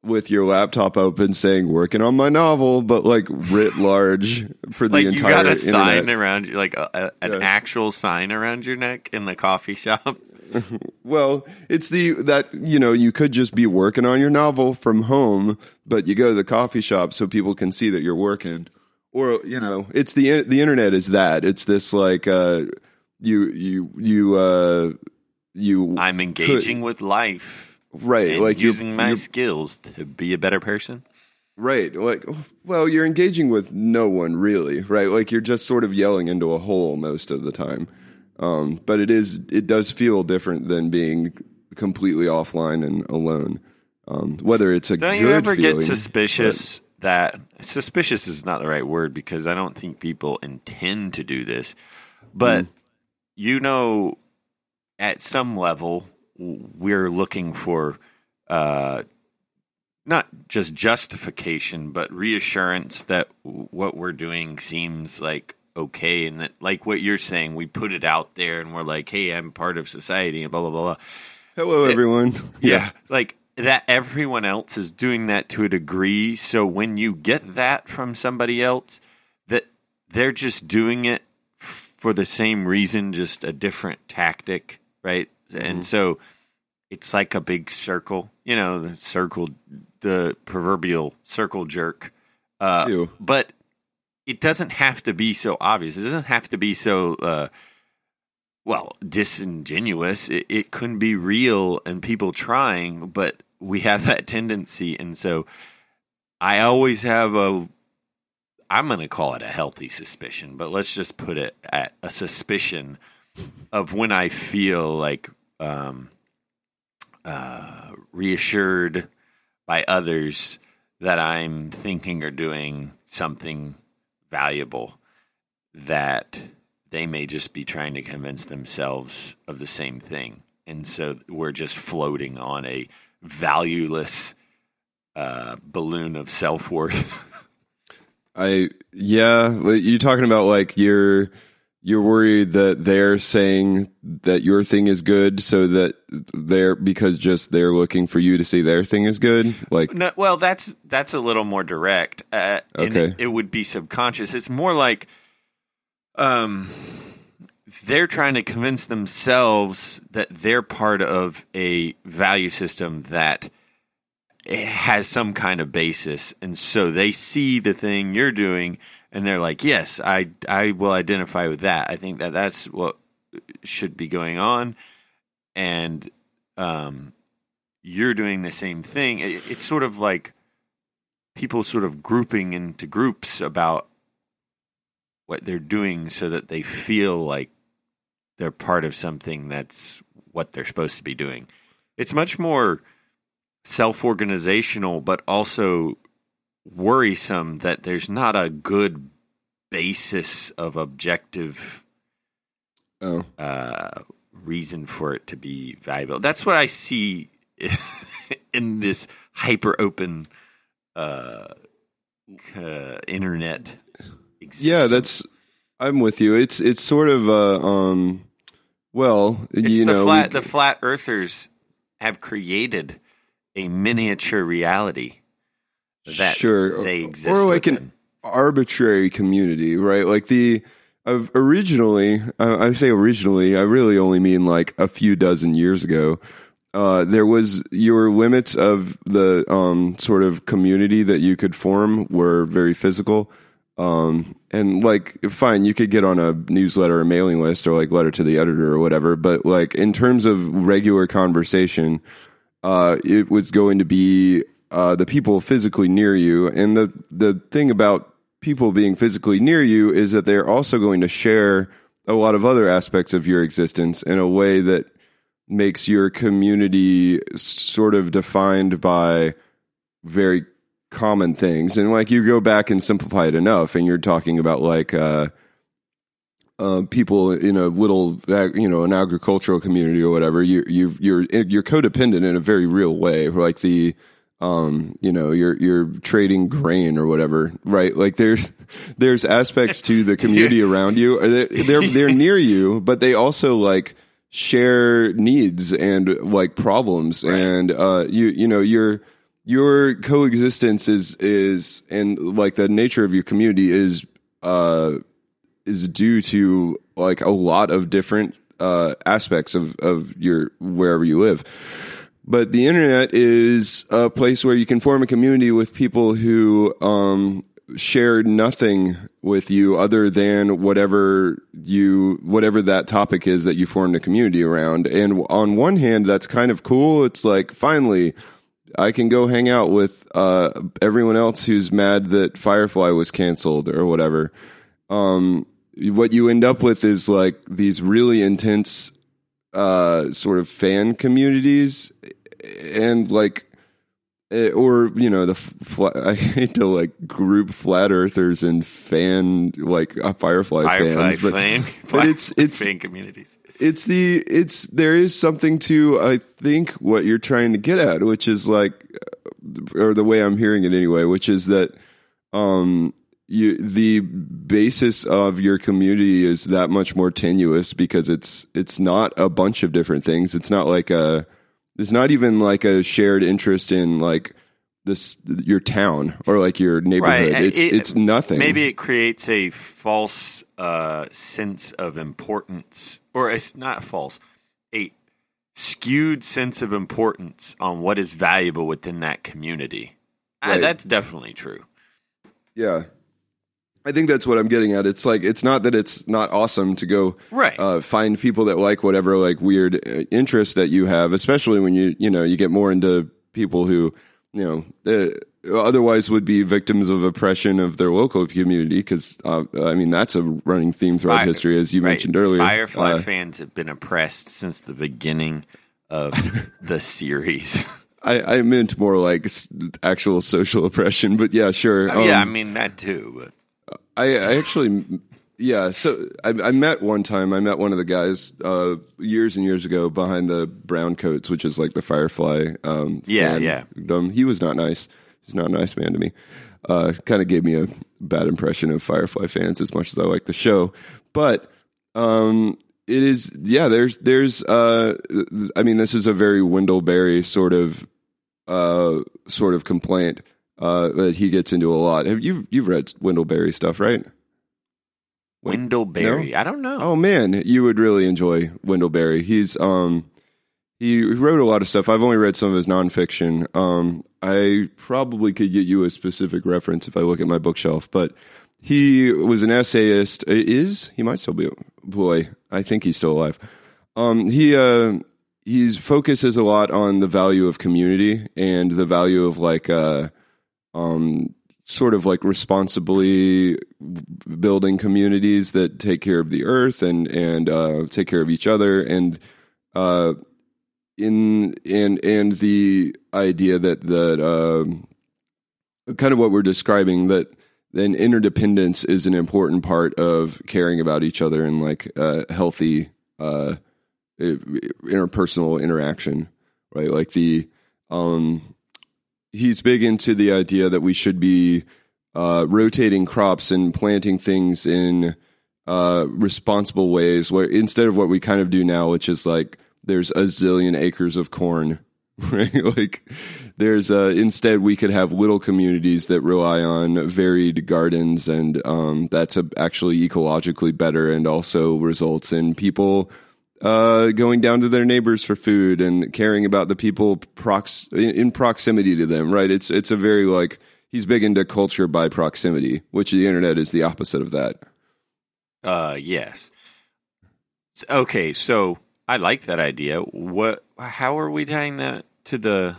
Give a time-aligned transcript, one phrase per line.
[0.03, 4.93] with your laptop open saying working on my novel but like writ large for the
[4.93, 7.39] Like you got a internet sign around you, like a, a, an Yeah.
[7.41, 10.17] actual sign around your neck in the coffee shop.
[11.03, 15.03] Well, it's the that you know you could just be working on your novel from
[15.03, 18.67] home, but you go to the coffee shop so people can see that you're working.
[19.13, 22.63] Or you know, it's the the internet is that it's this like uh,
[23.21, 24.91] you you you uh,
[25.53, 30.37] you I'm engaging with life right like you're, using my you're skills to be a
[30.37, 31.03] better person.
[31.55, 32.23] right like
[32.63, 36.51] well you're engaging with no one really right like you're just sort of yelling into
[36.51, 37.87] a hole most of the time.
[38.39, 41.33] Um, but it is it does feel different than being
[41.75, 43.59] completely offline and alone.
[44.07, 48.59] Um, whether it's a Don't good you ever feeling, get suspicious that suspicious is not
[48.61, 51.75] the right word because I don't think people intend to do this,
[52.33, 52.69] but Mm.
[53.35, 54.17] you know,
[54.97, 56.05] at some level,
[56.37, 57.99] we're looking for
[58.49, 59.03] uh,
[60.05, 66.51] not just justification, but reassurance that w- what we're doing seems like okay, and that
[66.59, 69.77] like what you're saying, we put it out there, and we're like, hey, I'm part
[69.77, 70.83] of society, and blah blah blah.
[70.83, 71.03] blah.
[71.55, 72.33] Hello, everyone.
[72.61, 72.91] Yeah.
[73.09, 76.35] Like that everyone else is doing that to a degree.
[76.35, 78.99] So when you get that from somebody else,
[79.47, 79.65] that
[80.09, 81.23] they're just doing it
[81.57, 85.29] for the same reason, just a different tactic, right?
[85.51, 86.19] And so
[86.91, 89.49] it's like a big circle, you know, the circle,
[90.01, 92.13] the proverbial circle jerk.
[92.59, 93.51] Uh, but
[94.27, 95.97] it doesn't have to be so obvious.
[95.97, 97.47] It doesn't have to be so uh,
[98.65, 100.29] well disingenuous.
[100.29, 105.47] It, it couldn't be real and people trying, but we have that tendency, and so
[106.39, 107.67] I always have a.
[108.69, 112.09] I'm going to call it a healthy suspicion, but let's just put it at a
[112.09, 112.97] suspicion
[113.71, 115.29] of when I feel like
[115.61, 116.09] um,
[117.23, 119.07] uh, reassured
[119.65, 120.59] by others
[120.99, 123.75] that I'm thinking or doing something
[124.37, 124.99] valuable
[125.73, 126.39] that
[126.91, 130.43] they may just be trying to convince themselves of the same thing.
[130.67, 132.87] And so we're just floating on a
[133.23, 134.35] valueless
[135.15, 137.47] uh, balloon of self worth.
[138.35, 141.31] I yeah, you're talking about like you're
[141.87, 145.95] you're worried that they're saying that your thing is good, so that
[146.33, 149.55] they're because just they're looking for you to say their thing is good.
[149.71, 152.23] Like no, well, that's that's a little more direct.
[152.33, 153.05] Uh, and Okay.
[153.05, 154.33] it, it would be subconscious.
[154.33, 155.07] It's more like
[156.15, 156.69] um,
[157.85, 163.49] they're trying to convince themselves that they're part of a value system that
[164.45, 168.77] has some kind of basis, and so they see the thing you're doing,
[169.11, 171.89] and they're like, "Yes, I I will identify with that.
[171.89, 172.97] I think that that's what
[173.63, 174.75] should be going on,"
[175.55, 176.09] and
[176.57, 177.13] um,
[177.83, 179.19] you're doing the same thing.
[179.19, 180.33] It, it's sort of like
[181.35, 183.87] people sort of grouping into groups about
[185.27, 187.49] what they're doing so that they feel like
[188.37, 190.01] they're part of something that's
[190.31, 191.47] what they're supposed to be doing.
[191.97, 192.81] It's much more
[193.63, 195.97] self organizational, but also
[196.75, 199.09] worrisome that there's not a good
[199.71, 201.83] basis of objective
[203.01, 204.01] oh uh,
[204.31, 206.19] reason for it to be valuable.
[206.19, 207.29] That's what I see
[208.53, 210.27] in this hyper open
[210.95, 211.47] uh,
[212.55, 213.75] uh, internet.
[214.41, 214.61] Existence.
[214.61, 215.23] yeah, that's
[215.79, 216.35] I'm with you.
[216.35, 218.23] It's it's sort of uh um
[218.93, 220.29] well it's you the know flat.
[220.33, 221.49] we- the flat earthers
[221.99, 222.99] have created
[223.55, 225.19] a miniature reality
[226.13, 227.29] that sure they exist.
[227.29, 227.91] or like an
[228.23, 230.05] arbitrary community, right?
[230.05, 230.63] Like the
[231.05, 236.19] of originally, I say originally, I really only mean like a few dozen years ago.
[236.73, 242.07] Uh, there was your limits of the um, sort of community that you could form
[242.09, 243.31] were very physical.
[243.77, 247.89] Um, and like, fine, you could get on a newsletter or mailing list or like
[247.89, 249.15] letter to the editor or whatever.
[249.15, 252.01] But like, in terms of regular conversation,
[252.63, 256.47] uh, it was going to be uh, the people physically near you.
[256.47, 261.01] And the the thing about people being physically near you is that they're also going
[261.01, 261.69] to share
[262.07, 264.85] a lot of other aspects of your existence in a way that
[265.47, 269.33] makes your community sort of defined by
[270.03, 270.45] very
[270.89, 274.61] common things and like you go back and simplify it enough and you're talking about
[274.61, 275.27] like uh,
[276.59, 278.21] uh, people in a little
[278.55, 282.65] you know an agricultural community or whatever you you you're you're codependent in a very
[282.65, 283.93] real way like the
[284.39, 287.95] um, you know, you're you're trading grain or whatever, right?
[287.95, 288.51] Like there's
[288.97, 291.19] there's aspects to the community around you.
[291.19, 293.95] They're, they're they're near you, but they also like
[294.29, 297.33] share needs and like problems, Right.
[297.39, 299.01] and uh, you you know your
[299.45, 304.05] your coexistence is is and like the nature of your community is
[304.43, 304.95] uh
[305.65, 311.19] is due to like a lot of different uh aspects of of your wherever you
[311.19, 311.43] live
[312.27, 316.75] but the internet is a place where you can form a community with people who
[316.81, 317.45] um,
[317.77, 323.95] share nothing with you other than whatever you whatever that topic is that you formed
[323.95, 324.87] a community around.
[324.87, 327.05] And on one hand, that's kind of cool.
[327.05, 328.13] It's like finally.
[328.77, 330.51] I can go hang out with uh,
[330.81, 334.33] everyone else who's mad that Firefly was canceled or whatever.
[334.89, 335.47] Um,
[335.77, 338.91] what you end up with is like these really intense
[339.53, 341.93] uh, sort of fan communities
[342.61, 343.45] and like
[344.31, 348.65] eh, or you know the f- fla- I hate to like group flat earthers and
[348.65, 353.37] fan like uh, Firefly, Firefly fans, but fan, but it's it's fan communities.
[353.59, 358.03] it's the it's there is something to I think what you're trying to get at,
[358.03, 361.73] which is like, uh, or the way I'm hearing it anyway, which is that
[362.33, 362.93] um
[363.29, 369.11] you the basis of your community is that much more tenuous because it's it's not
[369.17, 370.33] a bunch of different things.
[370.33, 371.25] It's not like a
[371.77, 374.33] it's not even like a shared interest in like
[374.85, 377.33] this your town or like your neighborhood.
[377.33, 377.43] Right.
[377.43, 378.39] It's It- it's nothing.
[378.39, 384.19] Maybe it creates a false uh, sense of importance, or it's not false,
[384.73, 384.91] a
[385.55, 389.97] skewed sense of importance on what is valuable within that community.
[390.41, 391.65] Uh, that's definitely true.
[392.55, 392.83] Yeah.
[393.87, 394.85] I think that's what I'm getting at.
[394.85, 397.57] It's like it's not that it's not awesome to go Right.
[397.59, 401.73] uh, find people that like whatever like weird uh, interest that you have, especially when
[401.73, 403.93] you you know you get more into people who
[404.33, 408.77] you know uh, otherwise would be victims of oppression of their local community.
[408.77, 411.91] Because uh, I mean that's a running theme throughout Fire- history, as you right.
[411.91, 412.39] mentioned earlier.
[412.39, 415.45] Firefly Uh, fans have been oppressed since the beginning
[415.89, 416.13] of
[416.61, 417.65] the series.
[418.03, 419.27] I, I meant more like
[419.83, 421.89] actual social oppression, but yeah, sure.
[421.91, 423.13] Oh, yeah, I Um, mean that too.
[423.17, 423.33] But
[423.97, 424.85] I, I actually,
[425.37, 425.71] yeah.
[425.71, 427.33] So I, I met one time.
[427.33, 431.29] I met one of the guys uh, years and years ago behind the brown coats,
[431.29, 432.53] which is like the Firefly.
[432.63, 433.63] Um, Yeah, fan yeah.
[433.75, 434.11] fandom.
[434.13, 434.87] He was not nice.
[435.21, 436.11] He's not a nice man to me.
[436.69, 437.67] Uh, kind of gave me a
[437.99, 440.73] bad impression of Firefly fans as much as I like the show,
[441.13, 441.49] but
[441.95, 443.67] um, it is yeah.
[443.67, 444.95] There's there's uh,
[445.55, 447.85] I mean, this is a very Wendell Berry sort of
[448.47, 450.21] uh, sort of complaint
[450.59, 452.05] uh, that he gets into a lot.
[452.05, 454.05] Have you you've read Wendell Berry stuff, right?
[455.43, 456.79] Wendell Berry, I don't know.
[456.81, 459.23] Oh man, you would really enjoy Wendell Berry.
[459.23, 460.09] He's um
[460.79, 461.89] he wrote a lot of stuff.
[461.89, 463.47] I've only read some of his nonfiction.
[463.55, 467.89] Um, I probably could get you a specific reference if I look at my bookshelf,
[467.89, 468.13] but
[468.61, 470.23] he was an essayist.
[470.27, 471.49] Is he might still be?
[471.83, 473.39] Boy, I think he's still alive.
[473.95, 474.99] Um, he uh,
[475.45, 480.09] he focuses a lot on the value of community and the value of like uh,
[480.77, 481.33] um,
[481.65, 483.57] sort of like responsibly
[484.39, 488.47] building communities that take care of the earth and and uh, take care of each
[488.47, 489.19] other and
[489.75, 490.13] uh,
[490.97, 494.87] in and and the idea that that um,
[495.97, 497.27] kind of what we're describing that
[497.73, 502.89] then interdependence is an important part of caring about each other and like uh, healthy
[503.19, 503.55] uh,
[504.19, 506.29] interpersonal interaction,
[506.73, 506.89] right?
[506.89, 507.49] Like the
[507.89, 508.55] um,
[509.31, 511.63] he's big into the idea that we should be
[512.15, 515.15] uh, rotating crops and planting things in
[515.67, 519.57] uh, responsible ways, where instead of what we kind of do now, which is like
[519.83, 521.79] there's a zillion acres of corn,
[522.31, 522.53] right?
[522.77, 523.07] like
[523.57, 529.07] there's uh, instead we could have little communities that rely on varied gardens, and um,
[529.11, 533.11] that's a, actually ecologically better, and also results in people
[533.61, 538.31] uh, going down to their neighbors for food and caring about the people prox- in
[538.31, 539.31] proximity to them.
[539.33, 539.49] Right?
[539.51, 540.59] It's it's a very like
[540.91, 544.57] he's big into culture by proximity, which the internet is the opposite of that.
[545.63, 546.49] Uh, yes.
[547.89, 548.77] Okay, so
[549.07, 549.99] I like that idea.
[550.01, 550.63] What?
[550.79, 552.75] How are we tying that to the?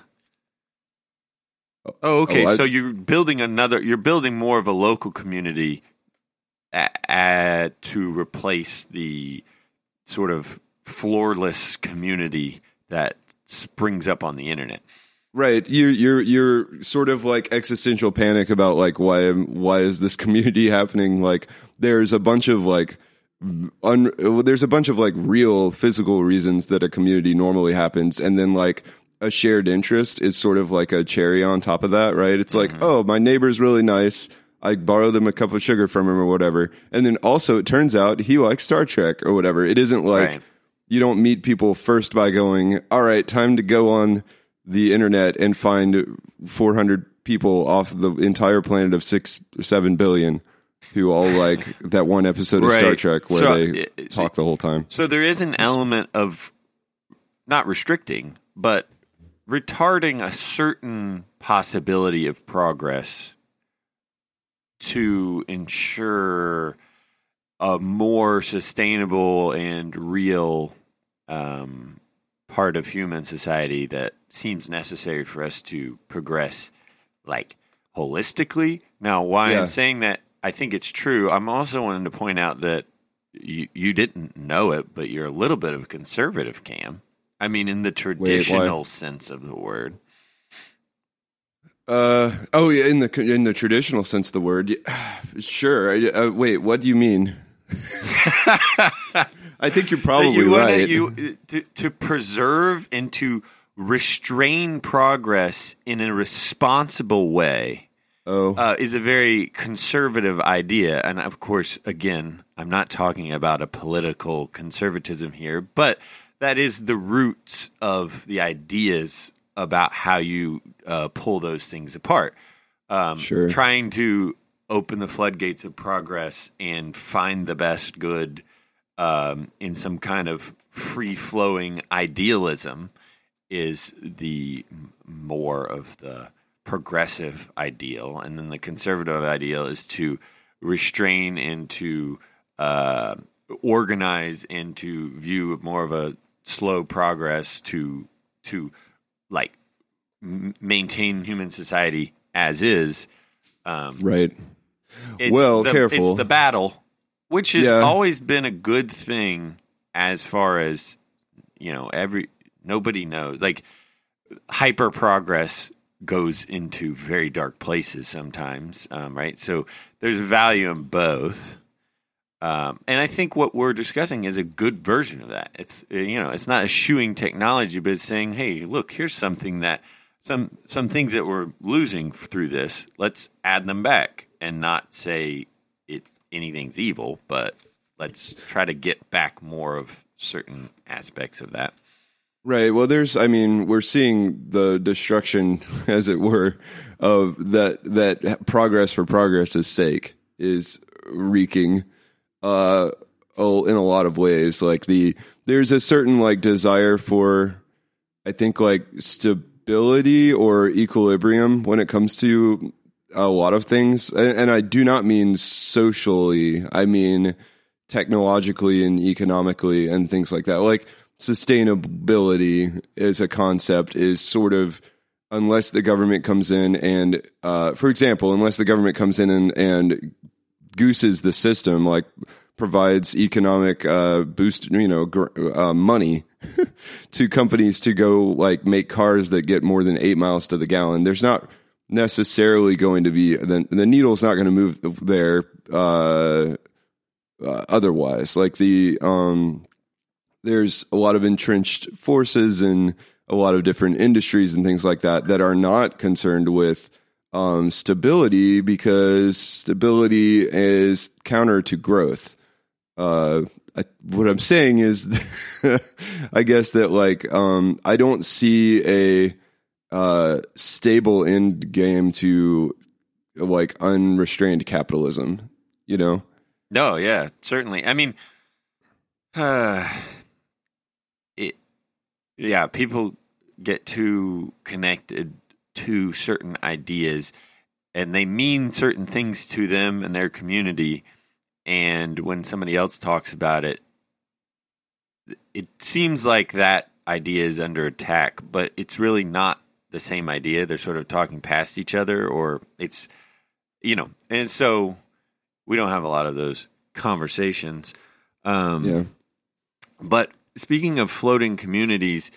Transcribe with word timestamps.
Oh, 2.03 2.23
okay. 2.23 2.45
Oh, 2.45 2.49
I- 2.51 2.57
so 2.57 2.65
you're 2.65 2.93
building 2.93 3.41
another. 3.41 3.81
You're 3.83 3.97
building 3.97 4.37
more 4.37 4.59
of 4.59 4.67
a 4.67 4.73
local 4.73 5.11
community, 5.11 5.83
a 6.73 6.89
a- 7.09 7.71
to 7.83 8.19
replace 8.19 8.85
the 8.85 9.45
sort 10.07 10.31
of 10.31 10.59
floorless 10.89 11.81
community 11.81 12.61
that 12.89 13.17
springs 13.47 14.09
up 14.09 14.25
on 14.25 14.37
the 14.37 14.51
internet. 14.51 14.83
Right, 15.35 15.67
you 15.69 15.89
you're 15.89 16.21
you're 16.21 16.83
sort 16.83 17.09
of 17.09 17.25
like 17.25 17.53
existential 17.53 18.11
panic 18.11 18.51
about 18.51 18.77
like 18.77 18.99
why 18.99 19.25
am- 19.25 19.55
why 19.55 19.81
is 19.81 20.01
this 20.01 20.17
community 20.25 20.71
happening? 20.71 21.23
Like 21.23 21.49
there's 21.79 22.13
a 22.13 22.19
bunch 22.19 22.49
of 22.49 22.65
like 22.65 22.99
un, 23.83 24.11
there's 24.19 24.63
a 24.63 24.69
bunch 24.69 24.89
of 24.89 24.99
like 24.99 25.15
real 25.17 25.71
physical 25.71 26.25
reasons 26.25 26.67
that 26.67 26.83
a 26.83 26.89
community 26.89 27.35
normally 27.35 27.75
happens, 27.75 28.21
and 28.21 28.39
then 28.39 28.55
like 28.55 28.85
a 29.21 29.31
shared 29.31 29.69
interest 29.69 30.23
is 30.23 30.37
sort 30.37 30.59
of 30.59 30.71
like 30.71 30.93
a 30.93 31.05
cherry 31.05 31.45
on 31.45 31.61
top 31.61 31.83
of 31.85 31.91
that, 31.91 32.17
right? 32.17 32.41
It's 32.41 32.55
like 32.55 32.73
mm-hmm. 32.73 32.83
oh 32.83 33.05
my 33.05 33.19
neighbor's 33.19 33.61
really 33.61 33.83
nice. 33.83 34.29
I 34.61 34.75
borrowed 34.75 35.15
him 35.15 35.29
a 35.29 35.33
cup 35.33 35.53
of 35.53 35.63
sugar 35.63 35.87
from 35.87 36.09
him 36.09 36.19
or 36.19 36.27
whatever, 36.27 36.73
and 36.91 37.05
then 37.05 37.17
also 37.19 37.59
it 37.59 37.67
turns 37.67 37.95
out 37.95 38.21
he 38.21 38.39
likes 38.39 38.65
Star 38.65 38.85
Trek 38.87 39.25
or 39.25 39.35
whatever. 39.35 39.65
It 39.65 39.79
isn't 39.79 40.05
like 40.05 40.29
Right. 40.29 40.43
You 40.89 41.01
don't 41.01 41.21
meet 41.23 41.43
people 41.43 41.75
first 41.75 42.15
by 42.15 42.31
going, 42.31 42.81
all 42.91 43.03
right, 43.03 43.27
time 43.27 43.57
to 43.57 43.63
go 43.63 43.91
on 43.91 44.23
the 44.65 44.93
internet 44.93 45.37
and 45.37 45.57
find 45.57 46.19
400 46.47 47.07
people 47.25 47.67
off 47.69 47.91
the 47.95 48.13
entire 48.17 48.63
planet 48.63 48.95
of 48.95 49.05
six 49.05 49.41
or 49.59 49.63
seven 49.63 49.97
billion 49.97 50.41
who 50.95 51.11
all 51.11 51.29
like 51.39 51.79
that 51.81 52.07
one 52.07 52.25
episode 52.27 52.63
of 52.65 52.73
Star 52.73 52.95
Trek 52.97 53.29
where 53.31 53.41
So, 53.41 53.55
they 53.55 53.87
it- 53.97 54.11
talk 54.11 54.35
the 54.35 54.45
whole 54.45 54.57
time. 54.57 54.87
So 54.89 55.07
there 55.07 55.23
is 55.23 55.41
an 55.41 55.55
element 55.61 56.11
of 56.15 56.53
not 57.47 57.67
restricting, 57.67 58.37
but 58.57 58.89
retarding 59.49 60.23
a 60.23 60.31
certain 60.33 61.25
possibility 61.39 62.27
of 62.27 62.45
progress 62.47 63.35
to 64.81 65.45
ensure 65.49 66.77
a 67.61 67.79
more 67.79 68.41
sustainable 68.43 69.53
and 69.53 69.95
real 69.97 70.73
um, 71.29 72.01
part 72.49 72.77
of 72.77 72.89
human 72.89 73.25
society 73.25 73.87
that 73.87 74.15
seems 74.31 74.69
necessary 74.69 75.25
for 75.25 75.43
us 75.43 75.63
to 75.63 75.99
progress 76.09 76.71
like 77.27 77.57
holistically. 77.97 78.81
Now, 79.01 79.23
why 79.23 79.53
Yeah. 79.53 79.61
I'm 79.61 79.67
saying 79.67 80.01
that 80.01 80.21
I 80.43 80.51
think 80.51 80.73
it's 80.73 80.91
true, 80.91 81.31
I'm 81.31 81.49
also 81.49 81.83
wanting 81.83 82.05
to 82.05 82.11
point 82.11 82.39
out 82.39 82.61
that 82.63 82.85
you, 83.33 83.69
you 83.75 83.93
didn't 83.93 84.37
know 84.37 84.73
it, 84.73 84.95
but 84.95 85.11
you're 85.11 85.27
a 85.27 85.31
little 85.31 85.57
bit 85.57 85.75
of 85.75 85.83
a 85.83 85.87
conservative, 85.87 86.65
Cam. 86.65 87.03
I 87.41 87.49
mean, 87.49 87.69
in 87.69 87.83
the 87.83 87.93
traditional 87.93 88.85
sense 88.85 89.31
of 89.31 89.47
the 89.47 89.55
word. 89.57 89.99
Uh 91.87 92.33
oh 92.53 92.69
yeah, 92.69 92.85
in 92.85 92.99
the 93.01 93.21
in 93.21 93.45
the 93.45 93.55
traditional 93.55 94.05
sense 94.05 94.27
of 94.29 94.33
the 94.35 94.41
word, 94.41 94.77
sure. 95.39 95.91
I, 95.91 96.09
uh, 96.11 96.31
wait, 96.31 96.59
what 96.59 96.83
do 96.83 96.89
you 96.89 96.95
mean? 96.95 97.37
I 99.61 99.71
think 99.71 99.91
you're 99.91 100.01
probably 100.03 100.33
you 100.33 100.51
wanna- 100.51 100.65
right. 100.65 100.89
you 100.89 101.37
to, 101.49 101.63
to 101.63 101.91
preserve 101.91 102.89
and 102.93 103.13
to 103.15 103.43
restrain 103.77 104.81
progress 104.81 105.77
in 105.87 106.01
a 106.01 106.13
responsible 106.13 107.31
way 107.31 107.89
oh, 108.27 108.55
uh, 108.57 108.75
is 108.79 108.93
a 108.93 109.01
very 109.01 109.47
conservative 109.49 110.41
idea. 110.41 111.01
And 111.01 111.21
of 111.21 111.39
course, 111.41 111.79
again, 111.85 112.43
I'm 112.57 112.69
not 112.69 112.91
talking 112.91 113.33
about 113.33 113.63
a 113.63 113.67
political 113.69 114.49
conservatism 114.49 115.33
here, 115.33 115.61
but 115.61 115.99
that 116.41 116.59
is 116.59 116.85
the 116.85 116.97
roots 116.97 117.71
of 117.81 118.27
the 118.27 118.41
ideas 118.41 119.33
about 119.57 119.93
how 119.93 120.19
you 120.19 120.61
uh, 120.87 121.09
pull 121.09 121.41
those 121.41 121.67
things 121.67 121.95
apart. 121.95 122.35
Um, 122.91 123.17
Sure. 123.19 123.49
Trying 123.49 123.91
to 123.91 124.37
open 124.71 124.99
the 124.99 125.09
floodgates 125.09 125.65
of 125.65 125.75
progress 125.77 126.51
and 126.61 126.95
find 126.97 127.47
the 127.47 127.55
best 127.55 127.99
good 127.99 128.43
um, 128.99 129.51
in 129.61 129.75
some 129.75 129.99
kind 129.99 130.29
of 130.29 130.55
free 130.71 131.15
flowing 131.15 131.81
idealism 131.91 132.91
is 133.49 133.95
the 134.03 134.67
more 135.07 135.65
of 135.65 135.97
the 135.99 136.29
progressive 136.65 137.51
ideal, 137.57 138.19
and 138.19 138.37
then 138.37 138.51
the 138.51 138.59
conservative 138.59 139.23
ideal 139.23 139.67
is 139.67 139.87
to 139.87 140.19
restrain 140.61 141.39
and 141.39 141.71
to 141.71 142.19
uh, 142.59 143.15
organize 143.63 144.45
and 144.51 144.77
to 144.77 145.11
view 145.19 145.59
more 145.63 145.83
of 145.83 145.93
a 145.93 146.17
slow 146.43 146.85
progress 146.85 147.61
to 147.61 148.09
to 148.43 148.71
like 149.31 149.53
m- 150.23 150.55
maintain 150.61 151.25
human 151.25 151.51
society 151.51 152.13
as 152.35 152.61
is. 152.61 153.07
Um, 153.65 153.99
right. 154.01 154.37
Well, 155.31 155.63
the, 155.63 155.71
careful. 155.71 155.99
It's 155.99 156.17
the 156.17 156.25
battle, 156.25 156.83
which 157.29 157.53
has 157.53 157.67
Yeah. 157.67 157.81
always 157.81 158.21
been 158.21 158.45
a 158.45 158.51
good 158.51 158.91
thing 158.91 159.59
as 159.95 160.23
far 160.23 160.59
as 160.61 160.97
you 161.59 161.73
know. 161.73 161.89
Every 161.89 162.29
nobody 162.65 163.05
knows 163.05 163.41
like 163.41 163.63
hyper 164.51 164.91
progress 164.91 165.73
goes 166.05 166.45
into 166.45 166.95
very 166.95 167.29
dark 167.31 167.59
places 167.59 168.07
sometimes, 168.09 168.87
um, 168.91 169.17
right? 169.17 169.39
So 169.39 169.67
there's 170.01 170.19
value 170.19 170.71
in 170.71 170.83
both. 170.85 171.57
Um, 172.41 172.79
and 172.87 173.01
I 173.01 173.09
think 173.09 173.35
what 173.35 173.53
we're 173.53 173.73
discussing 173.73 174.23
is 174.23 174.37
a 174.37 174.45
good 174.45 174.77
version 174.77 175.23
of 175.23 175.31
that. 175.31 175.51
It's 175.55 175.85
you 175.91 176.23
know, 176.23 176.31
it's 176.31 176.47
not 176.47 176.65
eschewing 176.65 177.15
technology, 177.17 177.81
but 177.81 177.95
it's 177.95 178.05
saying, 178.05 178.35
hey, 178.35 178.65
look, 178.65 178.93
here's 178.93 179.15
something 179.15 179.61
that 179.61 179.83
some 180.25 180.57
some 180.65 180.89
things 180.89 181.13
that 181.13 181.27
we're 181.27 181.49
losing 181.61 182.13
through 182.13 182.49
this. 182.49 182.87
Let's 182.97 183.29
add 183.43 183.67
them 183.67 183.83
back 183.83 184.29
and 184.41 184.61
not 184.61 184.95
say 184.95 185.47
anything's 186.33 186.79
evil, 186.79 187.21
but 187.29 187.55
let's 187.99 188.35
try 188.47 188.65
to 188.65 188.75
get 188.75 189.11
back 189.11 189.43
more 189.43 189.77
of 189.77 190.05
certain 190.17 190.71
aspects 190.87 191.41
of 191.41 191.53
that. 191.53 191.75
Right. 192.45 192.73
Well, 192.73 192.87
there's. 192.87 193.17
I 193.17 193.27
mean, 193.27 193.67
we're 193.67 193.81
seeing 193.81 194.49
the 194.49 194.79
destruction, 194.79 195.61
as 195.87 196.09
it 196.09 196.21
were, 196.21 196.57
of 197.01 197.51
that 197.51 197.81
that 197.85 198.47
progress 198.47 198.93
for 198.93 199.05
progress's 199.05 199.67
sake 199.67 200.15
is 200.39 200.79
wreaking, 201.07 201.85
uh, 202.43 202.91
oh, 203.37 203.65
in 203.65 203.77
a 203.77 203.85
lot 203.85 204.07
of 204.07 204.17
ways. 204.19 204.63
Like 204.63 204.87
the 204.87 205.17
there's 205.47 205.73
a 205.73 205.81
certain 205.81 206.21
like 206.21 206.41
desire 206.41 206.97
for, 206.97 207.61
I 208.25 208.33
think, 208.33 208.61
like 208.61 208.87
stability 208.99 210.33
or 210.33 210.69
equilibrium 210.69 211.65
when 211.65 211.81
it 211.81 211.89
comes 211.89 212.17
to 212.17 212.73
a 213.15 213.29
lot 213.29 213.55
of 213.55 213.65
things, 213.65 214.11
and, 214.11 214.51
I 214.51 214.61
do 214.61 214.85
not 214.85 215.05
mean 215.05 215.37
socially. 215.37 216.65
I 216.73 216.87
mean 216.87 217.35
technologically 217.89 218.85
and 218.85 219.01
economically 219.01 219.89
and 219.89 220.11
things 220.11 220.31
like 220.31 220.45
that. 220.45 220.61
Like 220.61 220.87
sustainability 221.19 222.83
as 222.97 223.21
a 223.21 223.29
concept 223.29 223.97
is 223.97 224.21
sort 224.21 224.53
of 224.53 224.81
unless 225.31 225.71
the 225.71 225.83
government 225.83 226.25
comes 226.25 226.51
in 226.51 226.77
and, 226.77 227.23
uh, 227.43 227.75
for 227.75 227.89
example, 227.89 228.33
unless 228.33 228.57
the 228.57 228.65
government 228.65 228.97
comes 228.97 229.19
in 229.19 229.31
and, 229.31 229.57
and 229.59 230.15
gooses 230.77 231.23
the 231.23 231.33
system, 231.33 231.85
like 231.85 232.05
provides 232.57 233.17
economic 233.17 233.85
uh, 233.85 234.23
boost, 234.23 234.71
you 234.71 234.89
know, 234.89 235.07
gr- 235.07 235.29
uh, 235.55 235.75
money 235.75 236.25
to 237.11 237.29
companies 237.29 237.81
to 237.81 237.95
go 237.95 238.23
like 238.23 238.67
make 238.67 238.89
cars 238.89 239.31
that 239.31 239.43
get 239.43 239.63
more 239.63 239.85
than 239.85 239.99
eight 239.99 240.17
miles 240.17 240.47
to 240.47 240.57
the 240.57 240.67
gallon. 240.67 241.05
There's 241.05 241.23
not 241.23 241.49
necessarily 241.89 242.77
going 242.77 243.05
to 243.05 243.11
be 243.11 243.37
the 243.37 243.67
the 243.71 243.87
needle's 243.87 244.23
not 244.23 244.35
going 244.35 244.47
to 244.47 244.51
move 244.51 244.99
there 245.01 245.45
uh, 245.73 246.57
uh, 247.43 247.65
otherwise. 247.69 248.37
Like 248.37 248.57
the 248.57 248.99
um, 249.01 249.67
there's 250.43 250.85
a 250.93 250.97
lot 250.97 251.17
of 251.17 251.25
entrenched 251.25 251.89
forces 251.97 252.63
and 252.63 252.95
a 253.29 253.35
lot 253.35 253.55
of 253.55 253.65
different 253.65 254.01
industries 254.01 254.55
and 254.55 254.65
things 254.65 254.85
like 254.85 255.01
that 255.01 255.27
that 255.27 255.41
are 255.41 255.55
not 255.55 255.99
concerned 255.99 256.49
with 256.49 256.89
um, 257.33 257.71
stability 257.71 258.61
because 258.61 259.37
stability 259.37 260.49
is 260.49 261.11
counter 261.25 261.63
to 261.63 261.77
growth. 261.77 262.37
Uh, 262.97 263.43
I, 263.77 263.85
what 264.03 264.27
I'm 264.27 264.39
saying 264.39 264.79
is, 264.79 265.07
I 266.33 266.43
guess 266.43 266.71
that 266.71 266.91
like 266.91 267.33
um, 267.33 267.79
I 267.85 267.97
don't 267.97 268.25
see 268.25 268.85
a 268.85 269.37
uh, 269.91 270.41
stable 270.55 271.25
end 271.25 271.73
game 271.73 272.13
to 272.13 272.75
like 273.37 273.77
unrestrained 273.81 274.67
capitalism. 274.67 275.51
You 275.87 275.97
know? 275.97 276.23
No, 276.71 276.97
yeah, 276.97 277.29
certainly. 277.41 277.85
I 277.87 277.95
mean, 277.95 278.15
uh, 279.35 279.89
it, 281.37 281.57
yeah, 282.37 282.67
people 282.67 283.17
get 283.63 283.87
too 283.87 284.53
connected 284.65 285.35
to 285.75 286.13
certain 286.13 286.57
ideas 286.63 287.33
and 287.95 288.15
they 288.15 288.25
mean 288.25 288.71
certain 288.71 289.07
things 289.07 289.49
to 289.49 289.67
them 289.67 290.05
and 290.05 290.15
their 290.15 290.29
community. 290.29 291.05
And 291.67 292.19
when 292.21 292.45
somebody 292.45 292.77
else 292.77 292.99
talks 292.99 293.33
about 293.33 293.65
it, 293.65 293.81
it 295.53 295.69
seems 295.81 296.25
like 296.25 296.53
that 296.53 296.91
idea 297.07 297.45
is 297.45 297.59
under 297.59 297.87
attack, 297.87 298.41
but 298.51 298.73
it's 298.77 298.99
really 298.99 299.25
not 299.25 299.61
the 299.91 300.01
same 300.01 300.29
idea. 300.29 300.67
They're 300.67 300.79
sort 300.79 300.97
of 300.97 301.09
talking 301.09 301.41
past 301.41 301.79
each 301.79 301.95
other, 301.95 302.27
or 302.27 302.61
it's, 302.79 303.09
you 303.83 303.97
know, 303.97 304.11
and 304.29 304.51
so 304.51 304.97
we 305.67 305.77
don't 305.77 305.91
have 305.91 306.05
a 306.05 306.09
lot 306.09 306.27
of 306.27 306.35
those 306.35 306.69
conversations. 306.95 307.95
Um, 308.45 308.85
Yeah. 308.85 309.05
But 310.01 310.31
speaking 310.57 310.99
of 310.99 311.11
floating 311.11 311.57
communities, 311.57 312.31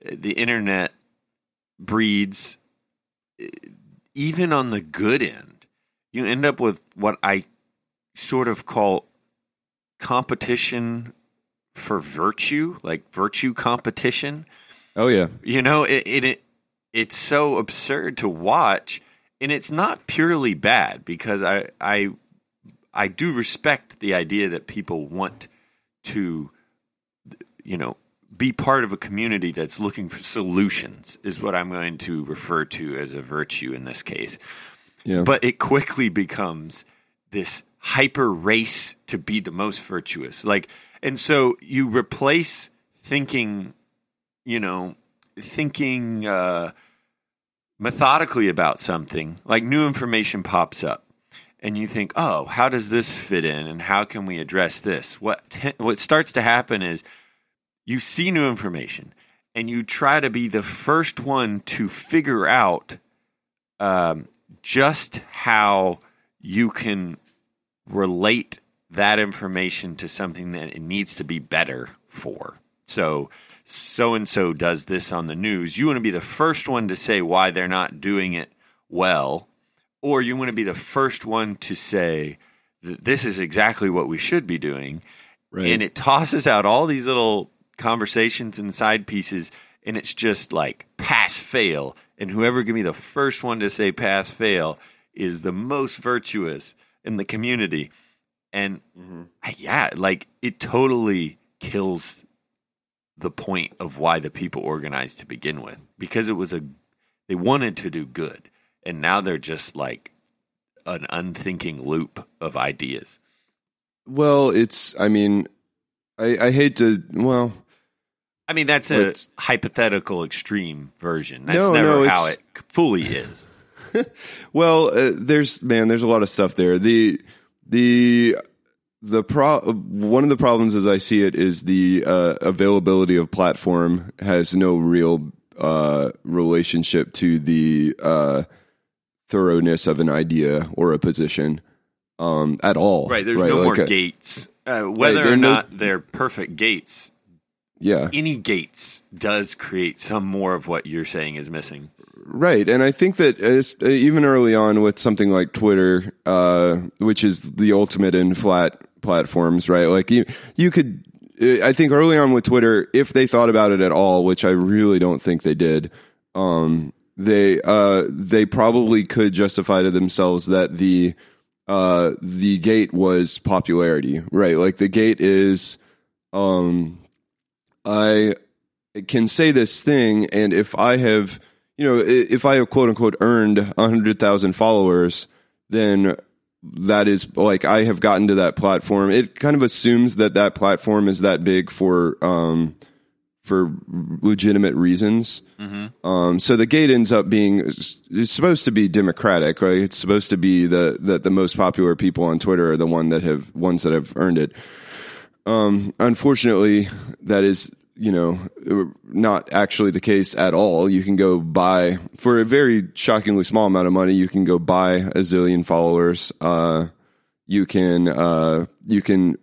the 0.00 0.32
internet 0.32 0.92
breeds, 1.78 2.58
even 4.14 4.52
on 4.52 4.70
the 4.70 4.80
good 4.80 5.22
end, 5.22 5.66
you 6.12 6.24
end 6.24 6.44
up 6.44 6.60
with 6.60 6.80
what 6.94 7.18
I 7.22 7.44
sort 8.14 8.48
of 8.48 8.66
call 8.66 9.06
competition 9.98 11.12
for 11.74 12.00
virtue, 12.00 12.78
like 12.82 13.12
virtue 13.12 13.54
competition. 13.54 14.46
Oh 14.96 15.08
yeah. 15.08 15.28
You 15.42 15.62
know, 15.62 15.84
it, 15.84 16.02
it, 16.06 16.24
it 16.24 16.42
it's 16.98 17.16
so 17.16 17.58
absurd 17.58 18.16
to 18.18 18.28
watch, 18.28 19.00
and 19.40 19.52
it's 19.52 19.70
not 19.70 20.08
purely 20.08 20.54
bad 20.54 21.04
because 21.04 21.44
I 21.44 21.68
I 21.80 22.08
I 22.92 23.06
do 23.06 23.32
respect 23.32 24.00
the 24.00 24.14
idea 24.14 24.48
that 24.48 24.66
people 24.66 25.06
want 25.06 25.46
to, 26.04 26.50
you 27.62 27.76
know, 27.76 27.96
be 28.36 28.52
part 28.52 28.82
of 28.82 28.92
a 28.92 28.96
community 28.96 29.52
that's 29.52 29.78
looking 29.78 30.08
for 30.08 30.18
solutions. 30.18 31.18
Is 31.22 31.40
what 31.40 31.54
I'm 31.54 31.70
going 31.70 31.98
to 31.98 32.24
refer 32.24 32.64
to 32.64 32.96
as 32.98 33.14
a 33.14 33.22
virtue 33.22 33.72
in 33.72 33.84
this 33.84 34.02
case. 34.02 34.36
Yeah. 35.04 35.22
But 35.22 35.44
it 35.44 35.60
quickly 35.60 36.08
becomes 36.08 36.84
this 37.30 37.62
hyper 37.78 38.32
race 38.32 38.96
to 39.06 39.18
be 39.18 39.38
the 39.38 39.52
most 39.52 39.80
virtuous. 39.84 40.44
Like, 40.44 40.68
and 41.00 41.16
so 41.18 41.54
you 41.60 41.88
replace 41.88 42.70
thinking, 43.04 43.74
you 44.44 44.58
know, 44.58 44.96
thinking 45.36 46.26
uh, 46.26 46.72
methodically 47.78 48.48
about 48.48 48.80
something, 48.80 49.38
like 49.44 49.62
new 49.62 49.86
information 49.86 50.42
pops 50.42 50.82
up. 50.82 51.04
And 51.60 51.76
you 51.76 51.88
think, 51.88 52.12
oh, 52.14 52.44
how 52.44 52.68
does 52.68 52.88
this 52.88 53.10
fit 53.10 53.44
in, 53.44 53.66
and 53.66 53.82
how 53.82 54.04
can 54.04 54.26
we 54.26 54.38
address 54.38 54.78
this? 54.78 55.20
What 55.20 55.50
te- 55.50 55.74
what 55.78 55.98
starts 55.98 56.32
to 56.34 56.42
happen 56.42 56.82
is 56.82 57.02
you 57.84 57.98
see 57.98 58.30
new 58.30 58.48
information, 58.48 59.12
and 59.56 59.68
you 59.68 59.82
try 59.82 60.20
to 60.20 60.30
be 60.30 60.46
the 60.46 60.62
first 60.62 61.18
one 61.18 61.60
to 61.60 61.88
figure 61.88 62.46
out 62.46 62.98
um, 63.80 64.28
just 64.62 65.20
how 65.30 65.98
you 66.40 66.70
can 66.70 67.16
relate 67.88 68.60
that 68.90 69.18
information 69.18 69.96
to 69.96 70.06
something 70.06 70.52
that 70.52 70.74
it 70.74 70.80
needs 70.80 71.16
to 71.16 71.24
be 71.24 71.40
better 71.40 71.88
for. 72.08 72.60
So, 72.84 73.30
so 73.70 74.14
and 74.14 74.28
so 74.28 74.52
does 74.52 74.86
this 74.86 75.12
on 75.12 75.26
the 75.26 75.34
news. 75.34 75.76
You 75.76 75.86
want 75.86 75.98
to 75.98 76.02
be 76.02 76.10
the 76.10 76.20
first 76.20 76.68
one 76.68 76.88
to 76.88 76.96
say 76.96 77.20
why 77.20 77.50
they're 77.50 77.68
not 77.68 78.00
doing 78.00 78.32
it 78.32 78.50
well, 78.88 79.48
or 80.00 80.22
you 80.22 80.36
want 80.36 80.48
to 80.48 80.56
be 80.56 80.64
the 80.64 80.74
first 80.74 81.26
one 81.26 81.56
to 81.56 81.74
say 81.74 82.38
that 82.82 83.04
this 83.04 83.24
is 83.24 83.38
exactly 83.38 83.90
what 83.90 84.08
we 84.08 84.16
should 84.16 84.46
be 84.46 84.58
doing. 84.58 85.02
Right. 85.50 85.66
And 85.66 85.82
it 85.82 85.94
tosses 85.94 86.46
out 86.46 86.64
all 86.64 86.86
these 86.86 87.06
little 87.06 87.50
conversations 87.76 88.58
and 88.58 88.74
side 88.74 89.06
pieces, 89.06 89.50
and 89.84 89.96
it's 89.96 90.14
just 90.14 90.52
like 90.52 90.86
pass 90.96 91.36
fail. 91.36 91.94
And 92.16 92.30
whoever 92.30 92.64
can 92.64 92.74
be 92.74 92.82
the 92.82 92.92
first 92.92 93.42
one 93.42 93.60
to 93.60 93.70
say 93.70 93.92
pass 93.92 94.30
fail 94.30 94.78
is 95.12 95.42
the 95.42 95.52
most 95.52 95.98
virtuous 95.98 96.74
in 97.04 97.16
the 97.16 97.24
community. 97.24 97.90
And 98.50 98.80
mm-hmm. 98.98 99.24
I- 99.42 99.56
yeah, 99.58 99.90
like 99.94 100.26
it 100.40 100.58
totally 100.58 101.38
kills 101.60 102.24
the 103.18 103.30
point 103.30 103.74
of 103.80 103.98
why 103.98 104.18
the 104.18 104.30
people 104.30 104.62
organized 104.62 105.18
to 105.18 105.26
begin 105.26 105.60
with 105.60 105.82
because 105.98 106.28
it 106.28 106.34
was 106.34 106.52
a 106.52 106.62
they 107.28 107.34
wanted 107.34 107.76
to 107.76 107.90
do 107.90 108.06
good 108.06 108.48
and 108.86 109.00
now 109.00 109.20
they're 109.20 109.38
just 109.38 109.76
like 109.76 110.12
an 110.86 111.06
unthinking 111.10 111.86
loop 111.86 112.26
of 112.40 112.56
ideas. 112.56 113.20
Well, 114.06 114.50
it's. 114.50 114.98
I 114.98 115.08
mean, 115.08 115.46
I, 116.18 116.46
I 116.46 116.50
hate 116.50 116.76
to. 116.78 117.02
Well, 117.12 117.52
I 118.48 118.54
mean 118.54 118.66
that's 118.66 118.90
a 118.90 119.14
hypothetical 119.36 120.24
extreme 120.24 120.92
version. 120.98 121.44
That's 121.46 121.58
No, 121.58 121.72
never 121.72 122.04
no, 122.04 122.08
how 122.08 122.26
it 122.26 122.38
fully 122.68 123.02
is. 123.02 123.46
well, 124.52 124.88
uh, 124.88 125.12
there's 125.14 125.62
man. 125.62 125.88
There's 125.88 126.02
a 126.02 126.06
lot 126.06 126.22
of 126.22 126.30
stuff 126.30 126.54
there. 126.54 126.78
The 126.78 127.20
the 127.66 128.38
the 129.02 129.22
pro 129.22 129.60
one 129.60 130.24
of 130.24 130.30
the 130.30 130.36
problems 130.36 130.74
as 130.74 130.86
I 130.86 130.98
see 130.98 131.22
it 131.22 131.34
is 131.34 131.62
the 131.62 132.04
uh, 132.06 132.34
availability 132.40 133.16
of 133.16 133.30
platform 133.30 134.12
has 134.18 134.56
no 134.56 134.76
real 134.76 135.32
uh, 135.56 136.10
relationship 136.24 137.12
to 137.14 137.38
the 137.38 137.94
uh, 138.02 138.44
thoroughness 139.28 139.86
of 139.86 140.00
an 140.00 140.08
idea 140.08 140.68
or 140.74 140.92
a 140.92 140.98
position 140.98 141.60
um, 142.18 142.56
at 142.62 142.76
all. 142.76 143.08
Right, 143.08 143.24
there's 143.24 143.38
no 143.38 143.62
more 143.62 143.74
Like, 143.76 143.80
uh, 143.80 143.86
gates. 143.86 144.48
Uh, 144.66 144.82
whether 144.82 145.22
there 145.22 145.30
or 145.30 145.32
are 145.34 145.36
no- 145.36 145.54
not 145.54 145.78
they're 145.78 146.00
perfect 146.00 146.56
gates, 146.56 147.12
Yeah, 147.80 148.08
any 148.12 148.36
gates 148.36 149.02
does 149.16 149.54
create 149.54 149.98
some 150.00 150.26
more 150.26 150.54
of 150.54 150.66
what 150.66 150.86
you're 150.86 151.04
saying 151.04 151.36
is 151.36 151.48
missing. 151.48 151.90
Right, 152.30 152.68
and 152.68 152.82
I 152.82 152.90
think 152.90 153.16
that 153.16 153.40
uh, 153.40 153.86
even 153.86 154.24
early 154.24 154.54
on 154.54 154.82
with 154.82 154.98
something 154.98 155.30
like 155.30 155.52
Twitter, 155.52 156.12
uh, 156.26 156.78
which 156.98 157.24
is 157.24 157.40
the 157.40 157.72
ultimate 157.72 158.14
in 158.14 158.34
flat 158.34 158.78
platforms, 159.02 159.68
right? 159.68 159.86
Like 159.86 160.10
you, 160.10 160.24
you 160.56 160.70
could. 160.70 161.04
I 161.40 161.72
think 161.72 161.92
early 161.92 162.18
on 162.18 162.32
with 162.32 162.44
Twitter, 162.44 162.88
if 162.92 163.12
they 163.12 163.28
thought 163.28 163.48
about 163.48 163.70
it 163.70 163.80
at 163.80 163.92
all, 163.92 164.24
which 164.24 164.44
I 164.44 164.50
really 164.50 164.98
don't 164.98 165.22
think 165.22 165.44
they 165.44 165.54
did, 165.54 165.92
um, 166.34 166.92
they 167.16 167.60
uh, 167.62 168.04
they 168.08 168.46
probably 168.46 169.04
could 169.04 169.32
justify 169.32 169.82
to 169.82 169.90
themselves 169.90 170.46
that 170.46 170.78
the 170.78 171.14
uh, 171.66 172.12
the 172.22 172.58
gate 172.58 172.94
was 172.94 173.38
popularity, 173.38 174.22
right? 174.32 174.56
Like 174.56 174.78
the 174.78 174.88
gate 174.88 175.20
is, 175.20 175.78
um, 176.32 176.98
I 177.84 178.36
can 179.06 179.28
say 179.28 179.50
this 179.50 179.82
thing, 179.82 180.26
and 180.30 180.52
if 180.52 180.74
I 180.76 180.96
have, 180.96 181.40
you 181.76 181.84
know, 181.84 181.98
if 181.98 182.44
I 182.44 182.56
have 182.56 182.70
quote 182.70 182.88
unquote 182.88 183.16
earned 183.20 183.58
hundred 183.76 184.18
thousand 184.18 184.54
followers, 184.54 185.26
then 185.68 186.16
that 186.74 187.08
is 187.08 187.36
like 187.36 187.64
I 187.64 187.84
have 187.84 188.00
gotten 188.00 188.28
to 188.28 188.34
that 188.36 188.56
platform. 188.56 189.10
It 189.10 189.38
kind 189.38 189.56
of 189.56 189.62
assumes 189.62 190.16
that 190.16 190.34
that 190.34 190.54
platform 190.54 191.08
is 191.08 191.20
that 191.20 191.44
big 191.44 191.70
for 191.70 192.16
um 192.22 192.76
for 193.42 193.72
legitimate 194.20 194.74
reasons. 194.74 195.42
Um, 196.04 196.38
so 196.38 196.54
the 196.54 196.66
gate 196.66 196.90
ends 196.90 197.10
up 197.12 197.30
being 197.30 197.60
it's 197.60 198.30
supposed 198.30 198.66
to 198.66 198.70
be 198.70 198.88
democratic, 198.88 199.62
right? 199.62 199.78
It's 199.78 199.96
supposed 199.96 200.30
to 200.30 200.36
be 200.36 200.66
the 200.66 200.98
that 201.00 201.22
the 201.22 201.30
most 201.30 201.56
popular 201.56 201.96
people 201.96 202.24
on 202.24 202.38
Twitter 202.38 202.70
are 202.72 202.76
the 202.76 202.86
one 202.86 203.08
that 203.08 203.22
have 203.22 203.54
ones 203.56 203.82
that 203.82 203.92
have 203.92 204.12
earned 204.16 204.38
it. 204.38 204.52
Um, 205.46 205.94
unfortunately, 205.98 206.88
that 207.22 207.42
is 207.42 207.74
you 207.98 208.12
know 208.12 208.38
not 209.04 209.52
actually 209.52 209.90
the 209.90 210.00
case 210.00 210.34
at 210.34 210.54
all. 210.54 210.88
You 210.88 211.02
can 211.02 211.16
go 211.16 211.40
buy 211.40 211.98
for 212.16 212.38
a 212.38 212.44
very 212.44 212.88
shockingly 212.94 213.44
small 213.44 213.66
amount 213.66 213.86
of 213.86 213.92
money. 213.92 214.14
You 214.14 214.28
can 214.28 214.44
go 214.44 214.58
buy 214.58 214.94
a 214.94 215.20
zillion 215.20 215.64
followers. 215.66 216.32
Uh, 216.40 216.86
you 217.46 217.66
can 217.66 218.08
uh, 218.08 218.66
you 218.86 219.02
can 219.02 219.36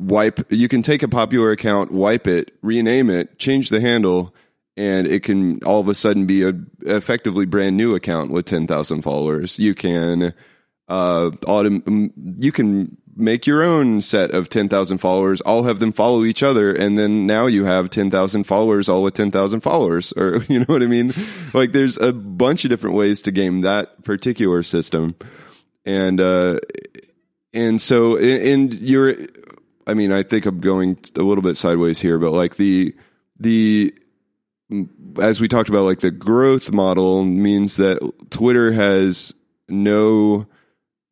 wipe 0.00 0.40
you 0.50 0.68
can 0.68 0.82
take 0.82 1.02
a 1.02 1.08
popular 1.08 1.50
account, 1.50 1.90
wipe 1.90 2.26
it, 2.26 2.52
rename 2.62 3.10
it, 3.10 3.38
change 3.38 3.70
the 3.70 3.80
handle, 3.80 4.34
and 4.76 5.06
it 5.06 5.22
can 5.22 5.62
all 5.64 5.80
of 5.80 5.88
a 5.88 5.94
sudden 5.94 6.26
be 6.26 6.44
a 6.44 6.52
effectively 6.82 7.46
brand 7.46 7.76
new 7.76 7.94
account 7.94 8.30
with 8.30 8.44
ten 8.44 8.66
thousand 8.66 9.02
followers. 9.02 9.58
You 9.58 9.74
can 9.74 10.32
uh, 10.88 11.30
autom- 11.42 12.12
you 12.38 12.52
can 12.52 12.96
make 13.16 13.46
your 13.46 13.62
own 13.62 14.02
set 14.02 14.30
of 14.32 14.50
10,000 14.50 14.98
followers, 14.98 15.40
all 15.40 15.62
have 15.62 15.78
them 15.78 15.92
follow 15.92 16.22
each 16.24 16.42
other, 16.42 16.72
and 16.72 16.98
then 16.98 17.26
now 17.26 17.46
you 17.46 17.64
have 17.64 17.88
10,000 17.88 18.44
followers, 18.44 18.88
all 18.88 19.02
with 19.02 19.14
10,000 19.14 19.60
followers. 19.60 20.12
Or, 20.16 20.44
you 20.48 20.60
know 20.60 20.66
what 20.66 20.82
I 20.82 20.86
mean? 20.86 21.12
like, 21.54 21.72
there's 21.72 21.96
a 21.96 22.12
bunch 22.12 22.64
of 22.64 22.70
different 22.70 22.96
ways 22.96 23.22
to 23.22 23.32
game 23.32 23.62
that 23.62 24.04
particular 24.04 24.62
system. 24.62 25.14
And, 25.84 26.20
uh, 26.20 26.60
and 27.54 27.80
so, 27.80 28.18
and 28.18 28.74
you're, 28.74 29.16
I 29.86 29.94
mean, 29.94 30.12
I 30.12 30.22
think 30.22 30.44
I'm 30.44 30.60
going 30.60 30.98
a 31.16 31.22
little 31.22 31.42
bit 31.42 31.56
sideways 31.56 32.00
here, 32.00 32.18
but 32.18 32.32
like 32.32 32.56
the, 32.56 32.94
the, 33.38 33.94
as 35.20 35.40
we 35.40 35.48
talked 35.48 35.68
about, 35.68 35.84
like 35.84 36.00
the 36.00 36.10
growth 36.10 36.72
model 36.72 37.24
means 37.24 37.76
that 37.76 37.98
Twitter 38.30 38.72
has 38.72 39.32
no, 39.68 40.46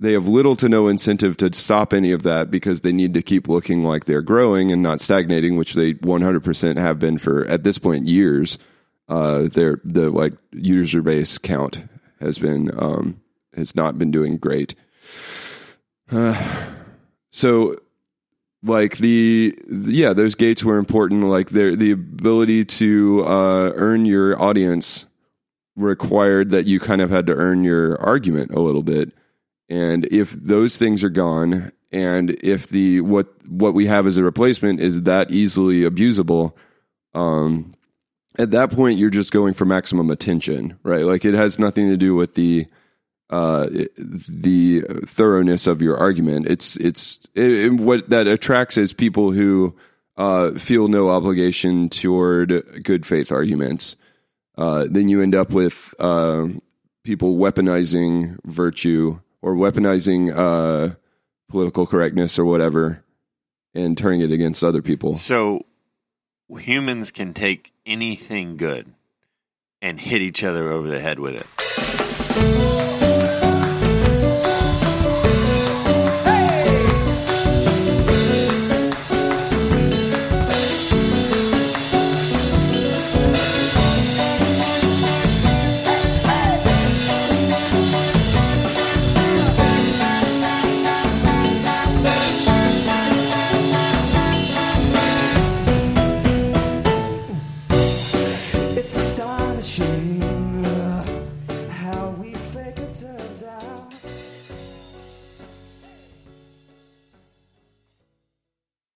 they 0.04 0.12
have 0.12 0.28
little 0.28 0.54
to 0.56 0.68
no 0.68 0.88
incentive 0.88 1.36
to 1.38 1.52
stop 1.52 1.92
any 1.92 2.12
of 2.12 2.22
that 2.22 2.50
because 2.50 2.82
they 2.82 2.92
need 2.92 3.14
to 3.14 3.22
keep 3.22 3.48
looking 3.48 3.82
like 3.82 4.04
they're 4.04 4.22
growing 4.22 4.70
and 4.70 4.82
not 4.82 5.00
stagnating, 5.00 5.56
which 5.56 5.74
they 5.74 5.94
100% 5.94 6.76
have 6.76 6.98
been 6.98 7.18
for 7.18 7.46
at 7.46 7.64
this 7.64 7.78
point 7.78 8.06
years. 8.06 8.58
Uh, 9.08 9.42
their 9.42 9.80
the 9.84 10.10
like 10.10 10.32
user 10.52 11.02
base 11.02 11.36
count 11.36 11.82
has 12.20 12.38
been 12.38 12.70
um, 12.78 13.20
has 13.54 13.74
not 13.74 13.98
been 13.98 14.10
doing 14.10 14.36
great. 14.36 14.74
Uh, 16.10 16.66
so 17.30 17.76
like 18.62 18.96
the 18.98 19.58
yeah 19.68 20.14
those 20.14 20.34
gates 20.34 20.64
were 20.64 20.78
important 20.78 21.24
like 21.24 21.50
the 21.50 21.76
the 21.76 21.90
ability 21.90 22.64
to 22.64 23.22
uh, 23.26 23.72
earn 23.74 24.06
your 24.06 24.40
audience 24.40 25.04
required 25.76 26.50
that 26.50 26.64
you 26.64 26.80
kind 26.80 27.02
of 27.02 27.10
had 27.10 27.26
to 27.26 27.34
earn 27.34 27.62
your 27.62 28.00
argument 28.00 28.52
a 28.52 28.60
little 28.60 28.82
bit 28.82 29.12
and 29.74 30.06
if 30.06 30.30
those 30.32 30.76
things 30.76 31.02
are 31.02 31.10
gone 31.10 31.72
and 31.92 32.30
if 32.42 32.68
the 32.68 33.00
what 33.00 33.26
what 33.48 33.74
we 33.74 33.86
have 33.86 34.06
as 34.06 34.16
a 34.16 34.24
replacement 34.24 34.80
is 34.80 35.02
that 35.02 35.30
easily 35.30 35.82
abusable 35.82 36.52
um 37.14 37.74
at 38.38 38.50
that 38.50 38.70
point 38.70 38.98
you're 38.98 39.10
just 39.10 39.32
going 39.32 39.54
for 39.54 39.64
maximum 39.64 40.10
attention 40.10 40.78
right 40.82 41.04
like 41.04 41.24
it 41.24 41.34
has 41.34 41.58
nothing 41.58 41.88
to 41.88 41.96
do 41.96 42.14
with 42.14 42.34
the 42.34 42.66
uh, 43.30 43.68
the 43.96 44.82
thoroughness 45.06 45.66
of 45.66 45.82
your 45.82 45.96
argument. 45.96 46.46
It's 46.46 46.76
it's 46.76 47.20
it, 47.34 47.50
it, 47.50 47.72
what 47.72 48.10
that 48.10 48.26
attracts 48.26 48.76
is 48.76 48.92
people 48.92 49.32
who 49.32 49.74
uh, 50.16 50.52
feel 50.52 50.88
no 50.88 51.08
obligation 51.08 51.88
toward 51.88 52.84
good 52.84 53.06
faith 53.06 53.32
arguments. 53.32 53.96
Uh, 54.56 54.86
then 54.88 55.08
you 55.08 55.20
end 55.20 55.34
up 55.34 55.50
with 55.50 55.94
uh, 55.98 56.46
people 57.02 57.36
weaponizing 57.36 58.38
virtue 58.44 59.18
or 59.44 59.54
weaponizing 59.54 60.34
uh, 60.34 60.94
political 61.50 61.86
correctness 61.86 62.38
or 62.38 62.46
whatever, 62.46 63.04
and 63.74 63.98
turning 63.98 64.22
it 64.22 64.32
against 64.32 64.64
other 64.64 64.80
people. 64.80 65.16
So 65.16 65.66
humans 66.48 67.10
can 67.10 67.34
take 67.34 67.74
anything 67.84 68.56
good 68.56 68.94
and 69.82 70.00
hit 70.00 70.22
each 70.22 70.42
other 70.42 70.72
over 70.72 70.88
the 70.88 70.98
head 70.98 71.18
with 71.18 71.34
it. 71.34 72.73